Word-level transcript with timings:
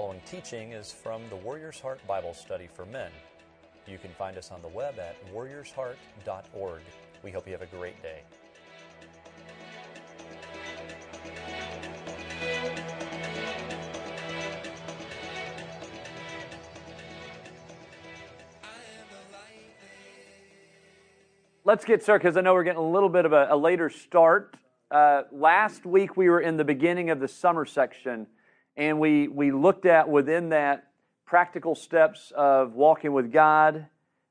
following 0.00 0.20
teaching 0.24 0.72
is 0.72 0.90
from 0.90 1.20
the 1.28 1.36
Warrior's 1.36 1.78
Heart 1.78 2.00
Bible 2.06 2.32
Study 2.32 2.66
for 2.72 2.86
Men. 2.86 3.10
You 3.86 3.98
can 3.98 4.10
find 4.12 4.38
us 4.38 4.50
on 4.50 4.62
the 4.62 4.68
web 4.68 4.98
at 4.98 5.14
warriorsheart.org. 5.30 6.80
We 7.22 7.30
hope 7.30 7.46
you 7.46 7.52
have 7.52 7.60
a 7.60 7.66
great 7.66 8.00
day. 8.00 8.22
Let's 21.66 21.84
get 21.84 22.02
started 22.02 22.22
because 22.22 22.38
I 22.38 22.40
know 22.40 22.54
we're 22.54 22.64
getting 22.64 22.80
a 22.80 22.90
little 22.90 23.10
bit 23.10 23.26
of 23.26 23.34
a, 23.34 23.48
a 23.50 23.56
later 23.58 23.90
start. 23.90 24.56
Uh, 24.90 25.24
last 25.30 25.84
week 25.84 26.16
we 26.16 26.30
were 26.30 26.40
in 26.40 26.56
the 26.56 26.64
beginning 26.64 27.10
of 27.10 27.20
the 27.20 27.28
summer 27.28 27.66
section, 27.66 28.26
and 28.80 28.98
we, 28.98 29.28
we 29.28 29.52
looked 29.52 29.84
at 29.84 30.08
within 30.08 30.48
that 30.48 30.86
practical 31.26 31.74
steps 31.74 32.32
of 32.34 32.72
walking 32.72 33.12
with 33.12 33.30
God. 33.30 33.86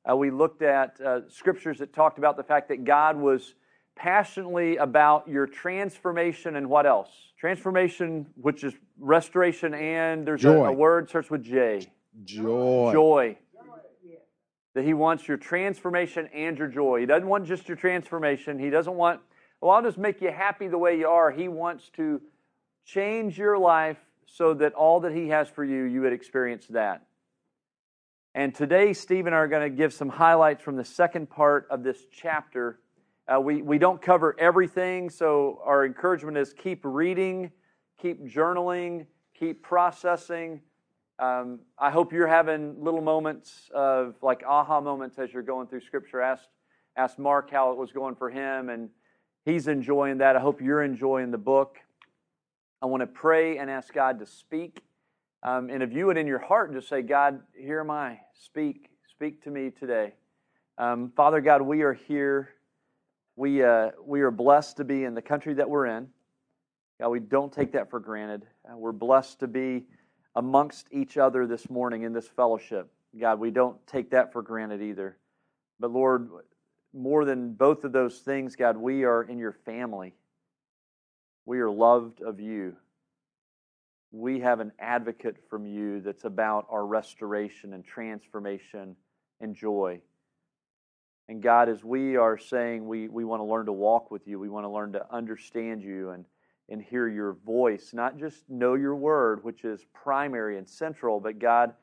Uh, 0.09 0.15
we 0.15 0.31
looked 0.31 0.63
at 0.63 0.99
uh, 0.99 1.29
scriptures 1.29 1.77
that 1.77 1.93
talked 1.93 2.17
about 2.17 2.35
the 2.35 2.41
fact 2.41 2.69
that 2.69 2.83
God 2.83 3.15
was 3.15 3.53
passionately 3.95 4.77
about 4.77 5.27
your 5.27 5.45
transformation 5.45 6.55
and 6.55 6.67
what 6.67 6.87
else? 6.87 7.09
Transformation, 7.37 8.25
which 8.41 8.63
is 8.63 8.73
restoration, 8.99 9.75
and 9.75 10.25
there's 10.25 10.43
a, 10.43 10.49
a 10.49 10.71
word 10.71 11.09
starts 11.09 11.29
with 11.29 11.43
J. 11.43 11.85
Joy. 12.25 12.89
Joy 12.91 13.37
that 14.73 14.83
He 14.83 14.95
wants 14.95 15.27
your 15.27 15.37
transformation 15.37 16.27
and 16.33 16.57
your 16.57 16.67
joy. 16.67 17.01
He 17.01 17.05
doesn't 17.05 17.27
want 17.27 17.45
just 17.45 17.67
your 17.67 17.77
transformation. 17.77 18.57
He 18.57 18.71
doesn't 18.71 18.95
want, 18.95 19.21
well, 19.61 19.71
I'll 19.71 19.83
just 19.83 19.97
make 19.99 20.21
you 20.21 20.31
happy 20.31 20.67
the 20.67 20.77
way 20.77 20.97
you 20.97 21.07
are. 21.07 21.29
He 21.29 21.47
wants 21.47 21.89
to 21.97 22.19
change 22.85 23.37
your 23.37 23.57
life 23.57 23.97
so 24.31 24.53
that 24.55 24.73
all 24.73 24.99
that 25.01 25.13
He 25.13 25.29
has 25.29 25.49
for 25.49 25.63
you, 25.63 25.83
you 25.83 26.01
would 26.01 26.13
experience 26.13 26.67
that. 26.67 27.03
And 28.35 28.53
today, 28.53 28.93
Steve 28.93 29.25
and 29.25 29.35
I 29.35 29.39
are 29.39 29.47
going 29.47 29.69
to 29.69 29.75
give 29.75 29.91
some 29.91 30.09
highlights 30.09 30.63
from 30.63 30.75
the 30.75 30.85
second 30.85 31.29
part 31.29 31.67
of 31.69 31.83
this 31.83 32.05
chapter. 32.11 32.79
Uh, 33.27 33.39
we, 33.39 33.61
we 33.61 33.77
don't 33.77 34.01
cover 34.01 34.35
everything, 34.39 35.09
so 35.09 35.61
our 35.65 35.85
encouragement 35.85 36.37
is 36.37 36.53
keep 36.53 36.81
reading, 36.83 37.51
keep 37.99 38.23
journaling, 38.25 39.07
keep 39.37 39.63
processing. 39.63 40.61
Um, 41.17 41.59
I 41.77 41.89
hope 41.89 42.13
you're 42.13 42.27
having 42.27 42.81
little 42.83 43.01
moments 43.01 43.69
of 43.73 44.15
like 44.21 44.43
aha 44.47 44.79
moments 44.79 45.19
as 45.19 45.33
you're 45.33 45.43
going 45.43 45.67
through 45.67 45.81
Scripture. 45.81 46.21
Ask, 46.21 46.45
ask 46.95 47.19
Mark 47.19 47.51
how 47.51 47.71
it 47.71 47.77
was 47.77 47.91
going 47.91 48.15
for 48.15 48.29
him, 48.29 48.69
and 48.69 48.89
he's 49.43 49.67
enjoying 49.67 50.19
that. 50.19 50.35
I 50.35 50.39
hope 50.39 50.61
you're 50.61 50.83
enjoying 50.83 51.31
the 51.31 51.37
book. 51.37 51.77
I 52.81 52.85
want 52.85 53.01
to 53.01 53.07
pray 53.07 53.57
and 53.57 53.69
ask 53.69 53.93
God 53.93 54.19
to 54.19 54.25
speak. 54.25 54.81
Um, 55.43 55.69
and 55.69 55.83
if 55.83 55.91
you 55.91 56.05
would 56.05 56.17
in 56.17 56.27
your 56.27 56.39
heart 56.39 56.73
just 56.73 56.87
say, 56.87 57.01
God, 57.01 57.41
here 57.53 57.81
am 57.81 57.91
I. 57.91 58.19
Speak. 58.33 58.89
Speak 59.09 59.43
to 59.43 59.51
me 59.51 59.69
today. 59.69 60.13
Um, 60.77 61.11
Father 61.15 61.41
God, 61.41 61.61
we 61.61 61.81
are 61.81 61.93
here. 61.93 62.49
We, 63.35 63.63
uh, 63.63 63.91
we 64.05 64.21
are 64.21 64.31
blessed 64.31 64.77
to 64.77 64.85
be 64.85 65.03
in 65.03 65.13
the 65.13 65.21
country 65.21 65.53
that 65.55 65.69
we're 65.69 65.87
in. 65.87 66.07
God, 66.99 67.09
we 67.09 67.19
don't 67.19 67.51
take 67.51 67.73
that 67.73 67.89
for 67.89 67.99
granted. 67.99 68.45
Uh, 68.65 68.77
we're 68.77 68.93
blessed 68.93 69.39
to 69.41 69.47
be 69.47 69.85
amongst 70.35 70.87
each 70.91 71.17
other 71.17 71.47
this 71.47 71.69
morning 71.69 72.03
in 72.03 72.13
this 72.13 72.27
fellowship. 72.27 72.89
God, 73.19 73.39
we 73.39 73.51
don't 73.51 73.75
take 73.87 74.11
that 74.11 74.31
for 74.31 74.41
granted 74.41 74.81
either. 74.81 75.17
But 75.81 75.91
Lord, 75.91 76.29
more 76.93 77.25
than 77.25 77.53
both 77.53 77.83
of 77.83 77.91
those 77.91 78.19
things, 78.19 78.55
God, 78.55 78.77
we 78.77 79.03
are 79.03 79.23
in 79.23 79.37
your 79.37 79.53
family. 79.65 80.13
We 81.49 81.61
are 81.61 81.71
loved 81.71 82.21
of 82.21 82.39
you. 82.39 82.75
We 84.11 84.41
have 84.41 84.59
an 84.59 84.71
advocate 84.77 85.37
from 85.49 85.65
you 85.65 85.99
that's 85.99 86.23
about 86.23 86.67
our 86.69 86.85
restoration 86.85 87.73
and 87.73 87.83
transformation 87.83 88.95
and 89.41 89.55
joy. 89.55 89.99
And 91.27 91.41
God, 91.41 91.67
as 91.67 91.83
we 91.83 92.17
are 92.17 92.37
saying 92.37 92.87
we, 92.87 93.07
we 93.07 93.25
want 93.25 93.39
to 93.39 93.45
learn 93.45 93.65
to 93.65 93.73
walk 93.73 94.11
with 94.11 94.27
you, 94.27 94.37
we 94.37 94.47
want 94.47 94.65
to 94.65 94.69
learn 94.69 94.91
to 94.91 95.11
understand 95.11 95.81
you 95.81 96.11
and 96.11 96.23
and 96.69 96.83
hear 96.83 97.07
your 97.07 97.33
voice, 97.33 97.93
not 97.95 98.19
just 98.19 98.47
know 98.47 98.75
your 98.75 98.95
word, 98.95 99.43
which 99.43 99.63
is 99.63 99.83
primary 99.91 100.59
and 100.59 100.69
central, 100.69 101.19
but 101.19 101.39
God, 101.39 101.73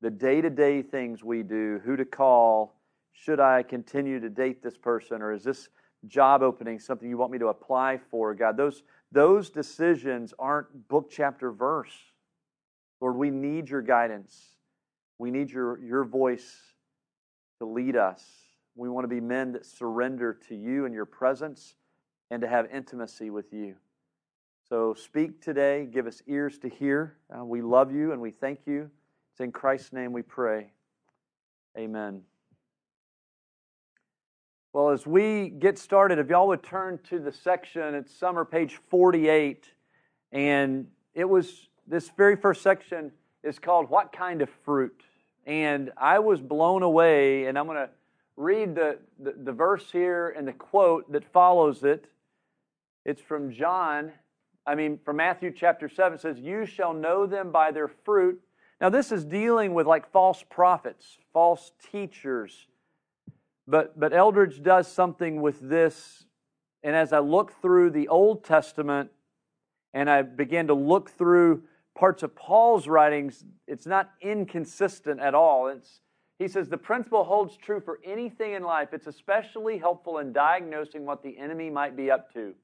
the 0.00 0.10
day 0.10 0.40
to 0.40 0.48
day 0.48 0.80
things 0.80 1.24
we 1.24 1.42
do, 1.42 1.80
who 1.84 1.96
to 1.96 2.04
call, 2.04 2.76
should 3.12 3.40
I 3.40 3.64
continue 3.64 4.20
to 4.20 4.30
date 4.30 4.62
this 4.62 4.78
person, 4.78 5.22
or 5.22 5.32
is 5.32 5.42
this 5.42 5.70
job 6.06 6.42
opening 6.42 6.78
something 6.78 7.08
you 7.08 7.16
want 7.16 7.32
me 7.32 7.38
to 7.38 7.48
apply 7.48 7.98
for? 8.10 8.34
God, 8.34 8.56
those, 8.56 8.82
those 9.10 9.50
decisions 9.50 10.34
aren't 10.38 10.88
book, 10.88 11.10
chapter, 11.10 11.52
verse. 11.52 11.92
Lord, 13.00 13.16
we 13.16 13.30
need 13.30 13.68
your 13.68 13.82
guidance. 13.82 14.56
We 15.18 15.30
need 15.30 15.50
your, 15.50 15.78
your 15.80 16.04
voice 16.04 16.56
to 17.58 17.66
lead 17.66 17.96
us. 17.96 18.24
We 18.74 18.88
want 18.88 19.04
to 19.04 19.08
be 19.08 19.20
men 19.20 19.52
that 19.52 19.66
surrender 19.66 20.38
to 20.48 20.54
you 20.54 20.86
and 20.86 20.94
your 20.94 21.04
presence 21.04 21.74
and 22.30 22.40
to 22.42 22.48
have 22.48 22.66
intimacy 22.72 23.30
with 23.30 23.52
you. 23.52 23.76
So 24.68 24.94
speak 24.94 25.42
today. 25.42 25.86
Give 25.86 26.06
us 26.06 26.22
ears 26.26 26.58
to 26.60 26.68
hear. 26.68 27.16
Uh, 27.36 27.44
we 27.44 27.60
love 27.60 27.92
you 27.92 28.12
and 28.12 28.20
we 28.20 28.30
thank 28.30 28.60
you. 28.66 28.90
It's 29.32 29.40
in 29.40 29.52
Christ's 29.52 29.92
name 29.92 30.12
we 30.12 30.22
pray. 30.22 30.72
Amen. 31.76 32.22
Well, 34.72 34.90
as 34.90 35.06
we 35.06 35.50
get 35.50 35.78
started, 35.78 36.18
if 36.18 36.28
y'all 36.28 36.48
would 36.48 36.62
turn 36.62 36.98
to 37.10 37.18
the 37.18 37.32
section, 37.32 37.94
it's 37.94 38.14
summer 38.14 38.44
page 38.44 38.80
48. 38.88 39.66
And 40.32 40.86
it 41.14 41.28
was 41.28 41.68
this 41.86 42.10
very 42.16 42.36
first 42.36 42.62
section 42.62 43.12
is 43.42 43.58
called 43.58 43.90
What 43.90 44.12
Kind 44.12 44.40
of 44.40 44.48
Fruit? 44.64 45.02
And 45.46 45.90
I 45.96 46.20
was 46.20 46.40
blown 46.40 46.82
away, 46.82 47.46
and 47.46 47.58
I'm 47.58 47.66
going 47.66 47.78
to 47.78 47.90
read 48.36 48.74
the, 48.74 48.98
the, 49.18 49.34
the 49.44 49.52
verse 49.52 49.90
here 49.92 50.34
and 50.36 50.48
the 50.48 50.52
quote 50.52 51.10
that 51.12 51.24
follows 51.32 51.84
it. 51.84 52.06
It's 53.04 53.20
from 53.20 53.52
John 53.52 54.12
I 54.66 54.74
mean, 54.74 54.98
from 55.04 55.16
Matthew 55.16 55.52
chapter 55.52 55.88
7 55.88 56.14
It 56.14 56.20
says, 56.20 56.38
You 56.38 56.66
shall 56.66 56.92
know 56.92 57.26
them 57.26 57.50
by 57.50 57.72
their 57.72 57.88
fruit. 57.88 58.40
Now, 58.80 58.88
this 58.88 59.12
is 59.12 59.24
dealing 59.24 59.74
with 59.74 59.86
like 59.86 60.10
false 60.10 60.44
prophets, 60.48 61.18
false 61.32 61.72
teachers. 61.90 62.66
But, 63.66 63.98
but 63.98 64.12
Eldredge 64.12 64.62
does 64.62 64.88
something 64.88 65.40
with 65.40 65.60
this. 65.60 66.24
And 66.82 66.96
as 66.96 67.12
I 67.12 67.20
look 67.20 67.60
through 67.60 67.90
the 67.90 68.08
Old 68.08 68.44
Testament 68.44 69.10
and 69.94 70.10
I 70.10 70.22
began 70.22 70.66
to 70.66 70.74
look 70.74 71.10
through 71.10 71.62
parts 71.94 72.22
of 72.22 72.34
Paul's 72.34 72.88
writings, 72.88 73.44
it's 73.66 73.86
not 73.86 74.10
inconsistent 74.20 75.20
at 75.20 75.34
all. 75.34 75.68
It's, 75.68 76.00
he 76.38 76.48
says 76.48 76.68
the 76.68 76.78
principle 76.78 77.24
holds 77.24 77.56
true 77.56 77.80
for 77.80 78.00
anything 78.04 78.54
in 78.54 78.62
life. 78.62 78.88
It's 78.92 79.06
especially 79.06 79.78
helpful 79.78 80.18
in 80.18 80.32
diagnosing 80.32 81.06
what 81.06 81.22
the 81.22 81.38
enemy 81.38 81.70
might 81.70 81.96
be 81.96 82.10
up 82.10 82.32
to. 82.32 82.54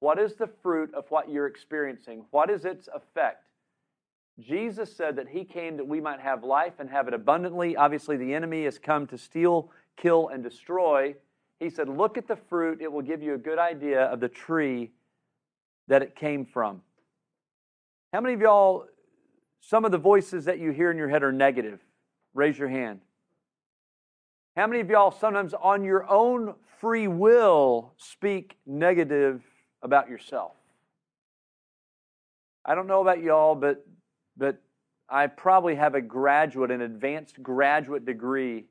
What 0.00 0.18
is 0.18 0.34
the 0.34 0.50
fruit 0.62 0.92
of 0.92 1.10
what 1.10 1.30
you're 1.30 1.46
experiencing? 1.46 2.26
What 2.30 2.50
is 2.50 2.66
its 2.66 2.88
effect? 2.94 3.46
Jesus 4.40 4.94
said 4.94 5.16
that 5.16 5.28
he 5.28 5.44
came 5.44 5.76
that 5.76 5.86
we 5.86 6.00
might 6.00 6.20
have 6.20 6.42
life 6.42 6.74
and 6.78 6.90
have 6.90 7.06
it 7.06 7.14
abundantly. 7.14 7.76
Obviously, 7.76 8.16
the 8.16 8.34
enemy 8.34 8.64
has 8.64 8.78
come 8.78 9.06
to 9.06 9.16
steal, 9.16 9.70
kill, 9.96 10.28
and 10.28 10.42
destroy. 10.42 11.14
He 11.60 11.70
said, 11.70 11.88
Look 11.88 12.18
at 12.18 12.28
the 12.28 12.36
fruit, 12.36 12.80
it 12.80 12.90
will 12.90 13.02
give 13.02 13.22
you 13.22 13.34
a 13.34 13.38
good 13.38 13.58
idea 13.58 14.04
of 14.04 14.20
the 14.20 14.28
tree 14.28 14.90
that 15.88 16.02
it 16.02 16.16
came 16.16 16.44
from. 16.44 16.82
How 18.12 18.20
many 18.20 18.34
of 18.34 18.40
y'all, 18.40 18.86
some 19.60 19.84
of 19.84 19.90
the 19.90 19.98
voices 19.98 20.44
that 20.44 20.58
you 20.58 20.70
hear 20.70 20.90
in 20.90 20.96
your 20.96 21.08
head 21.08 21.22
are 21.22 21.32
negative? 21.32 21.80
Raise 22.32 22.58
your 22.58 22.68
hand. 22.68 23.00
How 24.56 24.66
many 24.66 24.80
of 24.80 24.88
y'all 24.88 25.10
sometimes 25.10 25.52
on 25.54 25.84
your 25.84 26.08
own 26.08 26.54
free 26.84 27.08
will 27.08 27.94
speak 27.96 28.58
negative 28.66 29.42
about 29.80 30.06
yourself. 30.06 30.52
I 32.62 32.74
don't 32.74 32.86
know 32.86 33.00
about 33.00 33.22
y'all, 33.22 33.54
but, 33.54 33.86
but 34.36 34.60
I 35.08 35.28
probably 35.28 35.76
have 35.76 35.94
a 35.94 36.02
graduate, 36.02 36.70
an 36.70 36.82
advanced 36.82 37.42
graduate 37.42 38.04
degree 38.04 38.64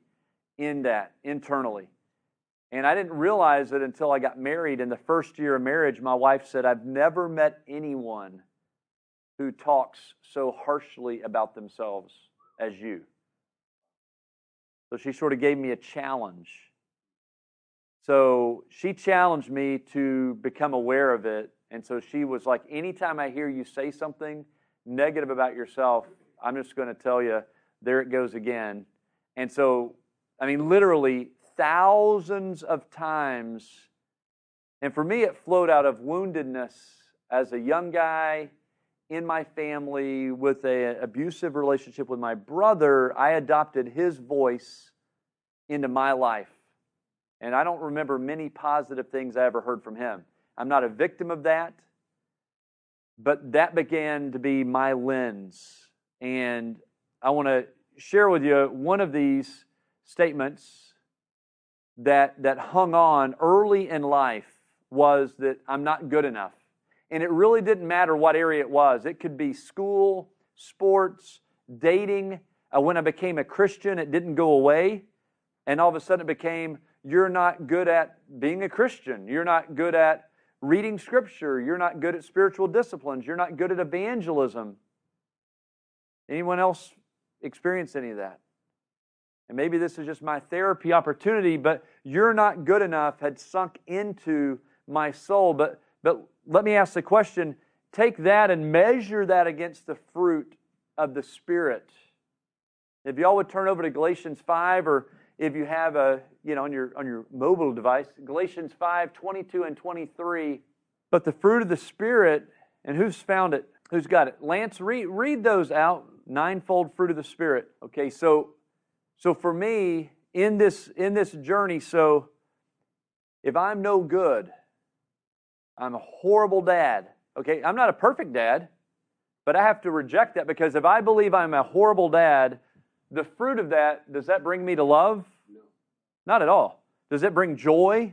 in 0.58 0.82
that 0.82 1.12
internally. 1.24 1.88
And 2.72 2.86
I 2.86 2.94
didn't 2.94 3.12
realize 3.12 3.72
it 3.72 3.82
until 3.82 4.10
I 4.10 4.18
got 4.18 4.38
married. 4.38 4.80
In 4.80 4.88
the 4.88 4.96
first 4.96 5.38
year 5.38 5.56
of 5.56 5.62
marriage, 5.62 6.00
my 6.00 6.14
wife 6.14 6.46
said, 6.46 6.64
I've 6.64 6.84
never 6.84 7.28
met 7.28 7.60
anyone 7.68 8.42
who 9.38 9.52
talks 9.52 9.98
so 10.32 10.54
harshly 10.64 11.22
about 11.22 11.54
themselves 11.54 12.12
as 12.58 12.74
you. 12.78 13.02
So 14.90 14.96
she 14.96 15.12
sort 15.12 15.32
of 15.32 15.40
gave 15.40 15.58
me 15.58 15.70
a 15.70 15.76
challenge. 15.76 16.48
So 18.06 18.64
she 18.68 18.92
challenged 18.92 19.50
me 19.50 19.78
to 19.92 20.34
become 20.42 20.74
aware 20.74 21.12
of 21.12 21.26
it. 21.26 21.50
And 21.70 21.84
so 21.84 22.00
she 22.00 22.24
was 22.24 22.44
like, 22.44 22.62
anytime 22.70 23.18
I 23.18 23.30
hear 23.30 23.48
you 23.48 23.64
say 23.64 23.90
something 23.90 24.44
negative 24.84 25.30
about 25.30 25.54
yourself, 25.54 26.06
I'm 26.42 26.54
just 26.54 26.76
going 26.76 26.88
to 26.88 26.94
tell 26.94 27.22
you, 27.22 27.42
there 27.82 28.00
it 28.00 28.10
goes 28.10 28.34
again. 28.34 28.84
And 29.36 29.50
so, 29.50 29.96
I 30.40 30.46
mean, 30.46 30.68
literally 30.68 31.28
thousands 31.56 32.62
of 32.62 32.90
times. 32.90 33.70
And 34.82 34.92
for 34.92 35.04
me, 35.04 35.22
it 35.22 35.36
flowed 35.44 35.70
out 35.70 35.86
of 35.86 35.96
woundedness 35.96 36.74
as 37.30 37.52
a 37.52 37.58
young 37.58 37.90
guy 37.90 38.50
in 39.10 39.24
my 39.24 39.44
family 39.44 40.30
with 40.30 40.64
an 40.64 40.96
abusive 41.00 41.56
relationship 41.56 42.08
with 42.08 42.18
my 42.18 42.34
brother, 42.34 43.16
I 43.18 43.32
adopted 43.32 43.88
his 43.88 44.18
voice 44.18 44.90
into 45.68 45.88
my 45.88 46.12
life. 46.12 46.50
And 47.40 47.54
I 47.54 47.64
don't 47.64 47.80
remember 47.80 48.18
many 48.18 48.48
positive 48.48 49.10
things 49.10 49.36
I 49.36 49.44
ever 49.44 49.60
heard 49.60 49.82
from 49.82 49.96
him. 49.96 50.24
I'm 50.56 50.68
not 50.68 50.84
a 50.84 50.88
victim 50.88 51.30
of 51.30 51.42
that, 51.42 51.74
but 53.18 53.52
that 53.52 53.74
began 53.74 54.32
to 54.32 54.38
be 54.38 54.64
my 54.64 54.92
lens. 54.92 55.90
And 56.20 56.76
I 57.20 57.30
want 57.30 57.48
to 57.48 57.66
share 57.98 58.28
with 58.28 58.44
you 58.44 58.70
one 58.72 59.00
of 59.00 59.12
these 59.12 59.63
statements 60.04 60.94
that, 61.98 62.42
that 62.42 62.58
hung 62.58 62.94
on 62.94 63.34
early 63.40 63.88
in 63.88 64.02
life 64.02 64.46
was 64.90 65.34
that 65.38 65.58
I'm 65.66 65.84
not 65.84 66.08
good 66.08 66.24
enough. 66.24 66.52
And 67.10 67.22
it 67.22 67.30
really 67.30 67.60
didn't 67.60 67.86
matter 67.86 68.16
what 68.16 68.36
area 68.36 68.60
it 68.60 68.70
was. 68.70 69.06
It 69.06 69.20
could 69.20 69.36
be 69.36 69.52
school, 69.52 70.30
sports, 70.56 71.40
dating. 71.78 72.40
Uh, 72.74 72.80
when 72.80 72.96
I 72.96 73.00
became 73.00 73.38
a 73.38 73.44
Christian, 73.44 73.98
it 73.98 74.10
didn't 74.10 74.34
go 74.34 74.52
away. 74.52 75.04
And 75.66 75.80
all 75.80 75.88
of 75.88 75.94
a 75.94 76.00
sudden 76.00 76.22
it 76.24 76.26
became, 76.26 76.78
you're 77.04 77.28
not 77.28 77.66
good 77.66 77.88
at 77.88 78.18
being 78.40 78.62
a 78.62 78.68
Christian. 78.68 79.28
You're 79.28 79.44
not 79.44 79.74
good 79.74 79.94
at 79.94 80.28
reading 80.60 80.98
Scripture. 80.98 81.60
You're 81.60 81.78
not 81.78 82.00
good 82.00 82.14
at 82.14 82.24
spiritual 82.24 82.66
disciplines. 82.66 83.26
You're 83.26 83.36
not 83.36 83.56
good 83.56 83.70
at 83.70 83.78
evangelism. 83.78 84.76
Anyone 86.28 86.58
else 86.58 86.92
experience 87.42 87.94
any 87.96 88.10
of 88.10 88.16
that? 88.16 88.40
And 89.48 89.56
maybe 89.56 89.78
this 89.78 89.98
is 89.98 90.06
just 90.06 90.22
my 90.22 90.40
therapy 90.40 90.92
opportunity, 90.92 91.56
but 91.56 91.84
you're 92.02 92.32
not 92.32 92.64
good 92.64 92.82
enough 92.82 93.20
had 93.20 93.38
sunk 93.38 93.78
into 93.86 94.58
my 94.88 95.10
soul. 95.10 95.52
But, 95.52 95.80
but 96.02 96.26
let 96.46 96.64
me 96.64 96.74
ask 96.74 96.94
the 96.94 97.02
question 97.02 97.56
take 97.92 98.16
that 98.18 98.50
and 98.50 98.72
measure 98.72 99.24
that 99.24 99.46
against 99.46 99.86
the 99.86 99.96
fruit 100.12 100.56
of 100.98 101.14
the 101.14 101.22
Spirit. 101.22 101.90
If 103.04 103.18
y'all 103.18 103.36
would 103.36 103.48
turn 103.48 103.68
over 103.68 103.82
to 103.82 103.90
Galatians 103.90 104.40
5 104.44 104.88
or 104.88 105.06
if 105.38 105.54
you 105.54 105.64
have 105.64 105.94
a, 105.96 106.20
you 106.44 106.54
know, 106.54 106.64
on 106.64 106.72
your 106.72 106.92
on 106.96 107.06
your 107.06 107.26
mobile 107.32 107.72
device, 107.72 108.06
Galatians 108.24 108.72
5, 108.78 109.12
22 109.12 109.64
and 109.64 109.76
23. 109.76 110.60
But 111.10 111.24
the 111.24 111.32
fruit 111.32 111.62
of 111.62 111.68
the 111.68 111.76
Spirit, 111.76 112.48
and 112.84 112.96
who's 112.96 113.16
found 113.16 113.54
it? 113.54 113.68
Who's 113.90 114.06
got 114.06 114.28
it? 114.28 114.38
Lance, 114.40 114.80
read, 114.80 115.06
read 115.06 115.44
those 115.44 115.70
out. 115.70 116.06
Ninefold 116.26 116.94
fruit 116.96 117.10
of 117.10 117.16
the 117.16 117.24
Spirit. 117.24 117.68
Okay, 117.82 118.08
so 118.10 118.50
so 119.16 119.34
for 119.34 119.52
me, 119.52 120.10
in 120.32 120.58
this 120.58 120.88
in 120.96 121.14
this 121.14 121.30
journey, 121.32 121.80
so 121.80 122.30
if 123.42 123.56
I'm 123.56 123.82
no 123.82 124.02
good, 124.02 124.50
I'm 125.78 125.94
a 125.94 126.00
horrible 126.00 126.62
dad. 126.62 127.08
Okay, 127.38 127.62
I'm 127.62 127.76
not 127.76 127.88
a 127.88 127.92
perfect 127.92 128.32
dad, 128.32 128.68
but 129.44 129.56
I 129.56 129.62
have 129.62 129.80
to 129.82 129.90
reject 129.90 130.34
that 130.36 130.46
because 130.46 130.74
if 130.74 130.84
I 130.84 131.00
believe 131.00 131.34
I'm 131.34 131.54
a 131.54 131.62
horrible 131.62 132.08
dad, 132.08 132.58
the 133.10 133.24
fruit 133.24 133.58
of 133.58 133.70
that, 133.70 134.12
does 134.12 134.26
that 134.26 134.42
bring 134.42 134.64
me 134.64 134.74
to 134.76 134.84
love? 134.84 135.24
No. 135.48 135.60
Not 136.26 136.42
at 136.42 136.48
all. 136.48 136.84
Does 137.10 137.22
it 137.22 137.34
bring 137.34 137.56
joy? 137.56 138.12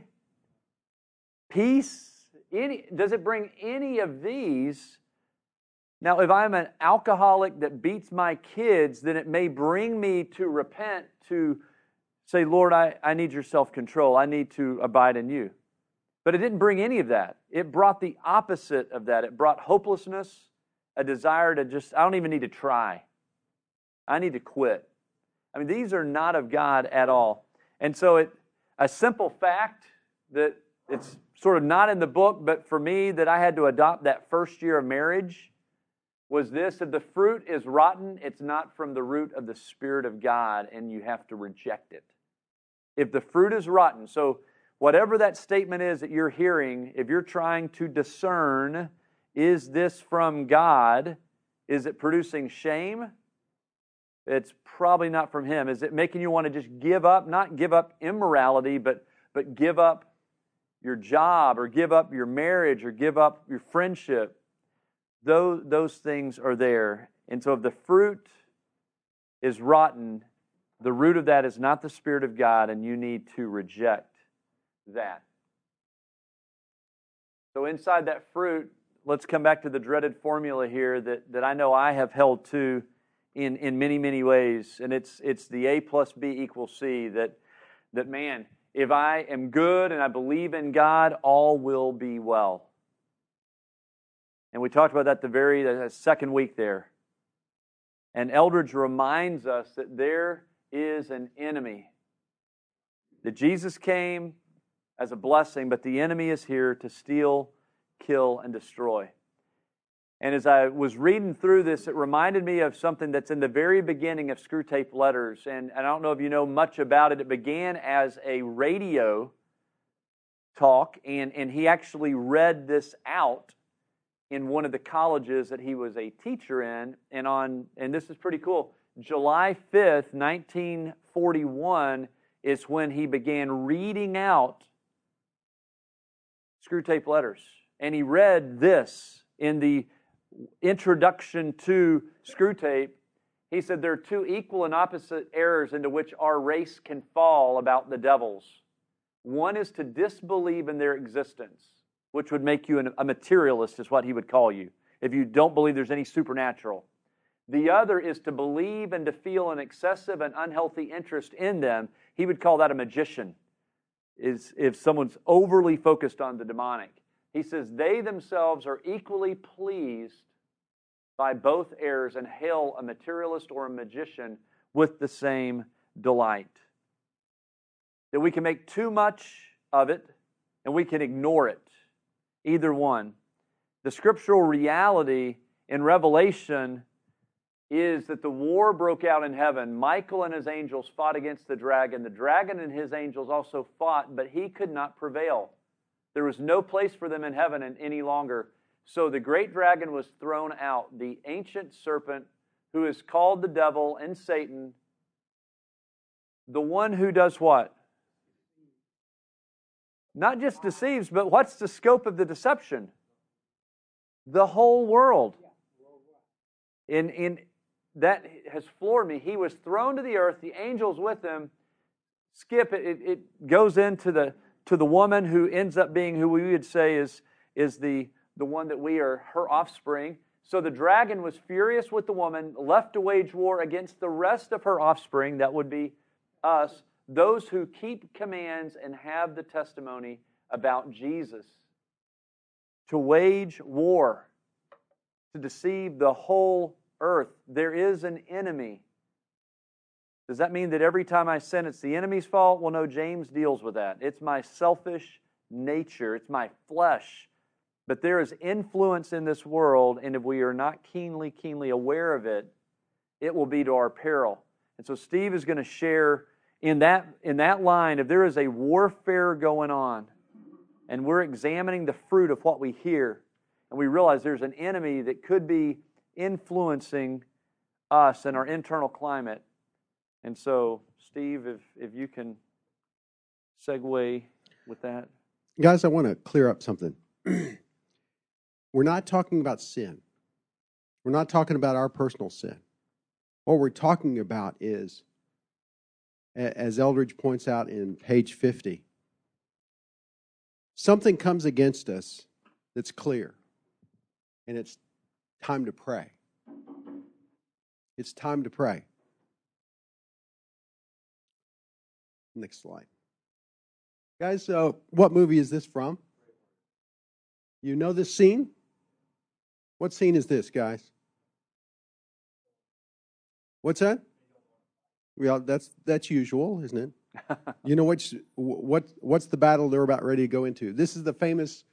Peace? 1.48 2.26
Any, 2.52 2.84
does 2.94 3.12
it 3.12 3.24
bring 3.24 3.50
any 3.60 3.98
of 3.98 4.22
these? 4.22 4.98
Now, 6.02 6.18
if 6.18 6.30
I'm 6.30 6.54
an 6.54 6.66
alcoholic 6.80 7.60
that 7.60 7.80
beats 7.80 8.10
my 8.10 8.34
kids, 8.34 9.00
then 9.00 9.16
it 9.16 9.28
may 9.28 9.46
bring 9.46 10.00
me 10.00 10.24
to 10.36 10.48
repent, 10.48 11.06
to 11.28 11.60
say, 12.26 12.44
Lord, 12.44 12.72
I, 12.72 12.96
I 13.04 13.14
need 13.14 13.32
your 13.32 13.44
self 13.44 13.70
control. 13.70 14.16
I 14.16 14.26
need 14.26 14.50
to 14.52 14.80
abide 14.82 15.16
in 15.16 15.28
you. 15.28 15.50
But 16.24 16.34
it 16.34 16.38
didn't 16.38 16.58
bring 16.58 16.80
any 16.80 16.98
of 16.98 17.06
that. 17.08 17.36
It 17.50 17.70
brought 17.70 18.00
the 18.00 18.16
opposite 18.24 18.90
of 18.90 19.04
that. 19.04 19.22
It 19.22 19.36
brought 19.36 19.60
hopelessness, 19.60 20.48
a 20.96 21.04
desire 21.04 21.54
to 21.54 21.64
just, 21.64 21.94
I 21.94 22.02
don't 22.02 22.16
even 22.16 22.32
need 22.32 22.40
to 22.40 22.48
try. 22.48 23.04
I 24.08 24.18
need 24.18 24.32
to 24.32 24.40
quit. 24.40 24.88
I 25.54 25.60
mean, 25.60 25.68
these 25.68 25.92
are 25.92 26.04
not 26.04 26.34
of 26.34 26.50
God 26.50 26.86
at 26.86 27.08
all. 27.08 27.46
And 27.78 27.96
so, 27.96 28.16
it, 28.16 28.32
a 28.76 28.88
simple 28.88 29.30
fact 29.30 29.84
that 30.32 30.56
it's 30.88 31.16
sort 31.40 31.58
of 31.58 31.62
not 31.62 31.88
in 31.90 32.00
the 32.00 32.08
book, 32.08 32.40
but 32.42 32.66
for 32.66 32.80
me, 32.80 33.12
that 33.12 33.28
I 33.28 33.38
had 33.38 33.54
to 33.54 33.66
adopt 33.66 34.02
that 34.02 34.28
first 34.28 34.62
year 34.62 34.78
of 34.78 34.84
marriage 34.84 35.51
was 36.32 36.50
this 36.50 36.76
that 36.76 36.90
the 36.90 36.98
fruit 36.98 37.44
is 37.46 37.66
rotten, 37.66 38.18
it's 38.22 38.40
not 38.40 38.74
from 38.74 38.94
the 38.94 39.02
root 39.02 39.30
of 39.36 39.46
the 39.46 39.54
Spirit 39.54 40.06
of 40.06 40.18
God, 40.18 40.66
and 40.72 40.90
you 40.90 41.02
have 41.02 41.26
to 41.26 41.36
reject 41.36 41.92
it. 41.92 42.04
If 42.96 43.12
the 43.12 43.20
fruit 43.20 43.52
is 43.52 43.68
rotten, 43.68 44.08
so 44.08 44.40
whatever 44.78 45.18
that 45.18 45.36
statement 45.36 45.82
is 45.82 46.00
that 46.00 46.08
you're 46.08 46.30
hearing, 46.30 46.94
if 46.96 47.10
you're 47.10 47.20
trying 47.20 47.68
to 47.70 47.86
discern, 47.86 48.88
is 49.34 49.68
this 49.68 50.00
from 50.00 50.46
God? 50.46 51.18
Is 51.68 51.84
it 51.84 51.98
producing 51.98 52.48
shame? 52.48 53.12
it's 54.26 54.54
probably 54.64 55.10
not 55.10 55.32
from 55.32 55.44
him. 55.44 55.68
Is 55.68 55.82
it 55.82 55.92
making 55.92 56.22
you 56.22 56.30
want 56.30 56.46
to 56.46 56.50
just 56.50 56.68
give 56.78 57.04
up, 57.04 57.28
not 57.28 57.56
give 57.56 57.72
up 57.72 57.94
immorality, 58.00 58.78
but, 58.78 59.04
but 59.34 59.54
give 59.54 59.78
up 59.78 60.14
your 60.80 60.96
job 60.96 61.58
or 61.58 61.66
give 61.66 61.92
up 61.92 62.12
your 62.14 62.24
marriage 62.24 62.84
or 62.84 62.92
give 62.92 63.18
up 63.18 63.44
your 63.50 63.58
friendship? 63.58 64.38
Those, 65.24 65.62
those 65.64 65.96
things 65.96 66.38
are 66.38 66.56
there. 66.56 67.10
And 67.28 67.42
so 67.42 67.52
if 67.52 67.62
the 67.62 67.70
fruit 67.70 68.26
is 69.40 69.60
rotten, 69.60 70.24
the 70.80 70.92
root 70.92 71.16
of 71.16 71.26
that 71.26 71.44
is 71.44 71.58
not 71.58 71.82
the 71.82 71.88
Spirit 71.88 72.24
of 72.24 72.36
God, 72.36 72.70
and 72.70 72.84
you 72.84 72.96
need 72.96 73.28
to 73.36 73.46
reject 73.46 74.16
that. 74.88 75.22
So 77.54 77.66
inside 77.66 78.06
that 78.06 78.32
fruit, 78.32 78.72
let's 79.04 79.26
come 79.26 79.42
back 79.42 79.62
to 79.62 79.70
the 79.70 79.78
dreaded 79.78 80.16
formula 80.16 80.68
here 80.68 81.00
that, 81.00 81.30
that 81.32 81.44
I 81.44 81.54
know 81.54 81.72
I 81.72 81.92
have 81.92 82.12
held 82.12 82.44
to 82.46 82.82
in, 83.34 83.56
in 83.56 83.78
many, 83.78 83.98
many 83.98 84.22
ways. 84.22 84.80
And 84.82 84.92
it's, 84.92 85.20
it's 85.22 85.48
the 85.48 85.66
A 85.66 85.80
plus 85.80 86.12
B 86.12 86.28
equals 86.28 86.76
C 86.78 87.08
that, 87.08 87.36
that, 87.92 88.08
man, 88.08 88.46
if 88.74 88.90
I 88.90 89.20
am 89.28 89.50
good 89.50 89.92
and 89.92 90.02
I 90.02 90.08
believe 90.08 90.54
in 90.54 90.72
God, 90.72 91.14
all 91.22 91.58
will 91.58 91.92
be 91.92 92.18
well. 92.18 92.70
And 94.52 94.60
we 94.60 94.68
talked 94.68 94.92
about 94.92 95.06
that 95.06 95.22
the 95.22 95.28
very 95.28 95.62
the 95.62 95.88
second 95.88 96.32
week 96.32 96.56
there. 96.56 96.90
And 98.14 98.30
Eldredge 98.30 98.74
reminds 98.74 99.46
us 99.46 99.70
that 99.76 99.96
there 99.96 100.44
is 100.70 101.10
an 101.10 101.30
enemy. 101.38 101.88
That 103.24 103.32
Jesus 103.32 103.78
came 103.78 104.34
as 104.98 105.12
a 105.12 105.16
blessing, 105.16 105.68
but 105.68 105.82
the 105.82 106.00
enemy 106.00 106.28
is 106.28 106.44
here 106.44 106.74
to 106.74 106.88
steal, 106.88 107.50
kill, 108.04 108.40
and 108.40 108.52
destroy. 108.52 109.08
And 110.20 110.34
as 110.34 110.46
I 110.46 110.68
was 110.68 110.96
reading 110.96 111.34
through 111.34 111.64
this, 111.64 111.88
it 111.88 111.96
reminded 111.96 112.44
me 112.44 112.60
of 112.60 112.76
something 112.76 113.10
that's 113.10 113.30
in 113.30 113.40
the 113.40 113.48
very 113.48 113.82
beginning 113.82 114.30
of 114.30 114.38
Screwtape 114.38 114.94
Letters. 114.94 115.46
And 115.50 115.72
I 115.76 115.82
don't 115.82 116.02
know 116.02 116.12
if 116.12 116.20
you 116.20 116.28
know 116.28 116.46
much 116.46 116.78
about 116.78 117.10
it. 117.10 117.20
It 117.20 117.28
began 117.28 117.76
as 117.76 118.18
a 118.24 118.42
radio 118.42 119.32
talk, 120.56 120.98
and, 121.04 121.32
and 121.32 121.50
he 121.50 121.66
actually 121.66 122.14
read 122.14 122.68
this 122.68 122.94
out 123.04 123.54
in 124.32 124.48
one 124.48 124.64
of 124.64 124.72
the 124.72 124.78
colleges 124.78 125.50
that 125.50 125.60
he 125.60 125.74
was 125.74 125.98
a 125.98 126.08
teacher 126.08 126.62
in. 126.62 126.96
And 127.10 127.28
on 127.28 127.66
and 127.76 127.92
this 127.94 128.08
is 128.08 128.16
pretty 128.16 128.38
cool. 128.38 128.72
July 128.98 129.54
5th, 129.72 130.14
1941 130.14 132.08
is 132.42 132.62
when 132.64 132.90
he 132.90 133.06
began 133.06 133.50
reading 133.66 134.16
out 134.16 134.64
Screwtape 136.66 137.06
Letters. 137.06 137.40
And 137.78 137.94
he 137.94 138.02
read 138.02 138.58
this 138.58 139.22
in 139.38 139.60
the 139.60 139.86
introduction 140.62 141.52
to 141.64 142.02
Screwtape. 142.26 142.88
he 143.50 143.60
said 143.60 143.82
there 143.82 143.92
are 143.92 143.98
two 143.98 144.24
equal 144.24 144.64
and 144.64 144.74
opposite 144.74 145.28
errors 145.34 145.74
into 145.74 145.90
which 145.90 146.14
our 146.18 146.40
race 146.40 146.80
can 146.82 147.02
fall 147.12 147.58
about 147.58 147.90
the 147.90 147.98
devils. 147.98 148.62
One 149.24 149.58
is 149.58 149.70
to 149.72 149.84
disbelieve 149.84 150.68
in 150.68 150.78
their 150.78 150.94
existence, 150.94 151.62
which 152.12 152.30
would 152.30 152.44
make 152.44 152.68
you 152.68 152.78
an, 152.78 152.94
a 152.98 153.04
materialist, 153.04 153.80
is 153.80 153.90
what 153.90 154.04
he 154.04 154.12
would 154.12 154.28
call 154.28 154.52
you, 154.52 154.70
if 155.00 155.12
you 155.12 155.24
don't 155.24 155.54
believe 155.54 155.74
there's 155.74 155.90
any 155.90 156.04
supernatural. 156.04 156.84
The 157.48 157.70
other 157.70 157.98
is 157.98 158.20
to 158.20 158.32
believe 158.32 158.92
and 158.92 159.04
to 159.06 159.12
feel 159.12 159.50
an 159.50 159.58
excessive 159.58 160.20
and 160.20 160.32
unhealthy 160.36 160.84
interest 160.84 161.34
in 161.34 161.60
them. 161.60 161.88
He 162.14 162.24
would 162.24 162.40
call 162.40 162.58
that 162.58 162.70
a 162.70 162.74
magician, 162.74 163.34
is 164.16 164.54
if 164.56 164.76
someone's 164.76 165.18
overly 165.26 165.76
focused 165.76 166.20
on 166.20 166.38
the 166.38 166.44
demonic. 166.44 166.90
He 167.32 167.42
says, 167.42 167.70
They 167.72 168.00
themselves 168.00 168.66
are 168.66 168.80
equally 168.84 169.34
pleased 169.34 170.22
by 171.16 171.34
both 171.34 171.74
errors 171.80 172.16
and 172.16 172.26
hail 172.26 172.76
a 172.78 172.82
materialist 172.82 173.50
or 173.50 173.66
a 173.66 173.70
magician 173.70 174.38
with 174.74 174.98
the 174.98 175.08
same 175.08 175.64
delight. 176.00 176.48
That 178.12 178.20
we 178.20 178.30
can 178.30 178.42
make 178.42 178.66
too 178.66 178.90
much 178.90 179.34
of 179.72 179.90
it 179.90 180.06
and 180.64 180.74
we 180.74 180.84
can 180.84 181.02
ignore 181.02 181.48
it. 181.48 181.71
Either 182.44 182.72
one. 182.72 183.14
The 183.84 183.90
scriptural 183.90 184.42
reality 184.42 185.36
in 185.68 185.82
Revelation 185.82 186.82
is 187.70 188.06
that 188.06 188.22
the 188.22 188.30
war 188.30 188.72
broke 188.72 189.02
out 189.02 189.24
in 189.24 189.32
heaven. 189.32 189.74
Michael 189.74 190.24
and 190.24 190.34
his 190.34 190.46
angels 190.46 190.90
fought 190.96 191.16
against 191.16 191.48
the 191.48 191.56
dragon. 191.56 192.02
The 192.02 192.10
dragon 192.10 192.60
and 192.60 192.72
his 192.72 192.92
angels 192.92 193.30
also 193.30 193.66
fought, 193.78 194.14
but 194.14 194.28
he 194.28 194.48
could 194.48 194.70
not 194.70 194.96
prevail. 194.98 195.50
There 196.14 196.24
was 196.24 196.38
no 196.38 196.60
place 196.60 196.94
for 196.94 197.08
them 197.08 197.24
in 197.24 197.32
heaven 197.32 197.76
any 197.80 198.02
longer. 198.02 198.48
So 198.84 199.08
the 199.08 199.20
great 199.20 199.52
dragon 199.52 199.92
was 199.92 200.10
thrown 200.20 200.52
out, 200.60 200.98
the 200.98 201.18
ancient 201.26 201.72
serpent 201.74 202.26
who 202.72 202.86
is 202.86 203.02
called 203.02 203.42
the 203.42 203.48
devil 203.48 203.96
and 203.96 204.16
Satan, 204.16 204.72
the 206.48 206.60
one 206.60 206.92
who 206.92 207.12
does 207.12 207.40
what? 207.40 207.74
Not 210.14 210.40
just 210.40 210.62
deceives, 210.62 211.08
but 211.08 211.30
what's 211.30 211.56
the 211.56 211.68
scope 211.68 212.06
of 212.06 212.16
the 212.16 212.24
deception? 212.24 212.88
The 214.26 214.46
whole 214.46 214.86
world. 214.86 215.36
In, 216.88 217.10
in, 217.10 217.38
that 217.96 218.24
has 218.52 218.64
floored 218.78 219.08
me. 219.08 219.18
He 219.18 219.36
was 219.36 219.54
thrown 219.64 219.96
to 219.96 220.02
the 220.02 220.16
earth, 220.16 220.36
the 220.40 220.52
angels 220.58 220.98
with 220.98 221.22
him. 221.22 221.50
Skip, 222.34 222.72
it, 222.72 222.98
it 223.02 223.46
goes 223.46 223.78
into 223.78 224.12
the, 224.12 224.34
to 224.66 224.76
the 224.76 224.84
woman 224.84 225.24
who 225.24 225.48
ends 225.48 225.76
up 225.76 225.92
being 225.92 226.18
who 226.18 226.28
we 226.28 226.50
would 226.50 226.64
say 226.64 226.96
is, 226.96 227.22
is 227.54 227.78
the, 227.78 228.08
the 228.36 228.44
one 228.44 228.68
that 228.68 228.78
we 228.78 228.98
are 228.98 229.24
her 229.32 229.50
offspring. 229.50 230.18
So 230.42 230.60
the 230.60 230.70
dragon 230.70 231.22
was 231.22 231.36
furious 231.46 231.92
with 231.92 232.06
the 232.06 232.12
woman, 232.12 232.54
left 232.58 232.94
to 232.94 233.00
wage 233.00 233.32
war 233.32 233.62
against 233.62 234.00
the 234.00 234.08
rest 234.08 234.52
of 234.52 234.64
her 234.64 234.80
offspring, 234.80 235.38
that 235.38 235.52
would 235.52 235.70
be 235.70 235.92
us, 236.42 236.82
those 237.08 237.48
who 237.48 237.66
keep 237.66 238.12
commands 238.14 238.76
and 238.82 238.94
have 238.94 239.34
the 239.34 239.42
testimony 239.42 240.20
about 240.50 240.90
Jesus. 240.90 241.46
To 242.88 242.98
wage 242.98 243.60
war, 243.60 244.28
to 245.34 245.40
deceive 245.40 245.98
the 245.98 246.12
whole 246.12 246.76
earth. 247.00 247.28
There 247.48 247.74
is 247.74 248.04
an 248.04 248.22
enemy. 248.28 248.82
Does 250.28 250.38
that 250.38 250.52
mean 250.52 250.70
that 250.70 250.82
every 250.82 251.04
time 251.04 251.28
I 251.28 251.38
sin, 251.38 251.66
it's 251.66 251.80
the 251.80 251.96
enemy's 251.96 252.26
fault? 252.26 252.60
Well, 252.60 252.70
no, 252.70 252.86
James 252.86 253.28
deals 253.28 253.62
with 253.62 253.74
that. 253.74 253.98
It's 254.00 254.20
my 254.20 254.40
selfish 254.40 255.20
nature, 255.50 256.14
it's 256.14 256.28
my 256.28 256.50
flesh. 256.68 257.28
But 257.88 258.00
there 258.00 258.20
is 258.20 258.32
influence 258.40 259.12
in 259.12 259.24
this 259.24 259.44
world, 259.44 259.98
and 260.02 260.14
if 260.14 260.22
we 260.22 260.40
are 260.42 260.54
not 260.54 260.82
keenly, 260.84 261.30
keenly 261.30 261.70
aware 261.70 262.14
of 262.14 262.26
it, 262.26 262.50
it 263.20 263.34
will 263.34 263.46
be 263.46 263.64
to 263.64 263.74
our 263.74 263.90
peril. 263.90 264.42
And 264.78 264.86
so 264.86 264.94
Steve 264.94 265.34
is 265.34 265.44
going 265.44 265.58
to 265.58 265.64
share 265.64 266.26
in 266.62 266.78
that, 266.78 267.06
in 267.22 267.36
that 267.38 267.62
line 267.62 267.98
if 267.98 268.08
there 268.08 268.24
is 268.24 268.38
a 268.38 268.46
warfare 268.46 269.34
going 269.34 269.70
on, 269.70 270.06
and 270.88 271.04
we're 271.04 271.22
examining 271.22 271.84
the 271.84 271.94
fruit 272.08 272.30
of 272.30 272.42
what 272.44 272.60
we 272.60 272.72
hear, 272.72 273.20
and 273.70 273.78
we 273.78 273.86
realize 273.86 274.22
there's 274.22 274.42
an 274.42 274.54
enemy 274.54 275.02
that 275.02 275.22
could 275.22 275.46
be 275.46 275.78
influencing 276.16 277.24
us 277.90 278.24
and 278.24 278.36
our 278.36 278.46
internal 278.46 278.88
climate. 278.88 279.42
And 280.24 280.36
so, 280.36 280.82
Steve, 280.98 281.46
if, 281.46 281.60
if 281.76 281.94
you 281.94 282.06
can 282.08 282.36
segue 283.66 284.22
with 284.66 284.82
that. 284.82 285.08
Guys, 285.60 285.84
I 285.84 285.88
want 285.88 286.06
to 286.06 286.14
clear 286.14 286.48
up 286.48 286.62
something. 286.62 286.94
we're 288.72 288.82
not 288.82 289.06
talking 289.06 289.40
about 289.40 289.60
sin. 289.60 290.00
We're 291.04 291.12
not 291.12 291.28
talking 291.28 291.56
about 291.56 291.76
our 291.76 291.88
personal 291.88 292.30
sin. 292.30 292.56
What 293.44 293.58
we're 293.58 293.70
talking 293.70 294.18
about 294.20 294.56
is, 294.60 295.02
as 296.34 296.78
Eldredge 296.78 297.16
points 297.16 297.48
out 297.48 297.68
in 297.68 297.96
page 297.96 298.34
50, 298.34 298.82
something 300.74 301.16
comes 301.16 301.44
against 301.44 301.88
us 301.88 302.22
that's 302.74 302.90
clear, 302.90 303.34
and 304.46 304.56
it's 304.56 304.78
time 305.42 305.66
to 305.66 305.72
pray. 305.72 306.10
It's 307.98 308.12
time 308.12 308.44
to 308.44 308.50
pray. 308.50 308.84
Next 312.34 312.62
slide. 312.62 312.86
Guys, 314.18 314.48
uh, 314.48 314.72
what 314.90 315.12
movie 315.12 315.38
is 315.38 315.50
this 315.50 315.66
from? 315.66 315.98
You 317.60 317.76
know 317.76 317.92
this 317.92 318.14
scene? 318.14 318.48
What 319.78 319.92
scene 319.92 320.16
is 320.16 320.26
this, 320.26 320.48
guys? 320.48 320.82
What's 323.60 323.80
that? 323.80 324.00
Well, 325.16 325.40
that's 325.40 325.70
that's 325.84 326.10
usual, 326.10 326.62
isn't 326.64 326.78
it? 326.78 327.38
you 327.64 327.76
know 327.76 327.84
what's 327.84 328.14
what 328.34 328.84
what's 329.00 329.26
the 329.26 329.36
battle 329.36 329.68
they're 329.68 329.82
about 329.82 330.04
ready 330.04 330.22
to 330.22 330.28
go 330.28 330.44
into? 330.44 330.72
This 330.72 330.96
is 330.96 331.04
the 331.04 331.12
famous 331.12 331.64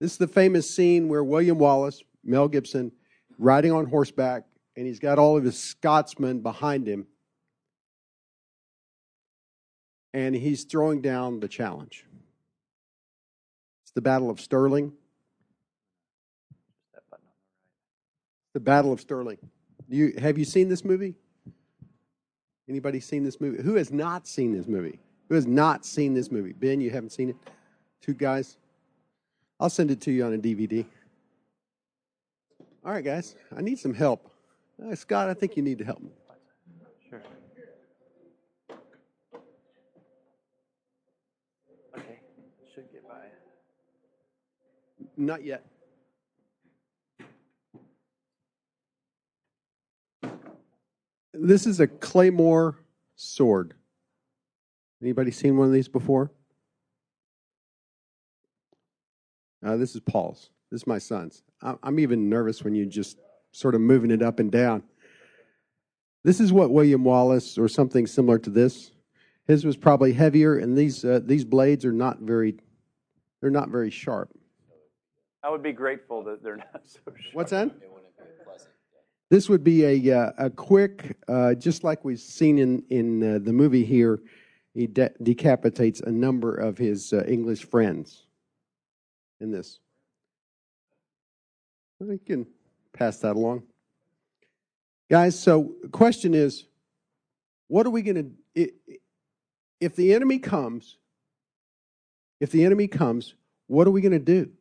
this 0.00 0.12
is 0.12 0.18
the 0.18 0.28
famous 0.28 0.68
scene 0.68 1.08
where 1.08 1.22
William 1.22 1.58
Wallace, 1.58 2.02
Mel 2.24 2.48
Gibson, 2.48 2.92
riding 3.38 3.72
on 3.72 3.86
horseback, 3.86 4.44
and 4.76 4.86
he's 4.86 4.98
got 4.98 5.18
all 5.18 5.36
of 5.36 5.44
his 5.44 5.58
Scotsmen 5.58 6.40
behind 6.40 6.86
him. 6.86 7.06
And 10.12 10.34
he's 10.34 10.64
throwing 10.64 11.00
down 11.00 11.40
the 11.40 11.48
challenge. 11.48 12.04
It's 13.82 13.92
the 13.92 14.00
Battle 14.00 14.30
of 14.30 14.40
Stirling. 14.40 14.92
The 18.52 18.60
Battle 18.60 18.92
of 18.92 19.00
Stirling. 19.00 19.38
You, 19.88 20.14
have 20.18 20.38
you 20.38 20.44
seen 20.44 20.68
this 20.68 20.84
movie? 20.84 21.14
Anybody 22.68 23.00
seen 23.00 23.24
this 23.24 23.40
movie? 23.40 23.62
Who 23.62 23.74
has 23.74 23.90
not 23.92 24.26
seen 24.26 24.52
this 24.52 24.66
movie? 24.66 24.98
Who 25.28 25.34
has 25.34 25.46
not 25.46 25.84
seen 25.84 26.14
this 26.14 26.30
movie? 26.30 26.52
Ben, 26.52 26.80
you 26.80 26.90
haven't 26.90 27.10
seen 27.10 27.30
it? 27.30 27.36
Two 28.00 28.14
guys? 28.14 28.56
I'll 29.60 29.70
send 29.70 29.90
it 29.90 30.00
to 30.02 30.10
you 30.12 30.24
on 30.24 30.34
a 30.34 30.38
DVD. 30.38 30.84
All 32.84 32.92
right, 32.92 33.04
guys, 33.04 33.34
I 33.56 33.62
need 33.62 33.78
some 33.78 33.94
help. 33.94 34.30
Uh, 34.82 34.94
Scott, 34.94 35.28
I 35.28 35.34
think 35.34 35.56
you 35.56 35.62
need 35.62 35.78
to 35.78 35.84
help 35.84 36.02
me. 36.02 36.10
Sure. 37.08 37.22
Okay, 41.96 42.18
should 42.74 42.90
get 42.92 43.06
by. 43.08 43.24
Not 45.16 45.44
yet. 45.44 45.64
This 51.34 51.66
is 51.66 51.80
a 51.80 51.86
claymore 51.86 52.76
sword. 53.16 53.74
Anybody 55.02 55.30
seen 55.30 55.56
one 55.56 55.66
of 55.66 55.72
these 55.72 55.88
before? 55.88 56.30
Uh, 59.64 59.76
this 59.76 59.94
is 59.94 60.00
Paul's. 60.00 60.50
This 60.70 60.82
is 60.82 60.86
my 60.86 60.98
son's. 60.98 61.42
I'm 61.60 61.98
even 61.98 62.28
nervous 62.28 62.62
when 62.62 62.74
you 62.74 62.86
just 62.86 63.18
sort 63.52 63.74
of 63.74 63.80
moving 63.80 64.10
it 64.10 64.22
up 64.22 64.38
and 64.38 64.50
down. 64.50 64.82
This 66.22 66.40
is 66.40 66.52
what 66.52 66.70
William 66.70 67.04
Wallace 67.04 67.58
or 67.58 67.68
something 67.68 68.06
similar 68.06 68.38
to 68.38 68.50
this. 68.50 68.92
His 69.46 69.64
was 69.64 69.76
probably 69.76 70.12
heavier, 70.12 70.58
and 70.58 70.76
these 70.76 71.04
uh, 71.04 71.20
these 71.22 71.44
blades 71.44 71.84
are 71.84 71.92
not 71.92 72.20
very 72.20 72.56
they're 73.40 73.50
not 73.50 73.68
very 73.68 73.90
sharp. 73.90 74.30
I 75.42 75.50
would 75.50 75.62
be 75.62 75.72
grateful 75.72 76.24
that 76.24 76.42
they're 76.42 76.56
not 76.56 76.82
so 76.84 77.00
sharp. 77.06 77.34
What's 77.34 77.50
that? 77.50 77.70
This 79.34 79.48
would 79.48 79.64
be 79.64 79.84
a 79.84 80.16
uh, 80.16 80.30
a 80.38 80.48
quick, 80.48 81.16
uh, 81.26 81.54
just 81.54 81.82
like 81.82 82.04
we've 82.04 82.20
seen 82.20 82.56
in 82.56 82.84
in 82.88 83.34
uh, 83.34 83.40
the 83.42 83.52
movie 83.52 83.84
here. 83.84 84.22
He 84.74 84.86
de- 84.86 85.10
decapitates 85.24 86.00
a 86.00 86.12
number 86.12 86.54
of 86.54 86.78
his 86.78 87.12
uh, 87.12 87.24
English 87.26 87.64
friends 87.64 88.26
in 89.40 89.50
this. 89.50 89.80
I 92.00 92.20
can 92.24 92.46
pass 92.92 93.18
that 93.18 93.34
along. 93.34 93.64
Guys, 95.10 95.36
so 95.36 95.72
question 95.90 96.32
is 96.32 96.66
what 97.66 97.88
are 97.88 97.90
we 97.90 98.02
going 98.02 98.36
to 98.54 98.70
if 99.80 99.96
the 99.96 100.14
enemy 100.14 100.38
comes 100.38 100.98
if 102.38 102.52
the 102.52 102.64
enemy 102.64 102.86
comes, 102.86 103.34
what 103.66 103.88
are 103.88 103.90
we 103.90 104.00
going 104.00 104.12
to 104.12 104.20
do? 104.20 104.52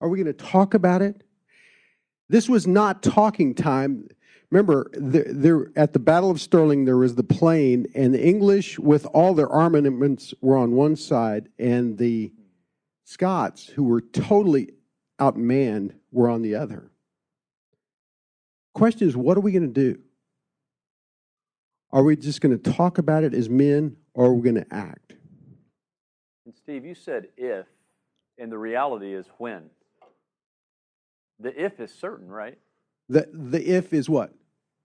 Are 0.00 0.08
we 0.08 0.22
going 0.22 0.32
to 0.32 0.44
talk 0.44 0.74
about 0.74 1.02
it? 1.02 1.24
This 2.28 2.48
was 2.48 2.66
not 2.66 3.02
talking 3.02 3.54
time. 3.54 4.08
Remember, 4.50 4.90
there, 4.92 5.26
there, 5.28 5.72
at 5.76 5.92
the 5.92 5.98
Battle 5.98 6.30
of 6.30 6.40
Stirling, 6.40 6.84
there 6.84 6.96
was 6.96 7.14
the 7.14 7.22
plain, 7.22 7.86
and 7.94 8.14
the 8.14 8.24
English, 8.24 8.78
with 8.78 9.06
all 9.06 9.34
their 9.34 9.48
armaments, 9.48 10.34
were 10.40 10.56
on 10.56 10.72
one 10.72 10.96
side, 10.96 11.48
and 11.58 11.98
the 11.98 12.32
Scots, 13.04 13.66
who 13.66 13.84
were 13.84 14.00
totally 14.00 14.70
outmanned 15.18 15.94
were 16.12 16.28
on 16.28 16.42
the 16.42 16.54
other. 16.54 16.90
Question 18.74 19.08
is, 19.08 19.16
what 19.16 19.36
are 19.36 19.40
we 19.40 19.52
going 19.52 19.72
to 19.72 19.92
do? 19.92 19.98
Are 21.90 22.02
we 22.02 22.16
just 22.16 22.40
going 22.42 22.58
to 22.58 22.72
talk 22.72 22.98
about 22.98 23.24
it 23.24 23.32
as 23.32 23.48
men, 23.48 23.96
or 24.12 24.26
are 24.26 24.34
we 24.34 24.42
going 24.42 24.62
to 24.62 24.74
act? 24.74 25.14
And 26.44 26.54
Steve, 26.54 26.84
you 26.84 26.94
said 26.94 27.28
if, 27.36 27.66
and 28.38 28.52
the 28.52 28.58
reality 28.58 29.14
is 29.14 29.26
when. 29.38 29.70
The 31.40 31.64
if 31.64 31.80
is 31.80 31.92
certain, 31.92 32.28
right? 32.28 32.58
The 33.08 33.28
the 33.32 33.76
if 33.76 33.92
is 33.92 34.08
what? 34.08 34.32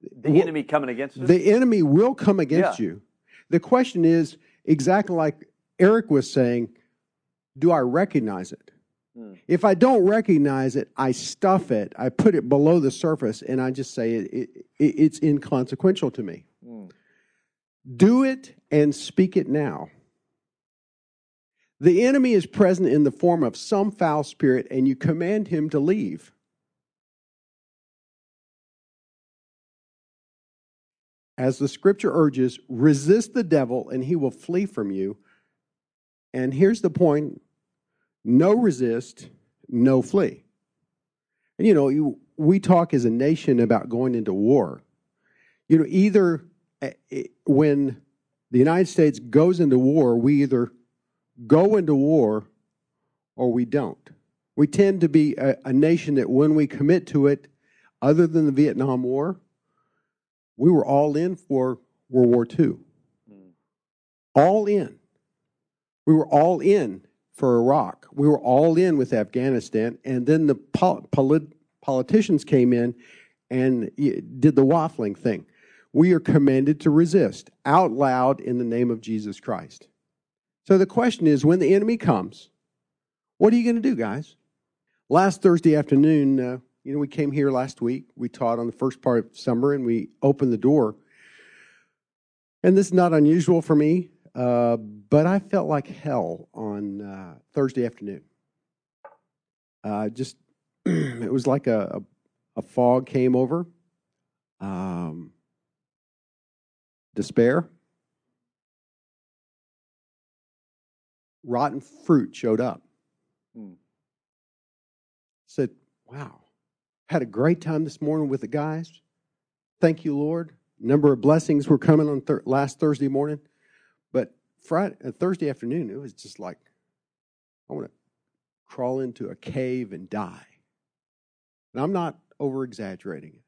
The 0.01 0.31
well, 0.31 0.41
enemy 0.41 0.63
coming 0.63 0.89
against 0.89 1.17
us. 1.17 1.27
The 1.27 1.51
enemy 1.51 1.81
will 1.81 2.13
come 2.13 2.39
against 2.39 2.79
yeah. 2.79 2.85
you. 2.85 3.01
The 3.49 3.59
question 3.59 4.05
is 4.05 4.37
exactly 4.65 5.15
like 5.15 5.47
Eric 5.79 6.09
was 6.09 6.31
saying, 6.31 6.69
do 7.57 7.71
I 7.71 7.79
recognize 7.79 8.51
it? 8.51 8.71
Hmm. 9.15 9.33
If 9.47 9.63
I 9.63 9.75
don't 9.75 10.05
recognize 10.05 10.75
it, 10.75 10.89
I 10.97 11.11
stuff 11.11 11.71
it, 11.71 11.93
I 11.97 12.09
put 12.09 12.35
it 12.35 12.49
below 12.49 12.79
the 12.79 12.91
surface, 12.91 13.41
and 13.41 13.61
I 13.61 13.71
just 13.71 13.93
say 13.93 14.15
it, 14.15 14.33
it, 14.33 14.49
it 14.79 14.95
it's 14.97 15.19
inconsequential 15.19 16.11
to 16.11 16.23
me. 16.23 16.45
Hmm. 16.65 16.85
Do 17.95 18.23
it 18.23 18.55
and 18.71 18.93
speak 18.93 19.37
it 19.37 19.47
now. 19.47 19.89
The 21.79 22.05
enemy 22.05 22.33
is 22.33 22.45
present 22.45 22.87
in 22.87 23.03
the 23.03 23.11
form 23.11 23.43
of 23.43 23.57
some 23.57 23.91
foul 23.91 24.23
spirit, 24.23 24.67
and 24.71 24.87
you 24.87 24.95
command 24.95 25.49
him 25.49 25.69
to 25.69 25.79
leave. 25.79 26.32
As 31.37 31.57
the 31.57 31.67
scripture 31.67 32.11
urges, 32.13 32.59
resist 32.69 33.33
the 33.33 33.43
devil 33.43 33.89
and 33.89 34.03
he 34.03 34.15
will 34.15 34.31
flee 34.31 34.65
from 34.65 34.91
you. 34.91 35.17
And 36.33 36.53
here's 36.53 36.81
the 36.81 36.89
point 36.89 37.41
no 38.25 38.53
resist, 38.53 39.29
no 39.67 40.01
flee. 40.01 40.43
And 41.57 41.67
you 41.67 41.73
know, 41.73 41.89
you, 41.89 42.19
we 42.37 42.59
talk 42.59 42.93
as 42.93 43.05
a 43.05 43.09
nation 43.09 43.59
about 43.59 43.89
going 43.89 44.15
into 44.15 44.33
war. 44.33 44.81
You 45.67 45.79
know, 45.79 45.85
either 45.87 46.45
eh, 46.81 46.93
eh, 47.11 47.23
when 47.45 48.01
the 48.51 48.59
United 48.59 48.87
States 48.87 49.19
goes 49.19 49.59
into 49.59 49.77
war, 49.77 50.15
we 50.15 50.43
either 50.43 50.71
go 51.47 51.75
into 51.75 51.95
war 51.95 52.45
or 53.35 53.51
we 53.51 53.65
don't. 53.65 54.09
We 54.55 54.67
tend 54.67 55.01
to 55.01 55.09
be 55.09 55.35
a, 55.35 55.57
a 55.65 55.73
nation 55.73 56.15
that 56.15 56.29
when 56.29 56.55
we 56.55 56.67
commit 56.67 57.07
to 57.07 57.27
it, 57.27 57.47
other 58.01 58.27
than 58.27 58.45
the 58.45 58.51
Vietnam 58.51 59.03
War, 59.03 59.39
we 60.57 60.71
were 60.71 60.85
all 60.85 61.15
in 61.15 61.35
for 61.35 61.79
World 62.09 62.29
War 62.29 62.47
II. 62.47 62.77
All 64.35 64.65
in. 64.65 64.99
We 66.05 66.13
were 66.13 66.27
all 66.27 66.59
in 66.59 67.05
for 67.33 67.57
Iraq. 67.57 68.07
We 68.11 68.27
were 68.27 68.39
all 68.39 68.77
in 68.77 68.97
with 68.97 69.13
Afghanistan. 69.13 69.97
And 70.03 70.25
then 70.25 70.47
the 70.47 70.55
pol- 70.55 71.07
polit- 71.11 71.53
politicians 71.81 72.43
came 72.43 72.73
in 72.73 72.95
and 73.49 73.91
did 73.95 74.55
the 74.55 74.65
waffling 74.65 75.17
thing. 75.17 75.45
We 75.91 76.13
are 76.13 76.19
commanded 76.19 76.79
to 76.81 76.89
resist 76.89 77.51
out 77.65 77.91
loud 77.91 78.41
in 78.41 78.57
the 78.57 78.63
name 78.63 78.89
of 78.89 79.01
Jesus 79.01 79.39
Christ. 79.39 79.87
So 80.65 80.77
the 80.77 80.85
question 80.85 81.27
is 81.27 81.45
when 81.45 81.59
the 81.59 81.73
enemy 81.75 81.97
comes, 81.97 82.49
what 83.37 83.53
are 83.53 83.57
you 83.57 83.63
going 83.63 83.75
to 83.75 83.81
do, 83.81 83.95
guys? 83.95 84.35
Last 85.09 85.41
Thursday 85.41 85.75
afternoon, 85.75 86.39
uh, 86.39 86.57
you 86.83 86.91
know, 86.91 86.99
we 86.99 87.07
came 87.07 87.31
here 87.31 87.49
last 87.49 87.81
week. 87.81 88.05
We 88.15 88.29
taught 88.29 88.59
on 88.59 88.67
the 88.67 88.73
first 88.73 89.01
part 89.01 89.25
of 89.25 89.37
summer 89.37 89.73
and 89.73 89.85
we 89.85 90.09
opened 90.21 90.51
the 90.51 90.57
door. 90.57 90.95
And 92.61 92.77
this 92.77 92.87
is 92.87 92.93
not 92.93 93.13
unusual 93.13 93.61
for 93.61 93.75
me, 93.75 94.09
uh, 94.35 94.77
but 94.77 95.25
I 95.25 95.39
felt 95.39 95.67
like 95.67 95.87
hell 95.87 96.49
on 96.53 97.01
uh, 97.01 97.35
Thursday 97.53 97.85
afternoon. 97.85 98.21
Uh, 99.83 100.09
just, 100.09 100.37
it 100.85 101.31
was 101.31 101.47
like 101.47 101.67
a, 101.67 102.01
a, 102.55 102.59
a 102.59 102.61
fog 102.61 103.05
came 103.05 103.35
over, 103.35 103.65
um, 104.59 105.31
despair. 107.15 107.67
Rotten 111.45 111.81
fruit 111.81 112.33
showed 112.33 112.61
up. 112.61 112.81
Hmm. 113.53 113.73
Said, 115.47 115.71
wow, 116.05 116.42
had 117.13 117.21
a 117.21 117.27
great 117.27 117.61
time 117.61 117.83
this 117.83 118.01
morning 118.01 118.27
with 118.27 118.41
the 118.41 118.47
guys. 118.47 118.91
Thank 119.79 120.03
you, 120.03 120.17
Lord. 120.17 120.53
number 120.79 121.13
of 121.13 121.21
blessings 121.21 121.67
were 121.67 121.77
coming 121.77 122.09
on 122.09 122.21
thir- 122.21 122.41
last 122.45 122.79
Thursday 122.79 123.07
morning, 123.07 123.39
but 124.11 124.33
Friday, 124.63 124.95
uh, 125.05 125.11
Thursday 125.11 125.47
afternoon, 125.47 125.91
it 125.91 125.95
was 125.95 126.11
just 126.11 126.39
like 126.39 126.57
I 127.69 127.73
want 127.73 127.85
to 127.85 127.91
crawl 128.65 128.99
into 128.99 129.29
a 129.29 129.35
cave 129.35 129.93
and 129.93 130.09
die. 130.09 130.47
And 131.73 131.83
I'm 131.83 131.93
not 131.93 132.17
over 132.39 132.63
exaggerating 132.63 133.33
it. 133.35 133.43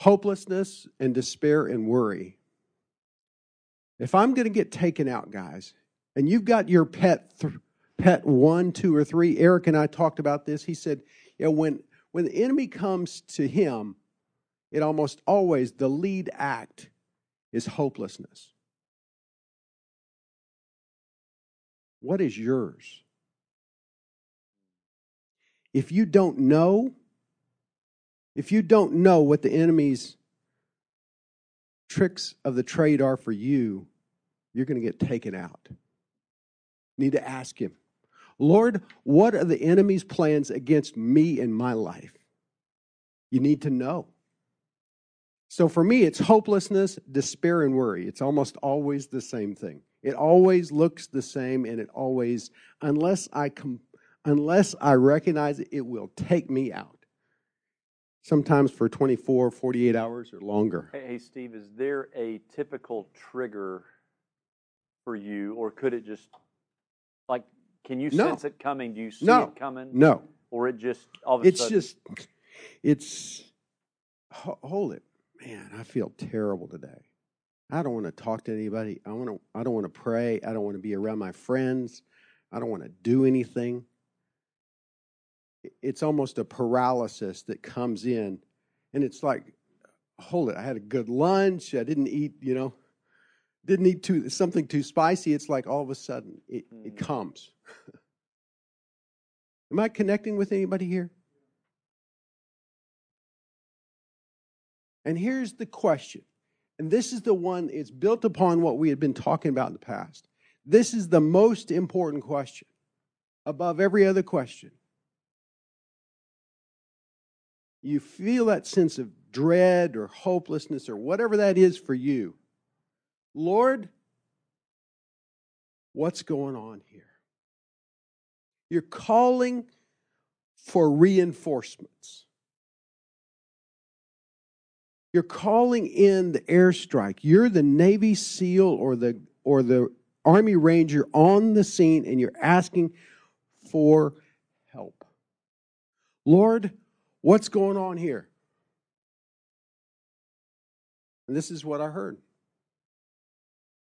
Hopelessness 0.00 0.88
and 0.98 1.14
despair 1.14 1.66
and 1.66 1.86
worry. 1.86 2.38
If 3.98 4.14
I'm 4.14 4.32
going 4.32 4.44
to 4.46 4.50
get 4.50 4.72
taken 4.72 5.06
out, 5.06 5.30
guys, 5.30 5.74
and 6.16 6.26
you've 6.26 6.46
got 6.46 6.70
your 6.70 6.86
pet 6.86 7.38
th- 7.38 7.52
pet 7.98 8.24
one, 8.26 8.72
two, 8.72 8.94
or 8.94 9.04
three. 9.04 9.38
Eric 9.38 9.66
and 9.66 9.76
I 9.76 9.86
talked 9.86 10.18
about 10.18 10.46
this. 10.46 10.64
He 10.64 10.74
said, 10.74 11.02
you 11.38 11.46
know, 11.46 11.50
when, 11.50 11.82
when 12.12 12.24
the 12.24 12.34
enemy 12.42 12.66
comes 12.66 13.22
to 13.22 13.46
him, 13.46 13.96
it 14.70 14.82
almost 14.82 15.20
always, 15.26 15.72
the 15.72 15.88
lead 15.88 16.30
act 16.32 16.90
is 17.52 17.66
hopelessness. 17.66 18.50
What 22.00 22.20
is 22.20 22.36
yours? 22.36 23.02
If 25.72 25.90
you 25.90 26.04
don't 26.04 26.38
know, 26.38 26.92
if 28.34 28.52
you 28.52 28.62
don't 28.62 28.94
know 28.94 29.20
what 29.20 29.42
the 29.42 29.52
enemy's 29.52 30.16
tricks 31.88 32.34
of 32.44 32.56
the 32.56 32.62
trade 32.62 33.00
are 33.00 33.16
for 33.16 33.32
you, 33.32 33.86
you're 34.52 34.66
going 34.66 34.80
to 34.80 34.86
get 34.86 35.00
taken 35.00 35.34
out. 35.34 35.68
Need 36.98 37.12
to 37.12 37.28
ask 37.28 37.60
him. 37.60 37.72
Lord, 38.38 38.82
what 39.04 39.34
are 39.34 39.44
the 39.44 39.62
enemy's 39.62 40.04
plans 40.04 40.50
against 40.50 40.96
me 40.96 41.40
and 41.40 41.54
my 41.54 41.72
life? 41.72 42.16
You 43.30 43.40
need 43.40 43.62
to 43.62 43.70
know. 43.70 44.08
So 45.48 45.68
for 45.68 45.84
me, 45.84 46.02
it's 46.02 46.18
hopelessness, 46.18 46.98
despair, 47.10 47.62
and 47.62 47.74
worry. 47.74 48.08
It's 48.08 48.20
almost 48.20 48.56
always 48.56 49.06
the 49.06 49.20
same 49.20 49.54
thing. 49.54 49.82
It 50.02 50.14
always 50.14 50.72
looks 50.72 51.06
the 51.06 51.22
same, 51.22 51.64
and 51.64 51.78
it 51.78 51.88
always, 51.94 52.50
unless 52.82 53.28
I 53.32 53.50
com- 53.50 53.80
unless 54.24 54.74
I 54.80 54.94
recognize 54.94 55.60
it, 55.60 55.68
it 55.70 55.82
will 55.82 56.10
take 56.16 56.50
me 56.50 56.72
out. 56.72 56.98
Sometimes 58.22 58.70
for 58.70 58.88
24, 58.88 59.50
48 59.50 59.94
hours 59.94 60.32
or 60.32 60.40
longer. 60.40 60.90
Hey, 60.92 61.04
hey 61.06 61.18
Steve, 61.18 61.54
is 61.54 61.68
there 61.76 62.08
a 62.16 62.40
typical 62.54 63.08
trigger 63.14 63.84
for 65.04 65.14
you, 65.14 65.54
or 65.54 65.70
could 65.70 65.94
it 65.94 66.04
just 66.04 66.28
like 67.28 67.44
can 67.84 68.00
you 68.00 68.10
no. 68.10 68.28
sense 68.28 68.44
it 68.44 68.58
coming? 68.58 68.94
Do 68.94 69.00
you 69.00 69.10
see 69.10 69.26
no. 69.26 69.44
it 69.44 69.56
coming? 69.56 69.90
No. 69.92 70.22
Or 70.50 70.68
it 70.68 70.78
just 70.78 71.06
all 71.24 71.36
of 71.36 71.44
a 71.44 71.48
it's 71.48 71.60
sudden? 71.60 71.76
It's 71.76 71.94
just, 71.94 72.28
it's, 72.82 73.44
hold 74.32 74.92
it. 74.92 75.02
Man, 75.44 75.70
I 75.78 75.82
feel 75.82 76.12
terrible 76.16 76.66
today. 76.68 77.08
I 77.70 77.82
don't 77.82 77.94
want 77.94 78.06
to 78.06 78.12
talk 78.12 78.44
to 78.44 78.52
anybody. 78.52 79.00
I 79.04 79.12
want 79.12 79.28
to. 79.28 79.40
I 79.54 79.62
don't 79.62 79.74
want 79.74 79.84
to 79.84 80.00
pray. 80.00 80.40
I 80.46 80.52
don't 80.52 80.62
want 80.62 80.76
to 80.76 80.82
be 80.82 80.94
around 80.94 81.18
my 81.18 81.32
friends. 81.32 82.02
I 82.52 82.60
don't 82.60 82.70
want 82.70 82.82
to 82.84 82.90
do 83.02 83.24
anything. 83.24 83.84
It's 85.82 86.02
almost 86.02 86.38
a 86.38 86.44
paralysis 86.44 87.42
that 87.42 87.62
comes 87.62 88.04
in, 88.04 88.38
and 88.92 89.02
it's 89.02 89.22
like, 89.22 89.54
hold 90.20 90.50
it. 90.50 90.56
I 90.56 90.62
had 90.62 90.76
a 90.76 90.80
good 90.80 91.08
lunch. 91.08 91.74
I 91.74 91.84
didn't 91.84 92.08
eat. 92.08 92.34
You 92.40 92.54
know, 92.54 92.74
didn't 93.64 93.86
eat 93.86 94.02
too 94.02 94.28
something 94.28 94.66
too 94.66 94.82
spicy. 94.82 95.32
It's 95.32 95.48
like 95.48 95.66
all 95.66 95.82
of 95.82 95.90
a 95.90 95.94
sudden 95.94 96.40
it, 96.48 96.72
mm. 96.72 96.86
it 96.86 96.96
comes. 96.96 97.53
Am 99.72 99.78
I 99.78 99.88
connecting 99.88 100.36
with 100.36 100.52
anybody 100.52 100.86
here? 100.86 101.10
And 105.04 105.18
here's 105.18 105.54
the 105.54 105.66
question. 105.66 106.22
And 106.78 106.90
this 106.90 107.12
is 107.12 107.22
the 107.22 107.34
one, 107.34 107.70
it's 107.72 107.90
built 107.90 108.24
upon 108.24 108.62
what 108.62 108.78
we 108.78 108.88
had 108.88 108.98
been 108.98 109.14
talking 109.14 109.50
about 109.50 109.68
in 109.68 109.74
the 109.74 109.78
past. 109.78 110.26
This 110.66 110.94
is 110.94 111.08
the 111.08 111.20
most 111.20 111.70
important 111.70 112.24
question 112.24 112.68
above 113.46 113.80
every 113.80 114.06
other 114.06 114.22
question. 114.22 114.70
You 117.82 118.00
feel 118.00 118.46
that 118.46 118.66
sense 118.66 118.98
of 118.98 119.10
dread 119.30 119.94
or 119.94 120.06
hopelessness 120.06 120.88
or 120.88 120.96
whatever 120.96 121.36
that 121.36 121.58
is 121.58 121.76
for 121.76 121.92
you. 121.92 122.34
Lord, 123.34 123.90
what's 125.92 126.22
going 126.22 126.56
on 126.56 126.80
here? 126.86 127.02
You're 128.70 128.82
calling 128.82 129.66
for 130.56 130.90
reinforcements. 130.90 132.24
You're 135.12 135.22
calling 135.22 135.86
in 135.86 136.32
the 136.32 136.40
airstrike. 136.40 137.18
You're 137.22 137.48
the 137.48 137.62
Navy 137.62 138.14
SEAL 138.14 138.66
or 138.66 138.96
the 138.96 139.20
or 139.44 139.62
the 139.62 139.88
Army 140.24 140.56
Ranger 140.56 141.06
on 141.12 141.54
the 141.54 141.62
scene 141.62 142.04
and 142.06 142.18
you're 142.18 142.32
asking 142.40 142.94
for 143.70 144.14
help. 144.72 145.04
Lord, 146.24 146.72
what's 147.20 147.48
going 147.48 147.76
on 147.76 147.96
here? 147.96 148.28
And 151.28 151.36
this 151.36 151.50
is 151.50 151.64
what 151.64 151.80
I 151.80 151.88
heard. 151.88 152.18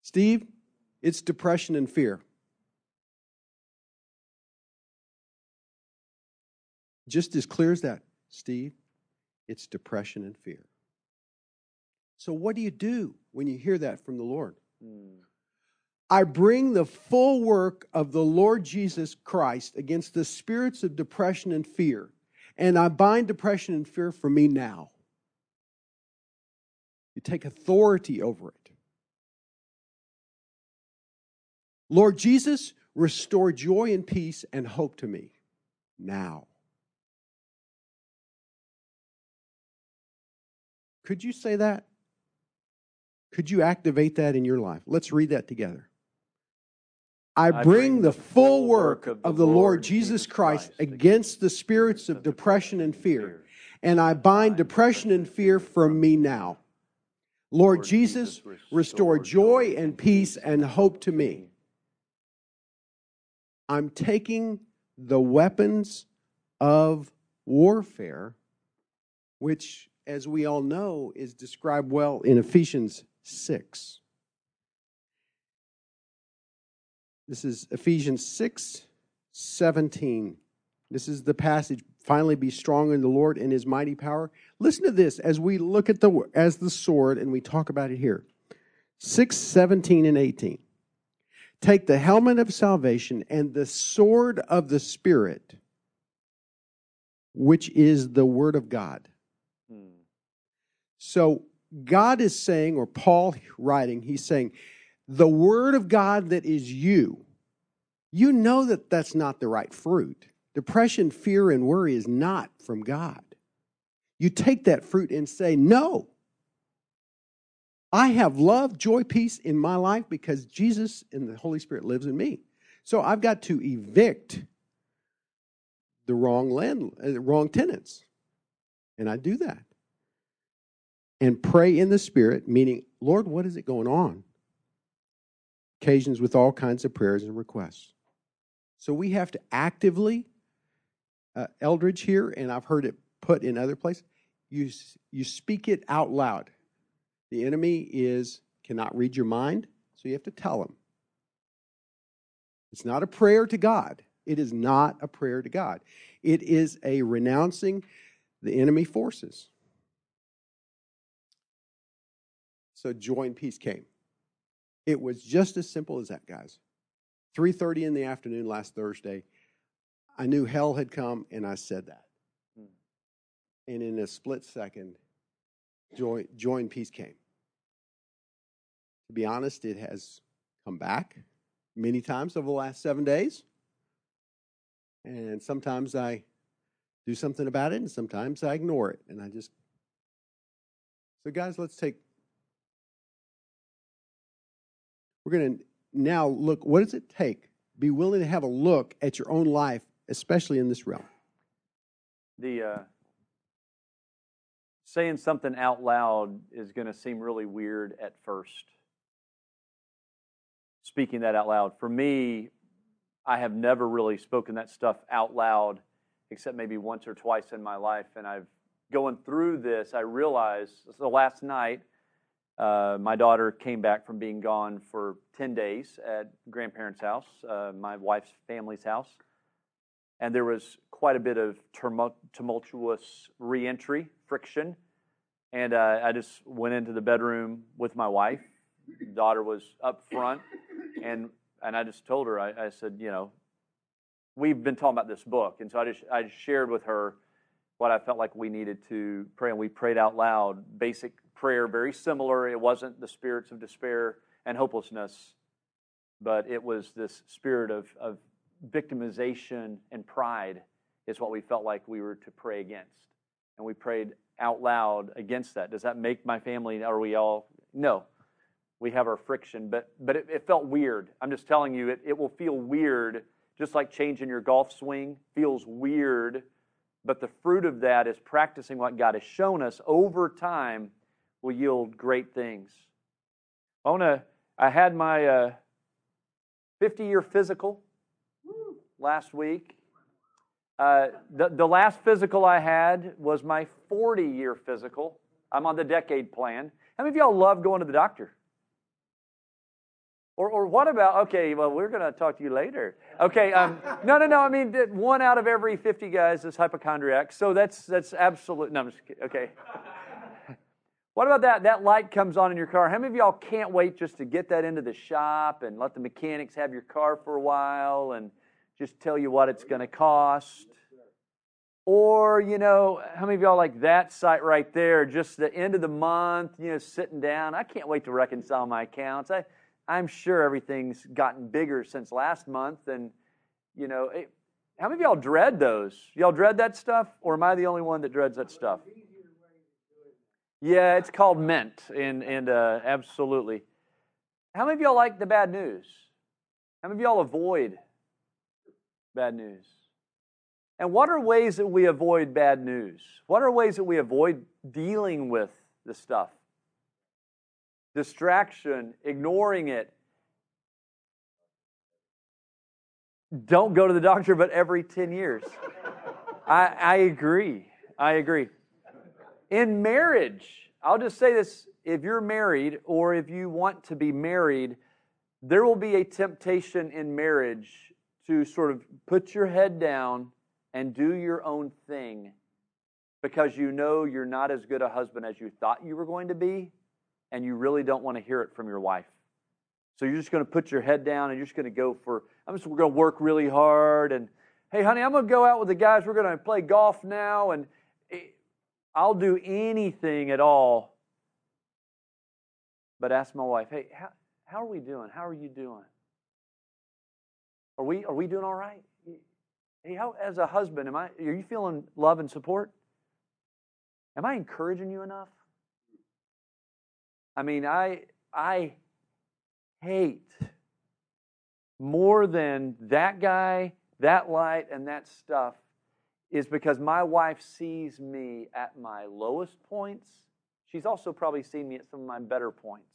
Steve, 0.02 0.46
it's 1.02 1.22
depression 1.22 1.76
and 1.76 1.90
fear. 1.90 2.20
Just 7.08 7.36
as 7.36 7.46
clear 7.46 7.72
as 7.72 7.82
that, 7.82 8.02
Steve, 8.30 8.74
it's 9.48 9.68
depression 9.68 10.24
and 10.24 10.36
fear. 10.38 10.66
So, 12.18 12.34
what 12.34 12.56
do 12.56 12.62
you 12.62 12.72
do 12.72 13.16
when 13.32 13.48
you 13.48 13.58
hear 13.58 13.78
that 13.78 14.04
from 14.04 14.18
the 14.18 14.24
Lord? 14.24 14.56
Mm. 14.84 15.18
I 16.10 16.24
bring 16.24 16.74
the 16.74 16.86
full 16.86 17.42
work 17.42 17.88
of 17.94 18.12
the 18.12 18.24
Lord 18.24 18.64
Jesus 18.64 19.16
Christ 19.16 19.76
against 19.76 20.14
the 20.14 20.26
spirits 20.26 20.84
of 20.84 20.96
depression 20.96 21.52
and 21.52 21.66
fear, 21.66 22.10
and 22.58 22.78
I 22.78 22.90
bind 22.90 23.28
depression 23.28 23.76
and 23.76 23.88
fear 23.88 24.12
for 24.12 24.30
me 24.30 24.48
now. 24.48 24.92
You 27.16 27.22
take 27.22 27.46
authority 27.46 28.22
over 28.22 28.50
it. 28.50 28.72
Lord 31.90 32.18
Jesus, 32.18 32.74
restore 32.94 33.52
joy 33.52 33.94
and 33.94 34.06
peace 34.06 34.46
and 34.52 34.68
hope 34.68 34.98
to 34.98 35.08
me 35.08 35.32
now. 35.98 36.48
Could 41.06 41.24
you 41.24 41.32
say 41.32 41.56
that? 41.56 41.86
Could 43.32 43.50
you 43.52 43.62
activate 43.62 44.16
that 44.16 44.36
in 44.36 44.46
your 44.46 44.60
life? 44.60 44.82
Let's 44.86 45.12
read 45.12 45.30
that 45.30 45.48
together. 45.48 45.90
I 47.36 47.52
bring 47.64 48.02
the 48.02 48.14
full 48.14 48.66
work 48.66 49.08
of 49.24 49.36
the 49.36 49.46
Lord 49.46 49.84
Jesus 49.84 50.26
Christ 50.26 50.72
against 50.80 51.42
the 51.42 51.50
spirits 51.50 52.08
of 52.08 52.24
depression 52.24 52.80
and 52.80 52.96
fear, 52.96 53.44
and 53.84 54.00
I 54.00 54.14
bind 54.14 54.56
depression 54.56 55.12
and 55.12 55.28
fear 55.28 55.60
from 55.60 56.00
me 56.00 56.16
now. 56.16 56.60
Lord 57.52 57.84
Jesus, 57.84 58.42
restore 58.72 59.20
joy 59.20 59.76
and 59.78 59.98
peace 59.98 60.38
and 60.38 60.64
hope 60.64 61.02
to 61.02 61.12
me. 61.12 61.48
I'm 63.68 63.90
taking 63.90 64.62
the 64.98 65.20
weapons 65.20 66.06
of 66.62 67.12
warfare, 67.46 68.34
which, 69.40 69.90
as 70.08 70.28
we 70.28 70.46
all 70.46 70.62
know, 70.62 71.12
is 71.16 71.34
described 71.34 71.92
well 71.92 72.22
in 72.22 72.38
Ephesians 72.38 73.04
6. 73.24 74.00
This 77.28 77.44
is 77.44 77.68
Ephesians 77.72 78.26
6 78.26 78.86
17. 79.32 80.38
This 80.92 81.08
is 81.10 81.24
the 81.24 81.34
passage. 81.34 81.84
Finally, 82.00 82.36
be 82.36 82.52
strong 82.52 82.94
in 82.94 83.02
the 83.02 83.08
Lord 83.08 83.38
and 83.38 83.52
his 83.52 83.66
mighty 83.66 83.96
power. 83.96 84.32
Listen 84.60 84.86
to 84.86 84.92
this 84.92 85.20
as 85.20 85.40
we 85.40 85.58
look 85.58 85.90
at 85.90 86.00
the 86.00 86.22
as 86.34 86.58
the 86.58 86.70
sword 86.70 87.18
and 87.18 87.32
we 87.32 87.42
talk 87.42 87.70
about 87.70 87.92
it 87.92 87.98
here. 87.98 88.24
6, 89.00 89.36
17, 89.36 90.06
and 90.06 90.18
18. 90.18 90.58
Take 91.60 91.88
the 91.88 91.98
helmet 91.98 92.40
of 92.40 92.54
salvation 92.54 93.26
and 93.30 93.54
the 93.54 93.66
sword 93.66 94.40
of 94.40 94.70
the 94.70 94.80
Spirit, 94.80 95.56
which 97.34 97.70
is 97.72 98.14
the 98.14 98.26
word 98.26 98.56
of 98.56 98.70
God. 98.70 99.10
So 101.08 101.44
God 101.84 102.20
is 102.20 102.38
saying, 102.38 102.78
or 102.78 102.88
Paul 102.88 103.36
writing, 103.60 104.02
he's 104.02 104.26
saying, 104.26 104.54
the 105.08 105.28
word 105.28 105.76
of 105.76 105.88
God 105.88 106.32
that 106.32 106.46
is 106.46 106.72
you, 106.72 107.26
you 108.12 108.34
know 108.34 108.66
that 108.66 108.90
that's 108.90 109.14
not 109.14 109.40
the 109.40 109.48
right 109.48 109.72
fruit. 109.72 110.26
Depression, 110.56 111.12
fear, 111.12 111.52
and 111.52 111.68
worry 111.68 111.96
is 111.96 112.08
not 112.08 112.50
from 112.66 112.82
God. 112.82 113.22
You 114.18 114.30
take 114.30 114.64
that 114.64 114.84
fruit 114.84 115.12
and 115.12 115.30
say, 115.30 115.56
No. 115.56 116.08
I 117.92 118.08
have 118.08 118.38
love, 118.38 118.78
joy, 118.78 119.04
peace 119.04 119.38
in 119.38 119.58
my 119.58 119.76
life 119.76 120.06
because 120.10 120.46
Jesus 120.46 121.04
and 121.14 121.30
the 121.30 121.38
Holy 121.38 121.60
Spirit 121.60 121.86
lives 121.86 122.08
in 122.08 122.18
me. 122.18 122.40
So 122.84 123.02
I've 123.02 123.22
got 123.22 123.44
to 123.44 123.62
evict 123.62 124.44
the 126.08 126.16
wrong 126.16 126.50
land, 126.50 126.94
uh, 127.02 127.20
wrong 127.22 127.48
tenants. 127.48 128.04
And 128.98 129.10
I 129.10 129.18
do 129.18 129.38
that. 129.38 129.60
And 131.22 131.42
pray 131.42 131.80
in 131.80 131.90
the 131.90 132.00
Spirit, 132.00 132.48
meaning, 132.48 132.84
Lord, 133.00 133.28
what 133.28 133.46
is 133.46 133.56
it 133.56 133.66
going 133.66 133.88
on? 133.88 134.24
occasions 135.86 136.20
with 136.20 136.36
all 136.36 136.52
kinds 136.52 136.84
of 136.84 136.94
prayers 136.94 137.24
and 137.24 137.38
requests. 137.38 137.94
So 138.80 138.92
we 138.92 139.12
have 139.12 139.30
to 139.32 139.40
actively, 139.52 140.26
uh, 141.36 141.48
Eldredge 141.62 142.00
here, 142.00 142.34
and 142.36 142.52
I've 142.52 142.66
heard 142.66 142.86
it 142.86 142.96
put 143.22 143.44
in 143.44 143.56
other 143.56 143.76
places, 143.76 144.04
you, 144.50 144.70
you 145.12 145.24
speak 145.24 145.68
it 145.68 145.84
out 145.88 146.10
loud. 146.10 146.50
The 147.30 147.44
enemy 147.44 147.82
is 147.92 148.42
cannot 148.64 148.96
read 148.98 149.16
your 149.16 149.26
mind, 149.26 149.68
so 149.96 150.08
you 150.08 150.14
have 150.14 150.24
to 150.24 150.32
tell 150.32 150.62
him. 150.62 150.74
It's 152.72 152.86
not 152.86 153.04
a 153.04 153.08
prayer 153.08 153.46
to 153.46 153.58
God. 153.58 154.02
It 154.26 154.40
is 154.40 154.52
not 154.52 154.98
a 155.02 155.08
prayer 155.08 155.44
to 155.44 155.50
God. 155.50 155.82
It 156.24 156.42
is 156.42 156.80
a 156.84 157.04
renouncing 157.04 157.84
the 158.42 158.60
enemy 158.60 158.86
forces. 158.86 159.50
So 162.86 162.94
joy 162.94 163.24
and 163.24 163.36
peace 163.36 163.58
came. 163.58 163.84
It 164.86 165.02
was 165.02 165.24
just 165.24 165.58
as 165.58 165.68
simple 165.68 165.98
as 165.98 166.10
that, 166.10 166.24
guys. 166.28 166.60
3:30 167.36 167.84
in 167.84 167.96
the 167.96 168.04
afternoon 168.04 168.48
last 168.48 168.76
Thursday, 168.76 169.24
I 170.20 170.28
knew 170.28 170.46
hell 170.46 170.76
had 170.76 170.92
come 170.92 171.26
and 171.32 171.48
I 171.48 171.56
said 171.56 171.88
that. 171.88 172.06
Hmm. 172.56 172.66
And 173.68 173.82
in 173.82 173.98
a 173.98 174.06
split 174.06 174.46
second, 174.46 175.00
joy, 175.96 176.28
joy 176.36 176.58
and 176.58 176.70
peace 176.70 176.92
came. 176.92 177.16
To 179.08 179.14
be 179.14 179.26
honest, 179.26 179.66
it 179.66 179.78
has 179.78 180.22
come 180.64 180.78
back 180.78 181.18
many 181.76 182.02
times 182.02 182.38
over 182.38 182.46
the 182.46 182.52
last 182.52 182.84
seven 182.84 183.04
days. 183.04 183.42
And 185.04 185.42
sometimes 185.42 185.96
I 185.96 186.24
do 187.08 187.16
something 187.16 187.48
about 187.48 187.74
it, 187.74 187.78
and 187.78 187.90
sometimes 187.90 188.44
I 188.44 188.54
ignore 188.54 188.92
it. 188.92 189.02
And 189.10 189.24
I 189.24 189.30
just. 189.30 189.50
So, 191.24 191.32
guys, 191.32 191.58
let's 191.58 191.78
take 191.78 192.05
We're 195.26 195.32
going 195.32 195.58
to 195.58 195.64
now 195.92 196.28
look 196.28 196.66
what 196.66 196.84
does 196.84 196.94
it 196.94 197.10
take? 197.10 197.50
Be 197.78 197.90
willing 197.90 198.22
to 198.22 198.28
have 198.28 198.44
a 198.44 198.48
look 198.48 198.96
at 199.02 199.20
your 199.20 199.30
own 199.30 199.46
life, 199.48 199.82
especially 200.08 200.60
in 200.60 200.70
this 200.70 200.88
realm. 200.88 201.04
The 202.40 202.64
uh, 202.64 202.78
saying 204.86 205.18
something 205.18 205.56
out 205.56 205.84
loud 205.84 206.40
is 206.52 206.72
going 206.72 206.88
to 206.88 206.94
seem 206.94 207.20
really 207.20 207.46
weird 207.46 207.96
at 208.02 208.14
first. 208.24 208.64
Speaking 210.84 211.22
that 211.22 211.36
out 211.36 211.48
loud. 211.48 211.80
For 211.80 211.90
me, 211.90 212.50
I 213.26 213.40
have 213.40 213.52
never 213.52 213.90
really 213.90 214.18
spoken 214.18 214.56
that 214.56 214.70
stuff 214.70 214.98
out 215.12 215.36
loud 215.36 215.80
except 216.32 216.56
maybe 216.56 216.78
once 216.78 217.08
or 217.08 217.14
twice 217.14 217.52
in 217.52 217.62
my 217.62 217.76
life. 217.76 218.06
And 218.16 218.28
I've 218.28 218.46
going 218.92 219.18
through 219.26 219.58
this, 219.58 219.94
I 219.94 220.02
realized 220.02 220.88
the 221.00 221.08
last 221.08 221.44
night 221.44 221.82
uh, 222.58 222.98
my 223.00 223.16
daughter 223.16 223.52
came 223.52 223.82
back 223.82 224.06
from 224.06 224.18
being 224.18 224.40
gone 224.40 224.80
for 224.92 225.18
10 225.38 225.56
days 225.56 226.00
at 226.06 226.32
grandparents' 226.50 227.02
house, 227.02 227.26
uh, 227.50 227.72
my 227.78 227.98
wife's 227.98 228.30
family's 228.48 228.84
house. 228.84 229.10
And 230.22 230.34
there 230.34 230.46
was 230.46 230.78
quite 230.92 231.18
a 231.18 231.20
bit 231.20 231.38
of 231.38 231.58
tumultuous 232.34 233.30
reentry, 233.40 234.08
friction. 234.28 234.78
And 235.52 235.74
uh, 235.74 236.00
I 236.02 236.14
just 236.14 236.30
went 236.46 236.74
into 236.74 236.94
the 236.94 237.02
bedroom 237.02 237.64
with 237.78 237.96
my 237.96 238.08
wife. 238.08 238.42
Daughter 239.14 239.44
was 239.44 239.62
up 239.84 240.06
front. 240.10 240.42
And, 241.04 241.30
and 241.62 241.76
I 241.76 241.84
just 241.84 242.08
told 242.08 242.28
her, 242.28 242.40
I, 242.40 242.68
I 242.68 242.70
said, 242.70 242.98
you 243.00 243.12
know, 243.12 243.32
we've 244.38 244.64
been 244.64 244.78
talking 244.78 244.98
about 244.98 245.10
this 245.10 245.24
book. 245.24 245.58
And 245.60 245.70
so 245.70 245.80
I 245.80 245.86
just, 245.86 246.04
I 246.12 246.24
just 246.24 246.38
shared 246.38 246.72
with 246.72 246.84
her 246.84 247.16
what 247.78 247.92
I 247.92 248.00
felt 248.00 248.18
like 248.18 248.34
we 248.34 248.48
needed 248.48 248.78
to 248.88 249.26
pray. 249.36 249.50
And 249.50 249.60
we 249.60 249.68
prayed 249.68 249.98
out 249.98 250.16
loud 250.16 250.64
basic 250.80 251.14
prayer, 251.46 251.68
very 251.68 251.94
similar. 251.94 252.50
It 252.50 252.60
wasn't 252.60 253.00
the 253.00 253.08
spirits 253.08 253.52
of 253.52 253.60
despair 253.60 254.18
and 254.48 254.58
hopelessness, 254.58 255.36
but 256.20 256.50
it 256.50 256.64
was 256.64 256.92
this 256.96 257.22
spirit 257.28 257.70
of, 257.70 257.86
of 258.02 258.18
victimization 258.72 259.78
and 259.92 260.08
pride, 260.08 260.64
is 261.06 261.20
what 261.20 261.30
we 261.30 261.42
felt 261.42 261.64
like 261.64 261.88
we 261.88 262.02
were 262.02 262.16
to 262.16 262.32
pray 262.32 262.62
against. 262.62 262.90
And 263.60 263.68
we 263.68 263.76
prayed 263.76 264.14
out 264.40 264.60
loud 264.60 265.12
against 265.18 265.54
that. 265.54 265.70
Does 265.70 265.84
that 265.84 266.00
make 266.00 266.26
my 266.26 266.40
family, 266.40 266.84
are 266.84 267.00
we 267.00 267.14
all? 267.14 267.48
No. 267.76 268.06
We 268.80 268.90
have 268.90 269.06
our 269.06 269.16
friction, 269.16 269.70
but, 269.70 269.92
but 270.00 270.16
it, 270.16 270.26
it 270.34 270.48
felt 270.48 270.66
weird. 270.66 271.10
I'm 271.22 271.30
just 271.30 271.48
telling 271.48 271.76
you, 271.76 271.90
it, 271.90 272.00
it 272.04 272.18
will 272.18 272.34
feel 272.40 272.58
weird, 272.58 273.22
just 273.60 273.76
like 273.76 273.92
changing 273.92 274.30
your 274.30 274.42
golf 274.42 274.72
swing 274.72 275.18
feels 275.36 275.64
weird. 275.68 276.42
But 277.06 277.22
the 277.22 277.30
fruit 277.44 277.66
of 277.66 277.82
that 277.82 278.08
is 278.08 278.18
practicing 278.26 278.80
what 278.80 278.98
God 278.98 279.14
has 279.14 279.24
shown 279.24 279.62
us 279.62 279.80
over 279.86 280.28
time 280.28 280.90
will 281.46 281.54
yield 281.54 281.96
great 281.96 282.34
things. 282.34 282.72
I 283.86 283.92
want. 283.92 284.22
I 284.58 284.70
had 284.70 284.96
my 284.96 285.28
uh, 285.28 285.52
50 286.80 287.06
year 287.06 287.22
physical 287.22 287.82
last 289.00 289.34
week. 289.34 289.78
Uh, 290.80 291.08
the, 291.30 291.50
the 291.50 291.68
last 291.68 292.00
physical 292.04 292.44
I 292.44 292.60
had 292.60 293.14
was 293.18 293.44
my 293.44 293.68
40 293.88 294.24
year 294.24 294.56
physical. 294.56 295.20
I'm 295.52 295.68
on 295.68 295.76
the 295.76 295.84
decade 295.84 296.32
plan. 296.32 296.72
How 296.98 297.04
many 297.04 297.14
of 297.14 297.16
y'all 297.16 297.38
love 297.38 297.62
going 297.62 297.80
to 297.80 297.86
the 297.86 297.94
doctor? 297.94 298.36
Or, 300.38 300.50
or 300.50 300.66
what 300.66 300.90
about, 300.90 301.28
okay, 301.28 301.54
well, 301.54 301.72
we're 301.72 301.88
going 301.88 302.02
to 302.02 302.12
talk 302.12 302.38
to 302.40 302.44
you 302.44 302.50
later. 302.50 302.98
Okay, 303.22 303.54
um, 303.54 303.80
no, 304.04 304.18
no, 304.18 304.26
no. 304.26 304.40
I 304.40 304.50
mean, 304.50 304.74
one 304.92 305.22
out 305.22 305.38
of 305.38 305.48
every 305.48 305.78
50 305.78 306.10
guys 306.10 306.44
is 306.44 306.58
hypochondriac. 306.58 307.32
So 307.32 307.54
that's, 307.54 307.86
that's 307.86 308.14
absolute, 308.14 308.72
no, 308.72 308.82
I'm 308.82 308.92
just 308.92 309.06
kidding. 309.06 309.24
Okay. 309.24 309.52
What 311.16 311.28
about 311.28 311.42
that? 311.44 311.64
That 311.64 311.82
light 311.82 312.12
comes 312.12 312.36
on 312.36 312.52
in 312.52 312.58
your 312.58 312.68
car. 312.68 312.90
How 312.90 313.00
many 313.00 313.08
of 313.08 313.16
y'all 313.16 313.32
can't 313.32 313.72
wait 313.72 313.98
just 313.98 314.18
to 314.18 314.26
get 314.26 314.50
that 314.50 314.66
into 314.66 314.82
the 314.82 314.94
shop 314.94 315.64
and 315.64 315.80
let 315.80 315.94
the 315.94 316.02
mechanics 316.02 316.56
have 316.56 316.74
your 316.74 316.82
car 316.82 317.18
for 317.24 317.36
a 317.36 317.40
while 317.40 318.12
and 318.12 318.32
just 318.78 319.00
tell 319.00 319.18
you 319.18 319.32
what 319.32 319.48
it's 319.48 319.64
going 319.64 319.80
to 319.80 319.88
cost? 319.88 320.68
Or, 321.86 322.42
you 322.42 322.58
know, 322.58 323.02
how 323.16 323.26
many 323.26 323.36
of 323.36 323.42
y'all 323.42 323.56
like 323.56 323.80
that 323.80 324.12
site 324.12 324.44
right 324.44 324.72
there, 324.74 325.06
just 325.06 325.38
the 325.38 325.54
end 325.54 325.74
of 325.74 325.80
the 325.80 325.88
month, 325.88 326.52
you 326.60 326.72
know, 326.72 326.78
sitting 326.80 327.22
down? 327.22 327.56
I 327.56 327.64
can't 327.64 327.88
wait 327.88 328.04
to 328.06 328.12
reconcile 328.12 328.66
my 328.66 328.82
accounts. 328.82 329.32
I, 329.32 329.46
I'm 329.88 330.08
sure 330.08 330.42
everything's 330.42 331.06
gotten 331.06 331.48
bigger 331.48 331.86
since 331.86 332.12
last 332.12 332.46
month. 332.46 332.90
And, 332.90 333.10
you 333.74 333.88
know, 333.88 334.10
it, 334.10 334.32
how 334.78 334.90
many 334.90 335.00
of 335.00 335.02
y'all 335.02 335.16
dread 335.16 335.62
those? 335.62 335.98
Y'all 336.14 336.34
dread 336.34 336.58
that 336.58 336.76
stuff? 336.76 337.08
Or 337.22 337.36
am 337.36 337.44
I 337.44 337.56
the 337.56 337.68
only 337.68 337.84
one 337.84 338.02
that 338.02 338.12
dreads 338.12 338.36
that 338.36 338.52
stuff? 338.52 338.82
Yeah, 340.62 340.98
it's 340.98 341.10
called 341.10 341.40
Mint, 341.40 341.84
and, 341.96 342.24
and 342.24 342.50
uh, 342.50 342.80
absolutely. 342.84 343.64
How 344.54 344.66
many 344.66 344.76
of 344.76 344.82
y'all 344.82 344.96
like 344.96 345.20
the 345.20 345.26
bad 345.26 345.52
news? 345.52 345.86
How 346.82 346.90
many 346.90 347.02
of 347.02 347.04
y'all 347.04 347.20
avoid 347.20 347.78
bad 349.14 349.36
news? 349.36 349.66
And 350.80 350.92
what 350.92 351.10
are 351.10 351.20
ways 351.20 351.58
that 351.58 351.68
we 351.68 351.86
avoid 351.86 352.34
bad 352.34 352.64
news? 352.64 353.02
What 353.28 353.42
are 353.42 353.52
ways 353.52 353.78
that 353.78 353.84
we 353.84 353.98
avoid 353.98 354.46
dealing 354.72 355.30
with 355.30 355.50
the 355.86 355.94
stuff? 355.94 356.30
Distraction, 357.94 358.94
ignoring 359.04 359.70
it. 359.70 359.94
Don't 363.46 363.74
go 363.74 363.88
to 363.88 363.94
the 363.94 364.02
doctor, 364.02 364.36
but 364.36 364.50
every 364.52 364.84
10 364.84 365.12
years. 365.12 365.44
I, 366.48 366.68
I 366.68 366.96
agree. 366.98 367.66
I 367.98 368.14
agree. 368.14 368.50
In 369.50 369.82
marriage, 369.82 370.72
I'll 370.84 370.98
just 370.98 371.18
say 371.18 371.34
this 371.34 371.68
if 371.84 372.04
you're 372.04 372.22
married 372.22 372.80
or 372.86 373.14
if 373.14 373.30
you 373.30 373.50
want 373.50 373.84
to 373.86 373.96
be 373.96 374.12
married, 374.12 374.76
there 375.42 375.66
will 375.66 375.76
be 375.76 375.96
a 375.96 376.04
temptation 376.04 376.92
in 376.92 377.16
marriage 377.16 377.94
to 378.28 378.44
sort 378.44 378.72
of 378.72 378.82
put 379.06 379.36
your 379.36 379.46
head 379.46 379.80
down 379.80 380.32
and 380.74 380.94
do 380.94 381.14
your 381.14 381.44
own 381.46 381.72
thing 381.88 382.34
because 383.22 383.58
you 383.58 383.72
know 383.72 384.04
you're 384.04 384.26
not 384.26 384.52
as 384.52 384.66
good 384.66 384.82
a 384.82 384.90
husband 384.90 385.26
as 385.26 385.40
you 385.40 385.52
thought 385.60 385.80
you 385.84 385.96
were 385.96 386.06
going 386.06 386.28
to 386.28 386.36
be, 386.36 386.72
and 387.32 387.44
you 387.44 387.56
really 387.56 387.84
don't 387.84 388.04
want 388.04 388.18
to 388.18 388.24
hear 388.24 388.42
it 388.42 388.50
from 388.56 388.68
your 388.68 388.80
wife. 388.80 389.06
So 389.98 390.06
you're 390.06 390.16
just 390.16 390.32
going 390.32 390.44
to 390.44 390.50
put 390.50 390.72
your 390.72 390.82
head 390.82 391.06
down 391.06 391.30
and 391.30 391.38
you're 391.38 391.46
just 391.46 391.56
going 391.56 391.66
to 391.66 391.70
go 391.70 391.96
for, 392.04 392.24
I'm 392.48 392.56
just 392.56 392.68
going 392.68 392.78
to 392.78 392.88
work 392.88 393.16
really 393.20 393.48
hard. 393.48 394.12
And 394.12 394.28
hey, 394.72 394.84
honey, 394.84 395.02
I'm 395.02 395.12
going 395.12 395.26
to 395.26 395.30
go 395.30 395.46
out 395.46 395.60
with 395.60 395.70
the 395.70 395.76
guys. 395.76 396.04
We're 396.06 396.14
going 396.14 396.30
to 396.30 396.38
play 396.38 396.62
golf 396.62 397.04
now. 397.04 397.52
And 397.52 397.66
I'll 398.96 399.14
do 399.14 399.40
anything 399.44 400.32
at 400.32 400.40
all 400.40 400.96
but 403.00 403.12
ask 403.12 403.36
my 403.36 403.44
wife, 403.44 403.68
hey, 403.70 403.88
how, 403.94 404.10
how 404.46 404.64
are 404.64 404.66
we 404.66 404.80
doing? 404.80 405.10
How 405.14 405.26
are 405.28 405.34
you 405.34 405.50
doing? 405.50 405.84
Are 407.78 407.86
we, 407.86 408.06
are 408.06 408.14
we 408.14 408.28
doing 408.28 408.44
all 408.44 408.56
right? 408.56 408.82
Hey, 409.84 409.96
how, 409.96 410.16
as 410.20 410.38
a 410.38 410.48
husband, 410.48 410.88
am 410.88 410.96
I, 410.96 411.10
are 411.20 411.34
you 411.34 411.44
feeling 411.48 411.84
love 411.96 412.20
and 412.20 412.32
support? 412.32 412.72
Am 414.18 414.26
I 414.26 414.34
encouraging 414.34 414.92
you 414.92 415.02
enough? 415.04 415.28
I 417.38 417.44
mean, 417.44 417.66
I, 417.66 418.04
I 418.34 418.74
hate 419.82 420.24
more 421.80 422.26
than 422.26 422.76
that 422.80 423.20
guy, 423.20 423.74
that 424.00 424.30
light, 424.30 424.68
and 424.72 424.88
that 424.88 425.06
stuff 425.08 425.54
is 426.32 426.48
because 426.48 426.80
my 426.80 427.04
wife 427.04 427.42
sees 427.42 428.00
me 428.00 428.48
at 428.54 428.78
my 428.78 429.06
lowest 429.06 429.62
points. 429.70 430.08
She's 430.72 430.86
also 430.86 431.14
probably 431.14 431.44
seen 431.44 431.68
me 431.68 431.76
at 431.76 431.90
some 431.90 432.02
of 432.02 432.06
my 432.06 432.20
better 432.20 432.52
points. 432.52 432.90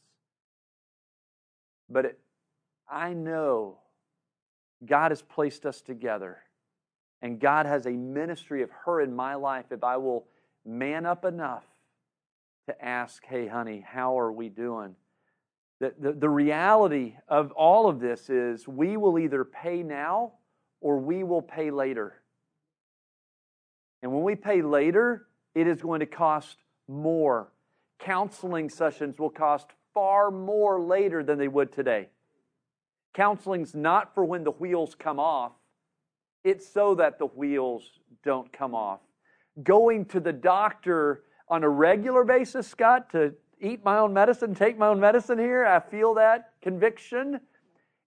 But 1.89 2.05
it, 2.05 2.19
I 2.89 3.13
know 3.13 3.79
God 4.85 5.11
has 5.11 5.21
placed 5.21 5.65
us 5.65 5.81
together 5.81 6.39
and 7.21 7.39
God 7.39 7.65
has 7.65 7.85
a 7.85 7.91
ministry 7.91 8.63
of 8.63 8.69
her 8.85 9.01
in 9.01 9.15
my 9.15 9.35
life 9.35 9.65
if 9.71 9.83
I 9.83 9.97
will 9.97 10.25
man 10.65 11.05
up 11.05 11.25
enough 11.25 11.63
to 12.67 12.85
ask, 12.85 13.23
hey, 13.25 13.47
honey, 13.47 13.83
how 13.85 14.19
are 14.19 14.31
we 14.31 14.49
doing? 14.49 14.95
The, 15.79 15.93
the, 15.99 16.13
the 16.13 16.29
reality 16.29 17.15
of 17.27 17.51
all 17.53 17.89
of 17.89 17.99
this 17.99 18.29
is 18.29 18.67
we 18.67 18.97
will 18.97 19.17
either 19.17 19.43
pay 19.43 19.81
now 19.81 20.33
or 20.79 20.99
we 20.99 21.23
will 21.23 21.41
pay 21.41 21.71
later. 21.71 22.20
And 24.01 24.11
when 24.11 24.23
we 24.23 24.35
pay 24.35 24.61
later, 24.61 25.27
it 25.53 25.67
is 25.67 25.81
going 25.81 25.99
to 25.99 26.05
cost 26.05 26.57
more. 26.87 27.51
Counseling 27.99 28.69
sessions 28.69 29.19
will 29.19 29.29
cost 29.29 29.67
far 29.93 30.31
more 30.31 30.81
later 30.81 31.23
than 31.23 31.37
they 31.37 31.47
would 31.47 31.71
today. 31.71 32.09
Counseling's 33.13 33.75
not 33.75 34.15
for 34.15 34.23
when 34.23 34.43
the 34.43 34.51
wheels 34.51 34.95
come 34.95 35.19
off, 35.19 35.51
it's 36.43 36.67
so 36.67 36.95
that 36.95 37.19
the 37.19 37.27
wheels 37.27 37.99
don't 38.23 38.51
come 38.51 38.73
off. 38.73 39.01
Going 39.63 40.05
to 40.05 40.19
the 40.19 40.33
doctor 40.33 41.23
on 41.49 41.63
a 41.63 41.69
regular 41.69 42.23
basis, 42.23 42.67
Scott, 42.67 43.11
to 43.11 43.33
eat 43.59 43.83
my 43.83 43.97
own 43.97 44.13
medicine, 44.13 44.55
take 44.55 44.77
my 44.77 44.87
own 44.87 44.99
medicine 44.99 45.37
here, 45.37 45.65
I 45.65 45.79
feel 45.79 46.15
that 46.15 46.53
conviction, 46.61 47.41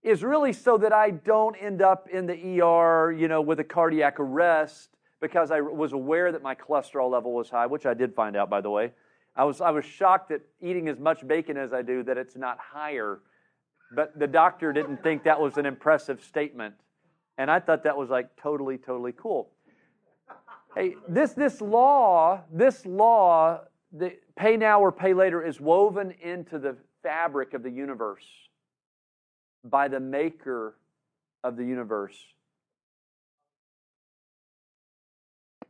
is 0.02 0.24
really 0.24 0.52
so 0.52 0.78
that 0.78 0.92
I 0.92 1.10
don't 1.10 1.54
end 1.56 1.80
up 1.80 2.08
in 2.08 2.26
the 2.26 2.60
ER, 2.60 3.12
you 3.12 3.28
know, 3.28 3.40
with 3.40 3.60
a 3.60 3.64
cardiac 3.64 4.18
arrest 4.18 4.93
because 5.24 5.50
I 5.50 5.62
was 5.62 5.94
aware 5.94 6.32
that 6.32 6.42
my 6.42 6.54
cholesterol 6.54 7.10
level 7.10 7.32
was 7.32 7.48
high, 7.48 7.64
which 7.64 7.86
I 7.86 7.94
did 7.94 8.14
find 8.14 8.36
out, 8.36 8.50
by 8.50 8.60
the 8.60 8.68
way. 8.68 8.92
I 9.34 9.44
was, 9.44 9.62
I 9.62 9.70
was 9.70 9.82
shocked 9.82 10.28
that 10.28 10.42
eating 10.60 10.86
as 10.86 10.98
much 10.98 11.26
bacon 11.26 11.56
as 11.56 11.72
I 11.72 11.80
do 11.80 12.02
that 12.02 12.18
it's 12.18 12.36
not 12.36 12.58
higher. 12.58 13.20
But 13.96 14.18
the 14.18 14.26
doctor 14.26 14.70
didn't 14.70 15.02
think 15.02 15.24
that 15.24 15.40
was 15.40 15.56
an 15.56 15.64
impressive 15.64 16.22
statement. 16.22 16.74
And 17.38 17.50
I 17.50 17.58
thought 17.58 17.84
that 17.84 17.96
was 17.96 18.10
like 18.10 18.36
totally, 18.36 18.76
totally 18.76 19.12
cool. 19.16 19.48
Hey, 20.74 20.96
this, 21.08 21.32
this 21.32 21.62
law, 21.62 22.42
this 22.52 22.84
law, 22.84 23.60
the 23.92 24.12
pay 24.36 24.58
now 24.58 24.78
or 24.78 24.92
pay 24.92 25.14
later, 25.14 25.42
is 25.42 25.58
woven 25.58 26.12
into 26.22 26.58
the 26.58 26.76
fabric 27.02 27.54
of 27.54 27.62
the 27.62 27.70
universe 27.70 28.26
by 29.64 29.88
the 29.88 30.00
maker 30.00 30.76
of 31.42 31.56
the 31.56 31.64
universe. 31.64 32.18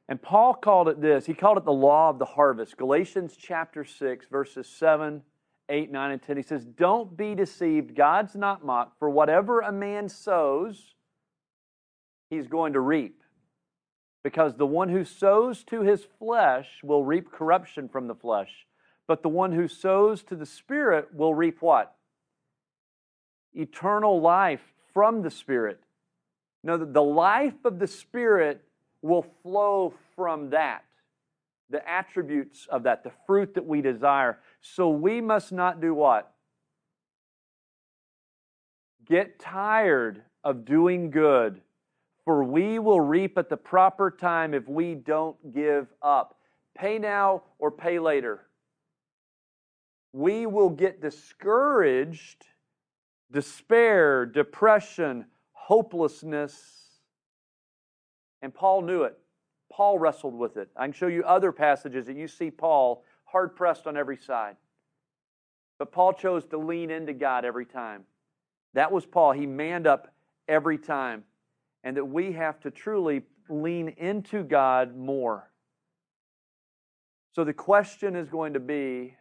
And 0.08 0.20
Paul 0.20 0.54
called 0.54 0.88
it 0.88 1.00
this. 1.00 1.26
He 1.26 1.34
called 1.34 1.56
it 1.56 1.64
the 1.64 1.72
law 1.72 2.10
of 2.10 2.18
the 2.18 2.24
harvest. 2.24 2.76
Galatians 2.76 3.36
chapter 3.38 3.84
6, 3.84 4.26
verses 4.28 4.68
7, 4.68 5.22
8, 5.68 5.90
9, 5.90 6.10
and 6.10 6.22
10. 6.22 6.36
He 6.36 6.42
says, 6.42 6.64
Don't 6.64 7.16
be 7.16 7.34
deceived. 7.34 7.94
God's 7.94 8.34
not 8.34 8.64
mocked. 8.64 8.98
For 8.98 9.08
whatever 9.08 9.60
a 9.60 9.72
man 9.72 10.08
sows, 10.08 10.94
he's 12.28 12.46
going 12.46 12.74
to 12.74 12.80
reap. 12.80 13.22
Because 14.22 14.56
the 14.56 14.66
one 14.66 14.90
who 14.90 15.04
sows 15.04 15.64
to 15.64 15.82
his 15.82 16.06
flesh 16.18 16.80
will 16.82 17.04
reap 17.04 17.30
corruption 17.30 17.88
from 17.88 18.06
the 18.06 18.14
flesh. 18.14 18.66
But 19.06 19.22
the 19.22 19.28
one 19.28 19.52
who 19.52 19.68
sows 19.68 20.22
to 20.24 20.36
the 20.36 20.46
Spirit 20.46 21.14
will 21.14 21.34
reap 21.34 21.60
what? 21.60 21.94
Eternal 23.54 24.20
life 24.20 24.72
from 24.92 25.22
the 25.22 25.30
Spirit. 25.30 25.80
No, 26.62 26.78
the 26.78 27.02
life 27.02 27.64
of 27.64 27.78
the 27.78 27.86
Spirit 27.86 28.64
will 29.04 29.26
flow 29.42 29.92
from 30.16 30.48
that, 30.48 30.82
the 31.68 31.86
attributes 31.86 32.66
of 32.70 32.84
that, 32.84 33.04
the 33.04 33.12
fruit 33.26 33.54
that 33.54 33.66
we 33.66 33.82
desire. 33.82 34.38
So 34.62 34.88
we 34.88 35.20
must 35.20 35.52
not 35.52 35.78
do 35.78 35.94
what? 35.94 36.32
Get 39.06 39.38
tired 39.38 40.22
of 40.42 40.64
doing 40.64 41.10
good, 41.10 41.60
for 42.24 42.44
we 42.44 42.78
will 42.78 43.00
reap 43.00 43.36
at 43.36 43.50
the 43.50 43.58
proper 43.58 44.10
time 44.10 44.54
if 44.54 44.66
we 44.66 44.94
don't 44.94 45.52
give 45.52 45.86
up. 46.00 46.38
Pay 46.74 46.98
now 46.98 47.42
or 47.58 47.70
pay 47.70 47.98
later. 47.98 48.46
We 50.14 50.46
will 50.46 50.70
get 50.70 51.02
discouraged, 51.02 52.46
despair, 53.30 54.24
depression, 54.24 55.26
hopelessness 55.52 56.83
and 58.44 58.54
Paul 58.54 58.82
knew 58.82 59.04
it. 59.04 59.18
Paul 59.72 59.98
wrestled 59.98 60.34
with 60.34 60.58
it. 60.58 60.68
I 60.76 60.84
can 60.84 60.92
show 60.92 61.06
you 61.06 61.24
other 61.24 61.50
passages 61.50 62.04
that 62.06 62.16
you 62.16 62.28
see 62.28 62.50
Paul 62.50 63.02
hard 63.24 63.56
pressed 63.56 63.86
on 63.86 63.96
every 63.96 64.18
side. 64.18 64.56
But 65.78 65.92
Paul 65.92 66.12
chose 66.12 66.44
to 66.48 66.58
lean 66.58 66.90
into 66.90 67.14
God 67.14 67.46
every 67.46 67.64
time. 67.64 68.04
That 68.74 68.92
was 68.92 69.06
Paul. 69.06 69.32
He 69.32 69.46
manned 69.46 69.86
up 69.86 70.12
every 70.46 70.76
time. 70.76 71.24
And 71.84 71.96
that 71.96 72.04
we 72.04 72.32
have 72.32 72.60
to 72.60 72.70
truly 72.70 73.22
lean 73.48 73.88
into 73.96 74.44
God 74.44 74.94
more. 74.94 75.50
So 77.32 77.44
the 77.44 77.54
question 77.54 78.14
is 78.14 78.28
going 78.28 78.52
to 78.52 78.60
be 78.60 79.16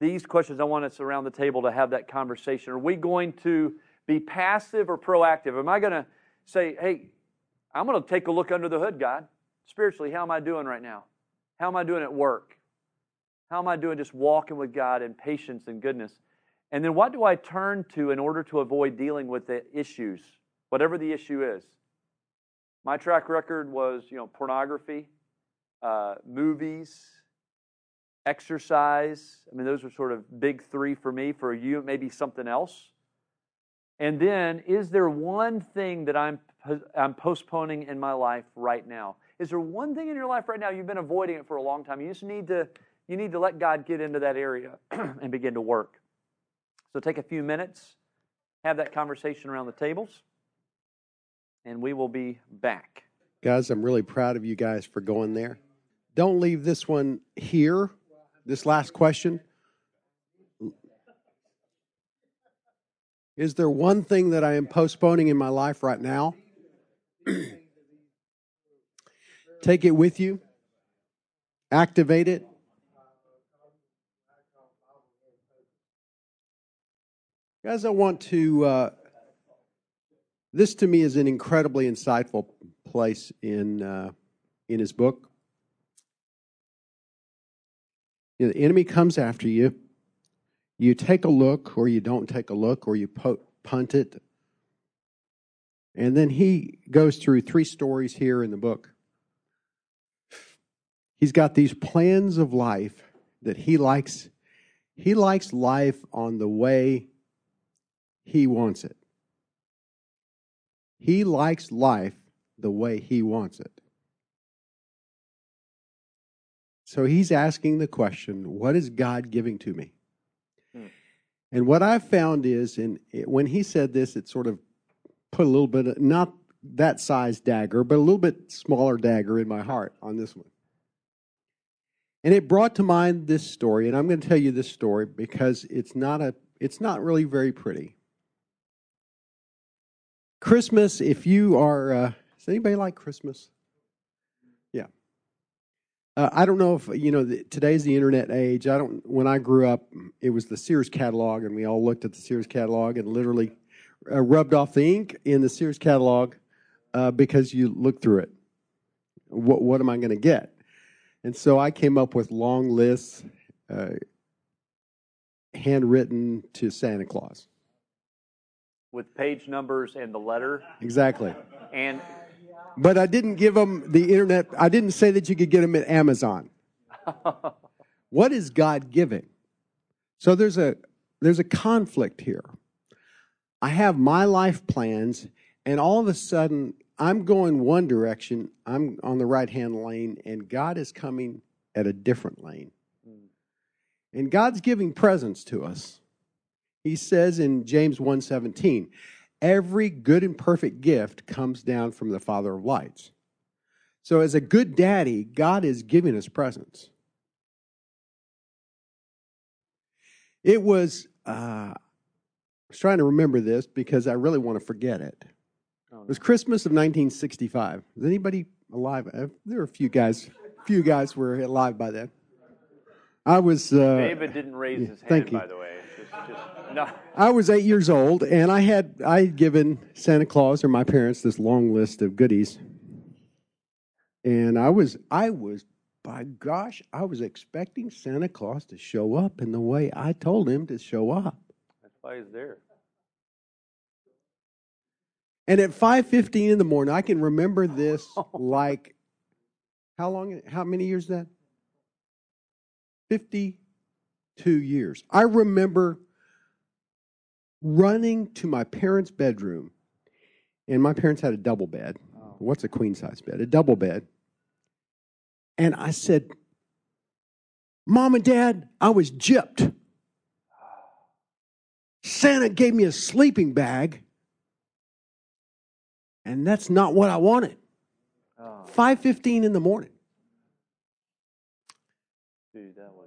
these 0.00 0.26
questions. 0.26 0.58
I 0.58 0.64
want 0.64 0.84
us 0.84 0.98
around 0.98 1.24
the 1.24 1.30
table 1.30 1.62
to 1.62 1.70
have 1.70 1.90
that 1.90 2.08
conversation. 2.08 2.72
Are 2.72 2.78
we 2.78 2.96
going 2.96 3.34
to 3.44 3.74
be 4.08 4.18
passive 4.18 4.90
or 4.90 4.98
proactive? 4.98 5.56
Am 5.56 5.68
I 5.68 5.78
going 5.78 5.92
to 5.92 6.06
say, 6.44 6.76
hey, 6.80 7.10
I'm 7.74 7.86
going 7.86 8.02
to 8.02 8.08
take 8.08 8.28
a 8.28 8.32
look 8.32 8.50
under 8.50 8.68
the 8.68 8.78
hood, 8.78 8.98
God. 8.98 9.26
Spiritually, 9.66 10.10
how 10.10 10.22
am 10.22 10.30
I 10.30 10.40
doing 10.40 10.66
right 10.66 10.82
now? 10.82 11.04
How 11.58 11.68
am 11.68 11.76
I 11.76 11.84
doing 11.84 12.02
at 12.02 12.12
work? 12.12 12.56
How 13.50 13.58
am 13.58 13.68
I 13.68 13.76
doing 13.76 13.98
just 13.98 14.14
walking 14.14 14.56
with 14.56 14.72
God 14.72 15.02
in 15.02 15.14
patience 15.14 15.68
and 15.68 15.80
goodness? 15.80 16.12
And 16.72 16.84
then 16.84 16.94
what 16.94 17.12
do 17.12 17.24
I 17.24 17.34
turn 17.34 17.84
to 17.94 18.10
in 18.10 18.18
order 18.18 18.42
to 18.44 18.60
avoid 18.60 18.96
dealing 18.96 19.26
with 19.26 19.46
the 19.46 19.62
issues, 19.72 20.20
whatever 20.68 20.98
the 20.98 21.12
issue 21.12 21.44
is? 21.44 21.64
My 22.84 22.96
track 22.96 23.28
record 23.28 23.70
was, 23.70 24.04
you 24.10 24.16
know, 24.16 24.26
pornography, 24.26 25.06
uh, 25.82 26.14
movies, 26.26 27.06
exercise. 28.24 29.38
I 29.52 29.56
mean, 29.56 29.66
those 29.66 29.82
were 29.82 29.90
sort 29.90 30.12
of 30.12 30.40
big 30.40 30.64
three 30.70 30.94
for 30.94 31.12
me. 31.12 31.32
For 31.32 31.52
you, 31.52 31.78
it 31.78 31.84
may 31.84 31.96
be 31.96 32.08
something 32.08 32.46
else. 32.46 32.89
And 34.00 34.18
then, 34.18 34.60
is 34.66 34.88
there 34.88 35.10
one 35.10 35.60
thing 35.60 36.06
that 36.06 36.16
I'm, 36.16 36.40
I'm 36.96 37.12
postponing 37.12 37.82
in 37.82 38.00
my 38.00 38.14
life 38.14 38.46
right 38.56 38.86
now? 38.88 39.16
Is 39.38 39.50
there 39.50 39.60
one 39.60 39.94
thing 39.94 40.08
in 40.08 40.16
your 40.16 40.26
life 40.26 40.48
right 40.48 40.58
now 40.58 40.70
you've 40.70 40.86
been 40.86 40.98
avoiding 40.98 41.36
it 41.36 41.46
for 41.46 41.58
a 41.58 41.62
long 41.62 41.84
time? 41.84 42.00
You 42.00 42.08
just 42.08 42.22
need 42.22 42.48
to, 42.48 42.66
you 43.08 43.18
need 43.18 43.30
to 43.32 43.38
let 43.38 43.58
God 43.58 43.86
get 43.86 44.00
into 44.00 44.18
that 44.18 44.38
area 44.38 44.78
and 44.90 45.30
begin 45.30 45.52
to 45.52 45.60
work. 45.60 46.00
So 46.94 46.98
take 46.98 47.18
a 47.18 47.22
few 47.22 47.42
minutes, 47.42 47.96
have 48.64 48.78
that 48.78 48.92
conversation 48.92 49.50
around 49.50 49.66
the 49.66 49.72
tables, 49.72 50.22
and 51.66 51.82
we 51.82 51.92
will 51.92 52.08
be 52.08 52.38
back. 52.50 53.04
Guys, 53.42 53.70
I'm 53.70 53.82
really 53.82 54.02
proud 54.02 54.34
of 54.34 54.46
you 54.46 54.56
guys 54.56 54.86
for 54.86 55.02
going 55.02 55.34
there. 55.34 55.58
Don't 56.14 56.40
leave 56.40 56.64
this 56.64 56.88
one 56.88 57.20
here, 57.36 57.90
this 58.46 58.64
last 58.64 58.94
question. 58.94 59.40
Is 63.40 63.54
there 63.54 63.70
one 63.70 64.04
thing 64.04 64.30
that 64.30 64.44
I 64.44 64.56
am 64.56 64.66
postponing 64.66 65.28
in 65.28 65.36
my 65.38 65.48
life 65.48 65.82
right 65.82 65.98
now? 65.98 66.34
Take 69.62 69.86
it 69.86 69.92
with 69.92 70.20
you, 70.20 70.42
activate 71.72 72.28
it. 72.28 72.46
Guys, 77.64 77.86
I 77.86 77.88
want 77.88 78.20
to. 78.20 78.66
Uh, 78.66 78.90
this 80.52 80.74
to 80.74 80.86
me 80.86 81.00
is 81.00 81.16
an 81.16 81.26
incredibly 81.26 81.90
insightful 81.90 82.44
place 82.84 83.32
in 83.40 83.82
uh, 83.82 84.10
in 84.68 84.80
his 84.80 84.92
book. 84.92 85.30
You 88.38 88.48
know, 88.48 88.52
the 88.52 88.58
enemy 88.58 88.84
comes 88.84 89.16
after 89.16 89.48
you 89.48 89.76
you 90.80 90.94
take 90.94 91.26
a 91.26 91.30
look 91.30 91.76
or 91.76 91.88
you 91.88 92.00
don't 92.00 92.26
take 92.26 92.48
a 92.48 92.54
look 92.54 92.88
or 92.88 92.96
you 92.96 93.06
punt 93.06 93.94
it. 93.94 94.22
And 95.94 96.16
then 96.16 96.30
he 96.30 96.78
goes 96.90 97.18
through 97.18 97.42
three 97.42 97.64
stories 97.64 98.14
here 98.14 98.42
in 98.42 98.50
the 98.50 98.56
book. 98.56 98.88
He's 101.18 101.32
got 101.32 101.54
these 101.54 101.74
plans 101.74 102.38
of 102.38 102.54
life 102.54 103.12
that 103.42 103.58
he 103.58 103.76
likes. 103.76 104.30
He 104.96 105.12
likes 105.12 105.52
life 105.52 105.98
on 106.14 106.38
the 106.38 106.48
way 106.48 107.08
he 108.24 108.46
wants 108.46 108.82
it. 108.82 108.96
He 110.98 111.24
likes 111.24 111.70
life 111.70 112.16
the 112.58 112.70
way 112.70 113.00
he 113.00 113.20
wants 113.20 113.60
it. 113.60 113.82
So 116.84 117.04
he's 117.04 117.30
asking 117.30 117.80
the 117.80 117.86
question 117.86 118.54
what 118.58 118.76
is 118.76 118.88
God 118.88 119.30
giving 119.30 119.58
to 119.58 119.74
me? 119.74 119.92
And 121.52 121.66
what 121.66 121.82
I've 121.82 122.08
found 122.08 122.46
is, 122.46 122.78
and 122.78 123.00
when 123.24 123.46
he 123.46 123.62
said 123.62 123.92
this, 123.92 124.16
it 124.16 124.28
sort 124.28 124.46
of 124.46 124.58
put 125.32 125.46
a 125.46 125.48
little 125.48 125.66
bit 125.66 125.86
of, 125.86 126.00
not 126.00 126.32
that 126.62 127.00
size 127.00 127.40
dagger, 127.40 127.82
but 127.82 127.96
a 127.96 127.98
little 127.98 128.18
bit 128.18 128.52
smaller 128.52 128.96
dagger 128.96 129.38
in 129.38 129.48
my 129.48 129.62
heart 129.62 129.94
on 130.02 130.16
this 130.16 130.36
one. 130.36 130.46
And 132.22 132.34
it 132.34 132.46
brought 132.46 132.74
to 132.76 132.82
mind 132.82 133.26
this 133.26 133.50
story, 133.50 133.88
and 133.88 133.96
I'm 133.96 134.06
going 134.06 134.20
to 134.20 134.28
tell 134.28 134.36
you 134.36 134.52
this 134.52 134.70
story 134.70 135.06
because 135.06 135.64
it's 135.70 135.96
not 135.96 136.20
a 136.20 136.34
it's 136.60 136.78
not 136.78 137.02
really 137.02 137.24
very 137.24 137.52
pretty. 137.52 137.96
Christmas, 140.40 141.00
if 141.00 141.26
you 141.26 141.58
are, 141.58 141.92
uh, 141.92 142.12
does 142.38 142.48
anybody 142.48 142.76
like 142.76 142.94
Christmas? 142.94 143.48
Uh, 146.20 146.28
I 146.34 146.44
don't 146.44 146.58
know 146.58 146.74
if 146.74 146.86
you 146.88 147.10
know 147.10 147.24
the, 147.24 147.44
today's 147.44 147.82
the 147.82 147.96
internet 147.96 148.30
age. 148.30 148.66
I 148.66 148.76
don't. 148.76 149.00
When 149.06 149.26
I 149.26 149.38
grew 149.38 149.66
up, 149.66 149.90
it 150.20 150.28
was 150.28 150.44
the 150.44 150.56
Sears 150.56 150.90
catalog, 150.90 151.44
and 151.44 151.54
we 151.54 151.64
all 151.64 151.82
looked 151.82 152.04
at 152.04 152.12
the 152.12 152.20
Sears 152.20 152.46
catalog 152.46 152.98
and 152.98 153.08
literally 153.08 153.52
uh, 154.12 154.20
rubbed 154.20 154.52
off 154.52 154.74
the 154.74 154.84
ink 154.96 155.16
in 155.24 155.40
the 155.40 155.48
Sears 155.48 155.78
catalog 155.78 156.34
uh, 156.92 157.10
because 157.10 157.54
you 157.54 157.72
look 157.74 158.02
through 158.02 158.18
it. 158.18 158.30
What 159.28 159.62
what 159.62 159.80
am 159.80 159.88
I 159.88 159.96
going 159.96 160.10
to 160.10 160.16
get? 160.16 160.52
And 161.24 161.34
so 161.34 161.58
I 161.58 161.70
came 161.70 161.96
up 161.96 162.14
with 162.14 162.30
long 162.30 162.68
lists, 162.68 163.24
uh, 163.70 163.92
handwritten 165.54 166.44
to 166.52 166.68
Santa 166.68 167.06
Claus, 167.06 167.48
with 168.92 169.14
page 169.14 169.48
numbers 169.48 169.96
and 169.96 170.12
the 170.12 170.20
letter. 170.20 170.64
Exactly. 170.82 171.34
And 171.72 172.02
but 172.76 172.98
I 172.98 173.06
didn't 173.06 173.36
give 173.36 173.54
them 173.54 173.90
the 173.90 174.12
internet. 174.12 174.46
I 174.58 174.68
didn't 174.68 174.92
say 174.92 175.10
that 175.12 175.28
you 175.28 175.36
could 175.36 175.50
get 175.50 175.60
them 175.60 175.74
at 175.76 175.88
Amazon. 175.88 176.50
what 178.10 178.32
is 178.32 178.50
God 178.50 178.90
giving? 178.90 179.26
So 180.18 180.34
there's 180.34 180.58
a 180.58 180.76
there's 181.20 181.38
a 181.38 181.44
conflict 181.44 182.20
here. 182.20 182.44
I 183.62 183.68
have 183.68 183.98
my 183.98 184.24
life 184.24 184.66
plans, 184.66 185.26
and 185.66 185.78
all 185.78 186.00
of 186.00 186.08
a 186.08 186.14
sudden 186.14 186.74
I'm 186.98 187.24
going 187.24 187.60
one 187.60 187.88
direction. 187.88 188.50
I'm 188.66 188.98
on 189.02 189.18
the 189.18 189.26
right 189.26 189.48
hand 189.48 189.82
lane, 189.82 190.18
and 190.26 190.48
God 190.48 190.76
is 190.76 190.92
coming 190.92 191.40
at 191.74 191.86
a 191.86 191.92
different 191.92 192.44
lane. 192.44 192.70
Hmm. 193.06 193.26
And 194.12 194.30
God's 194.30 194.60
giving 194.60 194.92
presents 194.92 195.44
to 195.44 195.64
us. 195.64 196.00
He 196.84 196.96
says 196.96 197.38
in 197.38 197.64
James 197.64 197.98
1:17, 197.98 198.88
Every 199.42 199.88
good 199.88 200.22
and 200.22 200.36
perfect 200.36 200.80
gift 200.80 201.26
comes 201.26 201.62
down 201.62 201.92
from 201.92 202.10
the 202.10 202.20
Father 202.20 202.54
of 202.54 202.64
lights. 202.64 203.10
So, 204.02 204.20
as 204.20 204.34
a 204.34 204.40
good 204.40 204.76
daddy, 204.76 205.24
God 205.24 205.64
is 205.64 205.82
giving 205.82 206.16
us 206.16 206.28
presents. 206.28 206.90
It 210.42 210.62
was, 210.62 211.06
uh, 211.26 211.30
I 211.30 211.76
was 212.68 212.78
trying 212.78 212.98
to 212.98 213.04
remember 213.04 213.40
this 213.40 213.66
because 213.66 214.06
I 214.06 214.12
really 214.14 214.38
want 214.38 214.58
to 214.58 214.64
forget 214.64 215.00
it. 215.00 215.24
Oh, 215.92 215.96
no. 215.96 216.02
It 216.02 216.08
was 216.08 216.18
Christmas 216.18 216.64
of 216.64 216.72
1965. 216.72 217.82
Is 217.96 218.04
anybody 218.04 218.46
alive? 218.72 219.06
Uh, 219.08 219.26
there 219.44 219.60
are 219.60 219.64
a 219.64 219.68
few 219.68 219.88
guys, 219.88 220.30
few 220.66 220.82
guys 220.82 221.16
were 221.16 221.40
alive 221.40 221.76
by 221.76 221.90
then. 221.90 222.10
I 223.26 223.38
was. 223.38 223.72
Uh, 223.72 223.98
David 223.98 224.32
didn't 224.32 224.56
raise 224.56 224.88
his 224.88 225.02
hand, 225.02 225.30
by 225.30 225.46
the 225.46 225.56
way. 225.56 225.76
Just, 225.96 226.10
just 226.10 226.40
no. 226.74 226.88
I 227.16 227.30
was 227.30 227.50
eight 227.50 227.64
years 227.64 227.90
old, 227.90 228.22
and 228.22 228.50
I 228.50 228.60
had 228.60 228.94
I 229.04 229.20
had 229.20 229.36
given 229.36 229.78
Santa 229.94 230.26
Claus 230.26 230.64
or 230.64 230.68
my 230.68 230.84
parents 230.84 231.22
this 231.22 231.38
long 231.38 231.72
list 231.74 232.02
of 232.02 232.16
goodies, 232.16 232.58
and 234.24 234.58
I 234.58 234.70
was 234.70 234.96
I 235.10 235.30
was 235.30 235.64
by 236.02 236.24
gosh 236.24 236.82
I 236.92 237.04
was 237.04 237.20
expecting 237.20 237.90
Santa 237.90 238.28
Claus 238.28 238.64
to 238.66 238.78
show 238.78 239.14
up 239.14 239.40
in 239.40 239.52
the 239.52 239.60
way 239.60 239.90
I 239.94 240.12
told 240.12 240.48
him 240.48 240.66
to 240.68 240.78
show 240.78 241.10
up. 241.10 241.36
That's 241.82 241.94
why 242.00 242.16
he's 242.16 242.30
there. 242.32 242.58
And 245.46 245.60
at 245.60 245.74
five 245.74 246.06
fifteen 246.06 246.50
in 246.50 246.58
the 246.58 246.64
morning, 246.64 246.94
I 246.94 247.02
can 247.02 247.20
remember 247.20 247.66
this 247.66 248.06
oh 248.16 248.28
like 248.34 248.94
how 250.00 250.08
long? 250.08 250.40
How 250.46 250.64
many 250.64 250.86
years 250.86 251.08
that? 251.08 251.26
Fifty 253.10 253.58
two 254.38 254.58
years. 254.58 255.04
I 255.10 255.22
remember 255.22 256.00
running 257.62 258.32
to 258.34 258.46
my 258.46 258.64
parents' 258.64 259.10
bedroom, 259.10 259.70
and 260.68 260.82
my 260.82 260.92
parents 260.92 261.20
had 261.20 261.32
a 261.32 261.36
double 261.36 261.66
bed. 261.66 261.98
Oh. 262.16 262.36
What's 262.38 262.64
a 262.64 262.68
queen 262.68 262.94
size 262.94 263.20
bed? 263.20 263.40
A 263.40 263.46
double 263.46 263.76
bed. 263.76 264.06
And 265.58 265.74
I 265.74 265.90
said, 265.90 266.30
Mom 267.86 268.14
and 268.14 268.24
Dad, 268.24 268.68
I 268.80 268.90
was 268.90 269.10
gypped. 269.10 269.74
Santa 272.02 272.48
gave 272.48 272.74
me 272.74 272.84
a 272.84 272.92
sleeping 272.92 273.52
bag, 273.52 274.02
and 276.24 276.46
that's 276.46 276.70
not 276.70 276.94
what 276.94 277.10
I 277.10 277.18
wanted. 277.18 277.56
Oh. 278.38 278.64
5.15 278.74 279.44
in 279.44 279.52
the 279.52 279.60
morning. 279.60 279.90
Dude, 282.54 282.74
that 282.76 282.92
was 282.94 282.99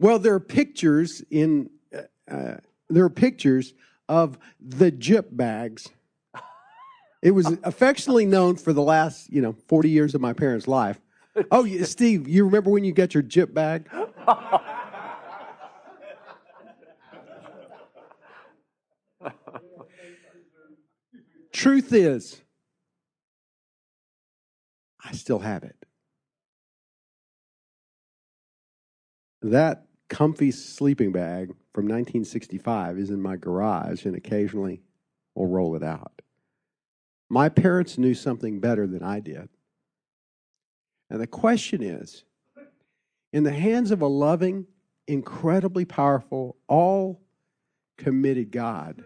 well, 0.00 0.18
there 0.18 0.34
are 0.34 0.40
pictures 0.40 1.22
in 1.30 1.70
uh, 1.94 2.00
uh, 2.28 2.56
there 2.88 3.04
are 3.04 3.10
pictures 3.10 3.74
of 4.08 4.38
the 4.58 4.90
jip 4.90 5.28
bags. 5.30 5.88
It 7.22 7.32
was 7.32 7.58
affectionately 7.64 8.24
known 8.24 8.56
for 8.56 8.72
the 8.72 8.80
last, 8.80 9.30
you 9.30 9.42
know, 9.42 9.52
40 9.68 9.90
years 9.90 10.14
of 10.14 10.22
my 10.22 10.32
parents' 10.32 10.66
life. 10.66 10.98
Oh, 11.50 11.66
Steve, 11.84 12.26
you 12.26 12.46
remember 12.46 12.70
when 12.70 12.82
you 12.82 12.92
got 12.92 13.12
your 13.12 13.22
jip 13.22 13.52
bag? 13.52 13.88
Truth 21.52 21.92
is, 21.92 22.40
I 25.04 25.12
still 25.12 25.40
have 25.40 25.62
it. 25.62 25.76
That 29.42 29.84
comfy 30.10 30.50
sleeping 30.50 31.12
bag 31.12 31.48
from 31.72 31.86
1965 31.86 32.98
is 32.98 33.08
in 33.08 33.22
my 33.22 33.36
garage 33.36 34.04
and 34.04 34.16
occasionally 34.16 34.82
will 35.34 35.46
roll 35.46 35.76
it 35.76 35.82
out. 35.82 36.20
My 37.30 37.48
parents 37.48 37.96
knew 37.96 38.12
something 38.12 38.60
better 38.60 38.86
than 38.86 39.02
I 39.02 39.20
did. 39.20 39.48
And 41.08 41.20
the 41.20 41.26
question 41.26 41.82
is 41.82 42.24
in 43.32 43.44
the 43.44 43.52
hands 43.52 43.92
of 43.92 44.02
a 44.02 44.06
loving, 44.06 44.66
incredibly 45.06 45.84
powerful, 45.84 46.56
all 46.68 47.22
committed 47.96 48.50
God, 48.50 49.04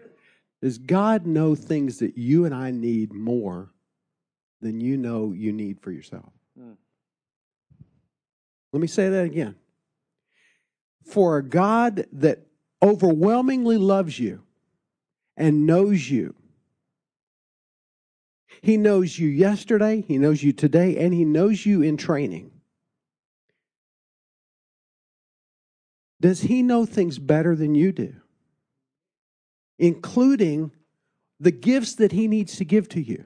does 0.61 0.79
God 0.79 1.27
know 1.27 1.53
things 1.53 1.99
that 1.99 2.17
you 2.17 2.45
and 2.45 2.55
I 2.55 2.71
need 2.71 3.13
more 3.13 3.69
than 4.61 4.81
you 4.81 4.97
know 4.97 5.31
you 5.31 5.51
need 5.53 5.79
for 5.79 5.91
yourself? 5.91 6.31
Mm. 6.59 6.77
Let 8.73 8.81
me 8.81 8.87
say 8.87 9.09
that 9.09 9.25
again. 9.25 9.55
For 11.05 11.37
a 11.37 11.43
God 11.43 12.07
that 12.11 12.39
overwhelmingly 12.81 13.77
loves 13.77 14.19
you 14.19 14.43
and 15.37 15.65
knows 15.65 16.09
you, 16.09 16.35
He 18.61 18.77
knows 18.77 19.17
you 19.17 19.29
yesterday, 19.29 20.01
He 20.01 20.17
knows 20.17 20.43
you 20.43 20.51
today, 20.51 20.97
and 20.97 21.13
He 21.13 21.25
knows 21.25 21.65
you 21.65 21.81
in 21.81 21.97
training. 21.97 22.51
Does 26.19 26.41
He 26.41 26.63
know 26.63 26.85
things 26.85 27.19
better 27.19 27.55
than 27.55 27.75
you 27.75 27.91
do? 27.91 28.15
including 29.77 30.71
the 31.39 31.51
gifts 31.51 31.95
that 31.95 32.11
He 32.11 32.27
needs 32.27 32.57
to 32.57 32.65
give 32.65 32.87
to 32.89 33.01
you. 33.01 33.25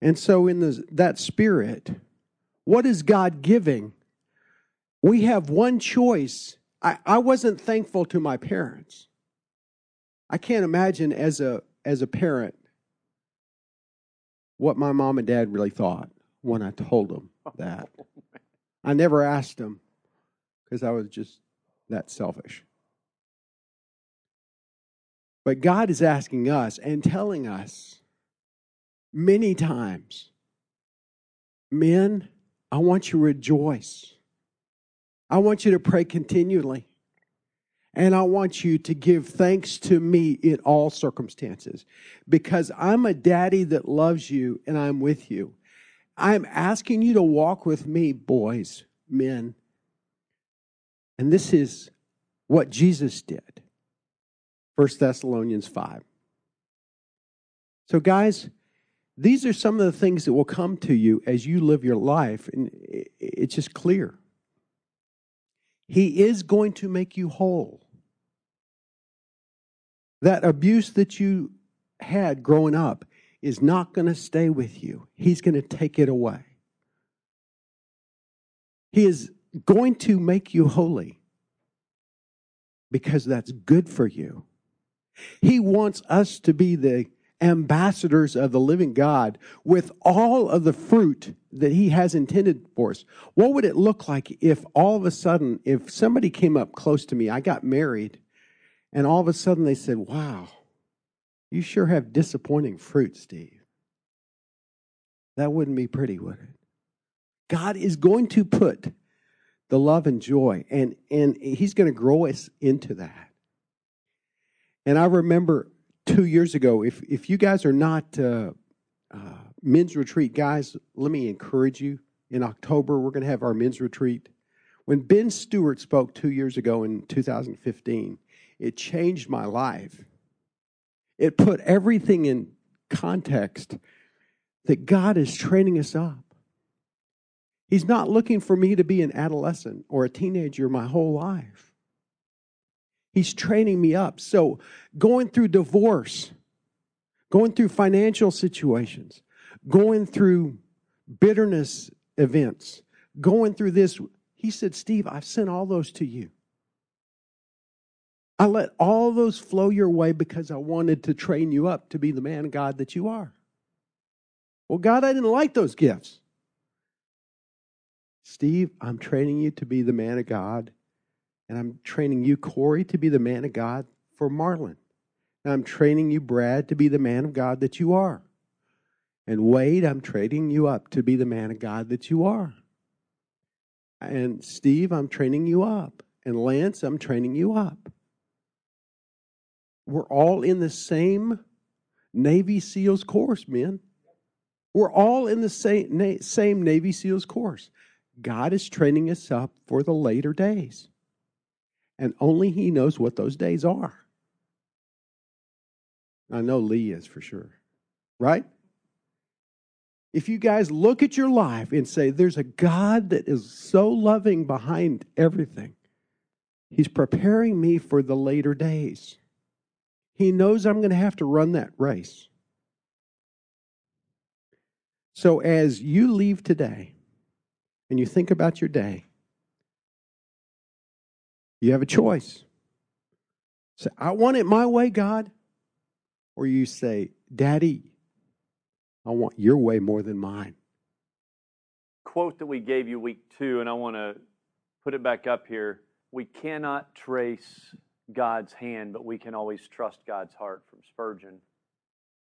And 0.00 0.18
so, 0.18 0.46
in 0.48 0.60
the, 0.60 0.84
that 0.90 1.18
spirit, 1.18 1.90
what 2.64 2.86
is 2.86 3.02
God 3.02 3.42
giving? 3.42 3.92
We 5.02 5.22
have 5.22 5.50
one 5.50 5.80
choice. 5.80 6.56
I, 6.80 6.98
I 7.04 7.18
wasn't 7.18 7.60
thankful 7.60 8.04
to 8.06 8.20
my 8.20 8.36
parents. 8.36 9.08
I 10.30 10.38
can't 10.38 10.64
imagine 10.64 11.12
as 11.12 11.40
a 11.40 11.62
as 11.84 12.00
a 12.00 12.06
parent 12.06 12.54
what 14.56 14.76
my 14.76 14.92
mom 14.92 15.18
and 15.18 15.26
dad 15.26 15.52
really 15.52 15.70
thought 15.70 16.08
when 16.40 16.62
I 16.62 16.70
told 16.70 17.08
them 17.08 17.30
that. 17.56 17.88
I 18.84 18.94
never 18.94 19.22
asked 19.22 19.58
them 19.58 19.80
because 20.64 20.82
I 20.82 20.90
was 20.90 21.08
just 21.08 21.40
that 21.88 22.10
selfish. 22.10 22.64
But 25.44 25.60
God 25.60 25.90
is 25.90 26.00
asking 26.00 26.48
us 26.48 26.78
and 26.78 27.02
telling 27.02 27.46
us 27.46 28.00
many 29.12 29.54
times 29.54 30.30
men, 31.70 32.28
I 32.70 32.78
want 32.78 33.08
you 33.08 33.18
to 33.18 33.24
rejoice. 33.24 34.14
I 35.32 35.38
want 35.38 35.64
you 35.64 35.70
to 35.70 35.80
pray 35.80 36.04
continually. 36.04 36.86
And 37.94 38.14
I 38.14 38.22
want 38.22 38.64
you 38.64 38.76
to 38.78 38.94
give 38.94 39.26
thanks 39.26 39.78
to 39.78 39.98
me 39.98 40.32
in 40.32 40.56
all 40.60 40.90
circumstances 40.90 41.86
because 42.28 42.70
I'm 42.76 43.06
a 43.06 43.14
daddy 43.14 43.64
that 43.64 43.88
loves 43.88 44.30
you 44.30 44.60
and 44.66 44.78
I'm 44.78 45.00
with 45.00 45.30
you. 45.30 45.54
I'm 46.18 46.46
asking 46.50 47.00
you 47.00 47.14
to 47.14 47.22
walk 47.22 47.64
with 47.64 47.86
me, 47.86 48.12
boys, 48.12 48.84
men. 49.08 49.54
And 51.18 51.32
this 51.32 51.54
is 51.54 51.90
what 52.46 52.68
Jesus 52.68 53.22
did. 53.22 53.62
1 54.76 54.88
Thessalonians 55.00 55.66
5. 55.66 56.02
So, 57.86 58.00
guys, 58.00 58.50
these 59.16 59.46
are 59.46 59.54
some 59.54 59.80
of 59.80 59.86
the 59.86 59.98
things 59.98 60.26
that 60.26 60.34
will 60.34 60.44
come 60.44 60.76
to 60.78 60.94
you 60.94 61.22
as 61.26 61.46
you 61.46 61.60
live 61.60 61.84
your 61.84 61.96
life, 61.96 62.48
and 62.52 62.70
it's 63.18 63.54
just 63.54 63.72
clear. 63.72 64.18
He 65.88 66.22
is 66.22 66.42
going 66.42 66.72
to 66.74 66.88
make 66.88 67.16
you 67.16 67.28
whole. 67.28 67.82
That 70.20 70.44
abuse 70.44 70.92
that 70.92 71.18
you 71.18 71.52
had 72.00 72.42
growing 72.42 72.74
up 72.74 73.04
is 73.40 73.60
not 73.60 73.92
going 73.92 74.06
to 74.06 74.14
stay 74.14 74.48
with 74.48 74.82
you, 74.82 75.08
He's 75.16 75.40
going 75.40 75.54
to 75.54 75.62
take 75.62 75.98
it 75.98 76.08
away. 76.08 76.44
He 78.92 79.06
is 79.06 79.32
going 79.66 79.96
to 79.96 80.20
make 80.20 80.54
you 80.54 80.68
holy 80.68 81.20
because 82.90 83.24
that's 83.24 83.50
good 83.50 83.88
for 83.88 84.06
you. 84.06 84.44
He 85.40 85.58
wants 85.58 86.02
us 86.08 86.38
to 86.40 86.54
be 86.54 86.76
the 86.76 87.06
ambassadors 87.42 88.36
of 88.36 88.52
the 88.52 88.60
living 88.60 88.94
God 88.94 89.38
with 89.64 89.90
all 90.00 90.48
of 90.48 90.64
the 90.64 90.72
fruit 90.72 91.34
that 91.52 91.72
He 91.72 91.90
has 91.90 92.14
intended 92.14 92.66
for 92.74 92.92
us. 92.92 93.04
What 93.34 93.52
would 93.52 93.64
it 93.64 93.76
look 93.76 94.08
like 94.08 94.38
if 94.40 94.64
all 94.74 94.96
of 94.96 95.04
a 95.04 95.10
sudden, 95.10 95.60
if 95.64 95.90
somebody 95.90 96.30
came 96.30 96.56
up 96.56 96.72
close 96.72 97.04
to 97.06 97.14
me, 97.14 97.28
I 97.28 97.40
got 97.40 97.64
married, 97.64 98.20
and 98.92 99.06
all 99.06 99.20
of 99.20 99.28
a 99.28 99.32
sudden 99.32 99.64
they 99.64 99.74
said, 99.74 99.98
Wow, 99.98 100.48
you 101.50 101.60
sure 101.60 101.86
have 101.86 102.12
disappointing 102.12 102.78
fruit, 102.78 103.16
Steve. 103.16 103.60
That 105.36 105.52
wouldn't 105.52 105.76
be 105.76 105.88
pretty, 105.88 106.18
would 106.18 106.38
it? 106.38 106.48
God 107.48 107.76
is 107.76 107.96
going 107.96 108.28
to 108.28 108.44
put 108.44 108.92
the 109.68 109.78
love 109.78 110.06
and 110.06 110.22
joy, 110.22 110.64
and, 110.70 110.94
and 111.10 111.36
He's 111.36 111.74
going 111.74 111.92
to 111.92 111.98
grow 111.98 112.26
us 112.26 112.48
into 112.60 112.94
that. 112.94 113.30
And 114.84 114.98
I 114.98 115.06
remember 115.06 115.71
two 116.06 116.24
years 116.24 116.54
ago, 116.54 116.82
if, 116.82 117.02
if 117.02 117.30
you 117.30 117.36
guys 117.36 117.64
are 117.64 117.72
not 117.72 118.18
uh, 118.18 118.52
uh, 119.12 119.18
men's 119.62 119.96
retreat 119.96 120.34
guys, 120.34 120.76
let 120.94 121.10
me 121.10 121.28
encourage 121.28 121.80
you. 121.80 121.98
In 122.30 122.42
October, 122.42 122.98
we're 122.98 123.10
going 123.10 123.24
to 123.24 123.30
have 123.30 123.42
our 123.42 123.52
men's 123.52 123.80
retreat. 123.80 124.30
When 124.86 125.00
Ben 125.00 125.30
Stewart 125.30 125.80
spoke 125.80 126.14
two 126.14 126.30
years 126.30 126.56
ago 126.56 126.82
in 126.82 127.02
2015, 127.06 128.18
it 128.58 128.76
changed 128.76 129.28
my 129.28 129.44
life. 129.44 130.04
It 131.18 131.36
put 131.36 131.60
everything 131.60 132.24
in 132.24 132.52
context 132.88 133.76
that 134.64 134.86
God 134.86 135.16
is 135.16 135.34
training 135.34 135.78
us 135.78 135.94
up. 135.94 136.24
He's 137.68 137.84
not 137.84 138.10
looking 138.10 138.40
for 138.40 138.56
me 138.56 138.74
to 138.76 138.84
be 138.84 139.02
an 139.02 139.14
adolescent 139.14 139.86
or 139.88 140.04
a 140.04 140.10
teenager 140.10 140.68
my 140.68 140.86
whole 140.86 141.14
life. 141.14 141.71
He's 143.12 143.34
training 143.34 143.80
me 143.80 143.94
up. 143.94 144.20
So, 144.20 144.58
going 144.96 145.28
through 145.28 145.48
divorce, 145.48 146.32
going 147.30 147.52
through 147.52 147.68
financial 147.68 148.30
situations, 148.30 149.22
going 149.68 150.06
through 150.06 150.58
bitterness 151.20 151.90
events, 152.16 152.82
going 153.20 153.54
through 153.54 153.72
this, 153.72 154.00
he 154.34 154.50
said, 154.50 154.74
Steve, 154.74 155.06
I've 155.06 155.24
sent 155.24 155.48
all 155.48 155.66
those 155.66 155.92
to 155.92 156.06
you. 156.06 156.30
I 158.38 158.46
let 158.46 158.70
all 158.78 159.12
those 159.12 159.38
flow 159.38 159.68
your 159.68 159.90
way 159.90 160.12
because 160.12 160.50
I 160.50 160.56
wanted 160.56 161.04
to 161.04 161.14
train 161.14 161.52
you 161.52 161.68
up 161.68 161.90
to 161.90 161.98
be 161.98 162.10
the 162.10 162.20
man 162.20 162.46
of 162.46 162.50
God 162.50 162.78
that 162.78 162.96
you 162.96 163.08
are. 163.08 163.32
Well, 164.68 164.78
God, 164.78 165.04
I 165.04 165.12
didn't 165.12 165.30
like 165.30 165.54
those 165.54 165.74
gifts. 165.74 166.18
Steve, 168.24 168.70
I'm 168.80 168.98
training 168.98 169.38
you 169.38 169.50
to 169.52 169.66
be 169.66 169.82
the 169.82 169.92
man 169.92 170.18
of 170.18 170.26
God 170.26 170.72
and 171.48 171.58
I'm 171.58 171.78
training 171.84 172.24
you, 172.24 172.36
Corey, 172.36 172.84
to 172.84 172.98
be 172.98 173.08
the 173.08 173.18
man 173.18 173.44
of 173.44 173.52
God 173.52 173.86
for 174.16 174.30
Marlin. 174.30 174.76
And 175.44 175.52
I'm 175.52 175.62
training 175.62 176.10
you, 176.10 176.20
Brad, 176.20 176.68
to 176.68 176.76
be 176.76 176.88
the 176.88 176.98
man 176.98 177.24
of 177.24 177.32
God 177.32 177.60
that 177.60 177.80
you 177.80 177.92
are. 177.92 178.22
And 179.26 179.44
Wade, 179.44 179.84
I'm 179.84 180.00
training 180.00 180.50
you 180.50 180.66
up 180.66 180.88
to 180.90 181.02
be 181.02 181.16
the 181.16 181.26
man 181.26 181.50
of 181.50 181.58
God 181.58 181.88
that 181.90 182.10
you 182.10 182.24
are. 182.24 182.54
And 184.00 184.44
Steve, 184.44 184.92
I'm 184.92 185.08
training 185.08 185.46
you 185.46 185.62
up. 185.62 186.02
And 186.24 186.38
Lance, 186.38 186.82
I'm 186.82 186.98
training 186.98 187.34
you 187.34 187.54
up. 187.54 187.90
We're 189.86 190.06
all 190.06 190.42
in 190.42 190.60
the 190.60 190.70
same 190.70 191.40
Navy 192.14 192.60
SEALs 192.60 193.04
course, 193.04 193.46
men. 193.48 193.80
We're 194.74 194.92
all 194.92 195.26
in 195.26 195.40
the 195.40 195.48
same, 195.48 196.20
same 196.20 196.62
Navy 196.62 196.92
SEALs 196.92 197.24
course. 197.24 197.70
God 198.20 198.52
is 198.52 198.68
training 198.68 199.10
us 199.10 199.30
up 199.30 199.50
for 199.66 199.82
the 199.82 199.94
later 199.94 200.32
days. 200.32 200.88
And 201.98 202.14
only 202.20 202.50
He 202.50 202.70
knows 202.70 202.98
what 202.98 203.16
those 203.16 203.36
days 203.36 203.64
are. 203.64 203.94
I 206.30 206.40
know 206.40 206.58
Lee 206.58 206.92
is 206.92 207.06
for 207.06 207.20
sure. 207.20 207.50
Right? 208.18 208.44
If 210.12 210.28
you 210.28 210.38
guys 210.38 210.70
look 210.70 211.02
at 211.02 211.16
your 211.16 211.30
life 211.30 211.72
and 211.72 211.88
say, 211.88 212.10
there's 212.10 212.36
a 212.36 212.42
God 212.42 213.10
that 213.10 213.28
is 213.28 213.50
so 213.50 213.88
loving 213.88 214.44
behind 214.44 215.04
everything, 215.16 215.74
He's 216.70 216.88
preparing 216.88 217.60
me 217.60 217.78
for 217.78 218.02
the 218.02 218.16
later 218.16 218.54
days. 218.54 219.16
He 220.14 220.32
knows 220.32 220.64
I'm 220.64 220.78
going 220.80 220.90
to 220.90 220.96
have 220.96 221.16
to 221.16 221.24
run 221.24 221.52
that 221.52 221.70
race. 221.76 222.28
So 225.14 225.40
as 225.40 225.80
you 225.80 226.12
leave 226.12 226.42
today 226.42 226.94
and 227.90 228.00
you 228.00 228.06
think 228.06 228.30
about 228.30 228.60
your 228.60 228.68
day, 228.68 229.04
you 231.62 231.70
have 231.70 231.80
a 231.80 231.86
choice. 231.86 232.42
Say, 233.76 233.88
I 233.96 234.10
want 234.10 234.36
it 234.36 234.44
my 234.44 234.66
way, 234.66 234.90
God. 234.90 235.30
Or 236.34 236.44
you 236.44 236.66
say, 236.66 237.12
Daddy, 237.32 237.84
I 239.06 239.10
want 239.10 239.38
your 239.38 239.56
way 239.56 239.78
more 239.78 240.02
than 240.02 240.18
mine. 240.18 240.56
Quote 242.04 242.40
that 242.40 242.46
we 242.46 242.58
gave 242.58 242.88
you 242.88 242.98
week 242.98 243.20
two, 243.38 243.60
and 243.60 243.68
I 243.68 243.74
want 243.74 243.94
to 243.94 244.16
put 244.82 244.94
it 244.94 245.04
back 245.04 245.28
up 245.28 245.46
here. 245.46 245.82
We 246.10 246.24
cannot 246.24 246.96
trace 246.96 247.76
God's 248.12 248.52
hand, 248.52 248.92
but 248.92 249.04
we 249.04 249.16
can 249.16 249.36
always 249.36 249.68
trust 249.68 250.00
God's 250.04 250.34
heart 250.34 250.64
from 250.68 250.80
Spurgeon. 250.88 251.38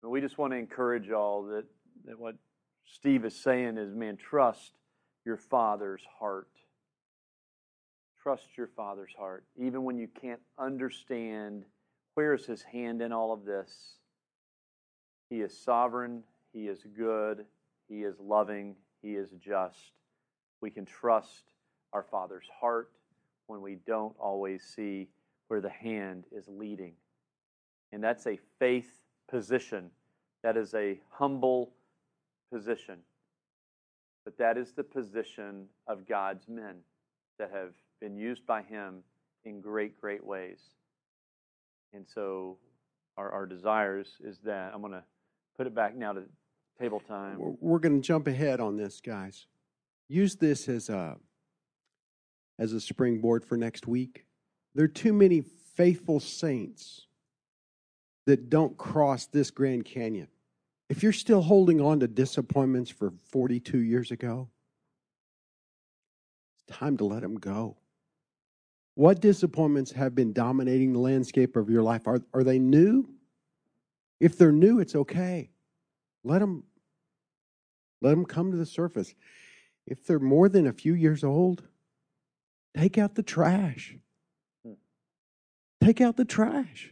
And 0.01 0.11
we 0.11 0.19
just 0.19 0.39
want 0.39 0.53
to 0.53 0.57
encourage 0.57 1.05
y'all 1.05 1.43
that, 1.45 1.65
that 2.05 2.19
what 2.19 2.35
Steve 2.85 3.23
is 3.23 3.35
saying 3.35 3.77
is, 3.77 3.93
man, 3.93 4.17
trust 4.17 4.71
your 5.25 5.37
Father's 5.37 6.01
heart. 6.19 6.47
Trust 8.27 8.57
your 8.57 8.67
Father's 8.67 9.13
heart. 9.17 9.45
Even 9.55 9.85
when 9.85 9.97
you 9.97 10.09
can't 10.09 10.41
understand 10.59 11.63
where 12.15 12.33
is 12.33 12.45
His 12.45 12.61
hand 12.61 13.01
in 13.01 13.13
all 13.13 13.31
of 13.31 13.45
this, 13.45 13.71
He 15.29 15.39
is 15.39 15.57
sovereign, 15.57 16.23
He 16.51 16.67
is 16.67 16.85
good, 16.97 17.45
He 17.87 18.03
is 18.03 18.19
loving, 18.19 18.75
He 19.01 19.15
is 19.15 19.29
just. 19.39 19.93
We 20.59 20.69
can 20.69 20.83
trust 20.83 21.53
our 21.93 22.03
Father's 22.03 22.49
heart 22.59 22.91
when 23.45 23.61
we 23.61 23.77
don't 23.87 24.13
always 24.19 24.61
see 24.61 25.07
where 25.47 25.61
the 25.61 25.69
hand 25.69 26.25
is 26.29 26.49
leading. 26.49 26.95
And 27.93 28.03
that's 28.03 28.27
a 28.27 28.37
faith 28.59 28.91
position. 29.31 29.89
That 30.43 30.57
is 30.57 30.73
a 30.73 30.99
humble 31.11 31.71
position. 32.51 32.97
But 34.25 34.37
that 34.37 34.57
is 34.57 34.73
the 34.73 34.83
position 34.83 35.67
of 35.87 36.05
God's 36.05 36.49
men 36.49 36.79
that 37.39 37.51
have 37.53 37.71
been 37.99 38.17
used 38.17 38.45
by 38.45 38.61
Him 38.61 39.03
in 39.45 39.61
great, 39.61 39.99
great 39.99 40.23
ways. 40.23 40.59
And 41.93 42.05
so 42.13 42.57
our, 43.17 43.31
our 43.31 43.45
desires 43.45 44.07
is 44.23 44.37
that. 44.43 44.71
I'm 44.73 44.81
going 44.81 44.93
to 44.93 45.03
put 45.55 45.67
it 45.67 45.75
back 45.75 45.95
now 45.95 46.13
to 46.13 46.23
table 46.79 46.99
time. 46.99 47.37
We're 47.59 47.79
going 47.79 47.99
to 47.99 48.05
jump 48.05 48.27
ahead 48.27 48.59
on 48.59 48.77
this, 48.77 49.01
guys. 49.01 49.47
Use 50.07 50.35
this 50.35 50.69
as 50.69 50.89
a 50.89 51.17
as 52.59 52.73
a 52.73 52.81
springboard 52.81 53.45
for 53.45 53.55
next 53.55 53.87
week. 53.87 54.25
There 54.73 54.85
are 54.85 54.89
too 54.89 55.13
many 55.13 55.41
faithful 55.75 56.19
saints 56.19 57.05
that 58.25 58.49
don't 58.49 58.77
cross 58.77 59.27
this 59.27 59.51
Grand 59.51 59.85
Canyon. 59.85 60.27
If 60.89 61.03
you're 61.03 61.13
still 61.13 61.41
holding 61.41 61.81
on 61.81 61.99
to 61.99 62.07
disappointments 62.07 62.89
for 62.89 63.11
42 63.31 63.77
years 63.79 64.11
ago, 64.11 64.49
it's 66.55 66.77
time 66.77 66.97
to 66.97 67.05
let 67.05 67.21
them 67.21 67.35
go. 67.35 67.77
What 68.97 69.19
disappointments 69.19 69.91
have 69.91 70.15
been 70.15 70.33
dominating 70.33 70.91
the 70.91 70.97
landscape 70.97 71.55
of 71.55 71.69
your 71.69 71.83
life? 71.83 72.07
Are, 72.07 72.19
are 72.33 72.43
they 72.43 72.57
new? 72.57 73.07
If 74.19 74.39
they're 74.39 74.51
new, 74.51 74.79
it's 74.79 74.95
okay. 74.95 75.51
Let 76.23 76.39
them, 76.39 76.63
let 78.01 78.09
them 78.09 78.25
come 78.25 78.49
to 78.49 78.57
the 78.57 78.65
surface. 78.65 79.13
If 79.85 80.03
they're 80.07 80.17
more 80.17 80.49
than 80.49 80.65
a 80.65 80.73
few 80.73 80.95
years 80.95 81.23
old, 81.23 81.61
take 82.75 82.97
out 82.97 83.13
the 83.13 83.21
trash. 83.21 83.95
Hmm. 84.65 84.73
Take 85.79 86.01
out 86.01 86.17
the 86.17 86.25
trash. 86.25 86.91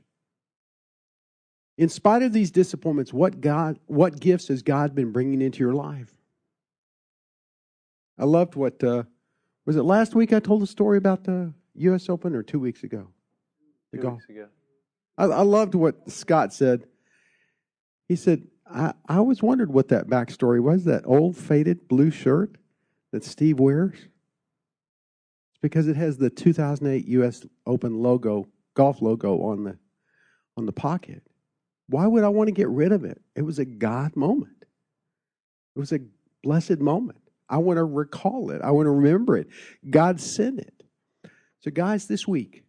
In 1.75 1.89
spite 1.89 2.21
of 2.21 2.33
these 2.33 2.51
disappointments, 2.51 3.13
what 3.13 3.41
God, 3.41 3.79
what 3.87 4.19
gifts 4.19 4.49
has 4.49 4.61
God 4.61 4.93
been 4.93 5.11
bringing 5.11 5.41
into 5.41 5.57
your 5.57 5.73
life? 5.73 6.13
I 8.19 8.25
loved 8.25 8.53
what 8.53 8.83
uh, 8.83 9.05
was 9.65 9.75
it 9.75 9.81
last 9.81 10.13
week? 10.13 10.33
I 10.33 10.39
told 10.39 10.61
a 10.61 10.67
story 10.67 10.99
about 10.99 11.23
the 11.23 11.51
U.S. 11.75 12.09
Open, 12.09 12.35
or 12.35 12.43
two 12.43 12.59
weeks 12.59 12.83
ago. 12.83 13.07
The 13.91 13.97
two 13.97 14.03
golf. 14.03 14.15
weeks 14.15 14.29
ago. 14.29 14.47
I, 15.17 15.25
I 15.25 15.41
loved 15.41 15.75
what 15.75 16.09
Scott 16.09 16.53
said. 16.53 16.85
He 18.07 18.15
said, 18.15 18.47
I, 18.69 18.93
I 19.07 19.17
always 19.17 19.41
wondered 19.41 19.71
what 19.71 19.89
that 19.89 20.07
backstory 20.07 20.61
was. 20.61 20.85
That 20.85 21.03
old 21.05 21.37
faded 21.37 21.87
blue 21.87 22.11
shirt 22.11 22.57
that 23.11 23.23
Steve 23.23 23.59
wears. 23.59 23.95
It's 23.95 25.61
because 25.61 25.87
it 25.87 25.95
has 25.95 26.17
the 26.17 26.29
2008 26.29 27.05
U.S. 27.07 27.45
Open 27.65 28.01
logo, 28.01 28.47
golf 28.73 29.01
logo 29.01 29.41
on 29.43 29.63
the 29.63 29.77
on 30.57 30.65
the 30.65 30.71
pocket. 30.71 31.21
Why 31.87 32.07
would 32.07 32.23
I 32.23 32.29
want 32.29 32.47
to 32.47 32.53
get 32.53 32.69
rid 32.69 32.91
of 32.91 33.03
it? 33.03 33.21
It 33.35 33.43
was 33.43 33.59
a 33.59 33.65
God 33.65 34.15
moment. 34.15 34.55
It 35.75 35.79
was 35.79 35.91
a 35.91 35.99
blessed 36.43 36.79
moment. 36.79 37.19
I 37.49 37.57
want 37.57 37.77
to 37.77 37.83
recall 37.83 38.51
it. 38.51 38.61
I 38.61 38.71
want 38.71 38.87
to 38.87 38.91
remember 38.91 39.37
it. 39.37 39.47
God 39.89 40.19
sent 40.19 40.59
it. 40.59 40.74
So, 41.65 41.71
guys, 41.71 42.05
this 42.05 42.27
week, 42.27 42.63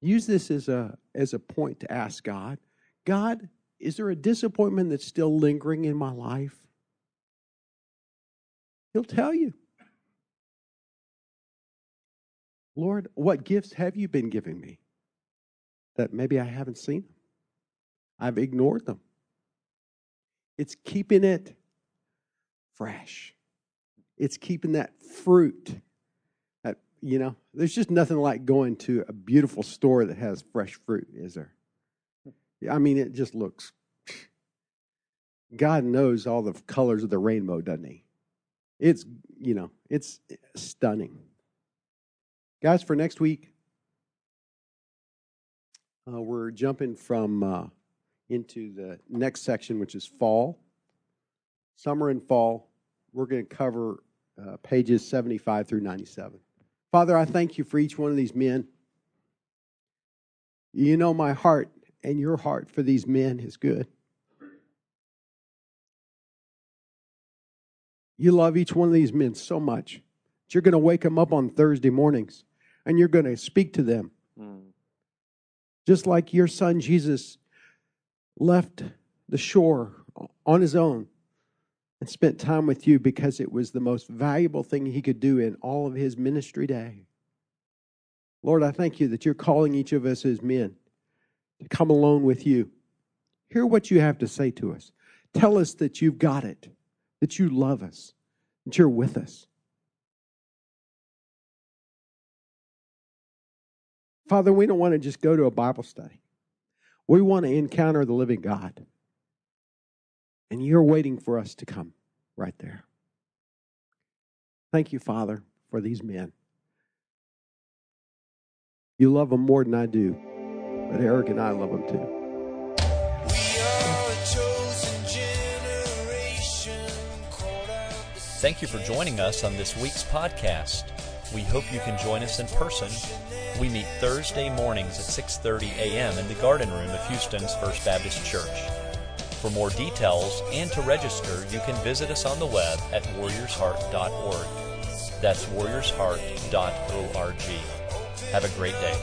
use 0.00 0.26
this 0.26 0.50
as 0.50 0.70
a 0.70 0.96
as 1.14 1.34
a 1.34 1.38
point 1.38 1.80
to 1.80 1.92
ask 1.92 2.24
God, 2.24 2.56
God, 3.04 3.50
is 3.78 3.98
there 3.98 4.08
a 4.08 4.16
disappointment 4.16 4.88
that's 4.88 5.04
still 5.04 5.38
lingering 5.38 5.84
in 5.84 5.94
my 5.94 6.10
life? 6.10 6.56
He'll 8.94 9.04
tell 9.04 9.34
you. 9.34 9.52
Lord, 12.76 13.08
what 13.12 13.44
gifts 13.44 13.74
have 13.74 13.94
you 13.94 14.08
been 14.08 14.30
giving 14.30 14.58
me 14.58 14.78
that 15.96 16.14
maybe 16.14 16.40
I 16.40 16.44
haven't 16.44 16.78
seen? 16.78 17.04
I've 18.18 18.38
ignored 18.38 18.86
them. 18.86 19.00
It's 20.56 20.76
keeping 20.82 21.24
it 21.24 21.54
fresh. 22.72 23.34
It's 24.16 24.38
keeping 24.38 24.72
that 24.72 24.98
fruit. 25.02 25.82
You 27.02 27.18
know, 27.18 27.36
there's 27.54 27.74
just 27.74 27.90
nothing 27.90 28.18
like 28.18 28.44
going 28.44 28.76
to 28.76 29.04
a 29.08 29.12
beautiful 29.12 29.62
store 29.62 30.04
that 30.04 30.18
has 30.18 30.44
fresh 30.52 30.78
fruit, 30.86 31.08
is 31.14 31.34
there? 31.34 31.52
I 32.70 32.78
mean, 32.78 32.98
it 32.98 33.12
just 33.12 33.34
looks. 33.34 33.72
God 35.56 35.84
knows 35.84 36.26
all 36.26 36.42
the 36.42 36.52
colors 36.66 37.02
of 37.02 37.10
the 37.10 37.18
rainbow, 37.18 37.60
doesn't 37.60 37.84
he? 37.84 38.04
It's, 38.78 39.04
you 39.38 39.54
know, 39.54 39.70
it's 39.88 40.20
stunning. 40.56 41.18
Guys, 42.62 42.82
for 42.82 42.94
next 42.94 43.20
week, 43.20 43.50
uh, 46.10 46.20
we're 46.20 46.50
jumping 46.50 46.94
from 46.94 47.42
uh, 47.42 47.66
into 48.28 48.72
the 48.72 48.98
next 49.08 49.42
section, 49.42 49.80
which 49.80 49.94
is 49.94 50.06
fall. 50.06 50.58
Summer 51.76 52.10
and 52.10 52.22
fall. 52.22 52.68
We're 53.12 53.26
going 53.26 53.46
to 53.46 53.56
cover 53.56 54.02
uh, 54.40 54.56
pages 54.62 55.06
75 55.08 55.66
through 55.66 55.80
97. 55.80 56.38
Father, 56.92 57.16
I 57.16 57.24
thank 57.24 57.56
you 57.56 57.64
for 57.64 57.78
each 57.78 57.98
one 57.98 58.10
of 58.10 58.16
these 58.16 58.34
men. 58.34 58.66
You 60.72 60.96
know 60.96 61.14
my 61.14 61.32
heart 61.32 61.70
and 62.02 62.18
your 62.18 62.36
heart 62.36 62.70
for 62.70 62.82
these 62.82 63.06
men 63.06 63.38
is 63.38 63.56
good. 63.56 63.86
You 68.16 68.32
love 68.32 68.56
each 68.56 68.74
one 68.74 68.88
of 68.88 68.92
these 68.92 69.12
men 69.12 69.34
so 69.34 69.58
much 69.58 70.02
that 70.46 70.54
you're 70.54 70.62
going 70.62 70.72
to 70.72 70.78
wake 70.78 71.00
them 71.02 71.18
up 71.18 71.32
on 71.32 71.48
Thursday 71.48 71.90
mornings 71.90 72.44
and 72.84 72.98
you're 72.98 73.08
going 73.08 73.24
to 73.24 73.36
speak 73.36 73.72
to 73.74 73.82
them. 73.82 74.10
Mm. 74.38 74.60
Just 75.86 76.06
like 76.06 76.34
your 76.34 76.46
son 76.46 76.80
Jesus 76.80 77.38
left 78.38 78.82
the 79.28 79.38
shore 79.38 80.04
on 80.44 80.60
his 80.60 80.76
own 80.76 81.06
and 82.00 82.08
spent 82.08 82.40
time 82.40 82.66
with 82.66 82.86
you 82.86 82.98
because 82.98 83.40
it 83.40 83.52
was 83.52 83.70
the 83.70 83.80
most 83.80 84.08
valuable 84.08 84.62
thing 84.62 84.86
he 84.86 85.02
could 85.02 85.20
do 85.20 85.38
in 85.38 85.54
all 85.56 85.86
of 85.86 85.94
his 85.94 86.16
ministry 86.16 86.66
day. 86.66 87.04
Lord, 88.42 88.62
I 88.62 88.70
thank 88.70 89.00
you 89.00 89.08
that 89.08 89.24
you're 89.24 89.34
calling 89.34 89.74
each 89.74 89.92
of 89.92 90.06
us 90.06 90.24
as 90.24 90.40
men 90.40 90.74
to 91.60 91.68
come 91.68 91.90
alone 91.90 92.22
with 92.22 92.46
you. 92.46 92.70
Hear 93.50 93.66
what 93.66 93.90
you 93.90 94.00
have 94.00 94.18
to 94.18 94.28
say 94.28 94.50
to 94.52 94.72
us. 94.72 94.92
Tell 95.34 95.58
us 95.58 95.74
that 95.74 96.00
you've 96.00 96.18
got 96.18 96.44
it, 96.44 96.68
that 97.20 97.38
you 97.38 97.50
love 97.50 97.82
us, 97.82 98.14
that 98.64 98.78
you're 98.78 98.88
with 98.88 99.18
us. 99.18 99.46
Father, 104.26 104.52
we 104.52 104.64
don't 104.64 104.78
want 104.78 104.92
to 104.92 104.98
just 104.98 105.20
go 105.20 105.36
to 105.36 105.44
a 105.44 105.50
Bible 105.50 105.82
study. 105.82 106.22
We 107.08 107.20
want 107.20 107.44
to 107.44 107.52
encounter 107.52 108.04
the 108.04 108.12
living 108.12 108.40
God. 108.40 108.86
And 110.50 110.64
you're 110.64 110.82
waiting 110.82 111.18
for 111.18 111.38
us 111.38 111.54
to 111.56 111.66
come 111.66 111.92
right 112.36 112.54
there. 112.58 112.84
Thank 114.72 114.92
you, 114.92 114.98
Father, 114.98 115.42
for 115.70 115.80
these 115.80 116.02
men. 116.02 116.32
You 118.98 119.12
love 119.12 119.30
them 119.30 119.40
more 119.40 119.64
than 119.64 119.74
I 119.74 119.86
do, 119.86 120.12
but 120.90 121.00
Eric 121.00 121.28
and 121.28 121.40
I 121.40 121.50
love 121.50 121.70
them 121.70 121.86
too. 121.88 122.16
Thank 128.40 128.62
you 128.62 128.68
for 128.68 128.78
joining 128.78 129.20
us 129.20 129.44
on 129.44 129.56
this 129.56 129.76
week's 129.76 130.02
podcast. 130.04 130.84
We 131.34 131.42
hope 131.42 131.72
you 131.72 131.80
can 131.80 131.98
join 131.98 132.22
us 132.22 132.40
in 132.40 132.46
person 132.48 132.88
we 133.60 133.68
meet 133.68 133.86
Thursday 134.00 134.48
mornings 134.48 134.98
at 134.98 135.04
6:30 135.04 135.70
a.m. 135.76 136.16
in 136.18 136.26
the 136.28 136.34
garden 136.34 136.70
room 136.70 136.88
of 136.90 137.06
Houston's 137.08 137.54
First 137.56 137.84
Baptist 137.84 138.24
Church. 138.24 138.79
For 139.40 139.50
more 139.50 139.70
details 139.70 140.42
and 140.52 140.70
to 140.72 140.82
register, 140.82 141.46
you 141.50 141.60
can 141.60 141.74
visit 141.76 142.10
us 142.10 142.26
on 142.26 142.38
the 142.38 142.44
web 142.44 142.78
at 142.92 143.02
warriorsheart.org. 143.16 144.46
That's 145.22 145.46
warriorsheart.org. 145.46 147.40
Have 148.32 148.44
a 148.44 148.50
great 148.50 148.74
day. 148.74 148.94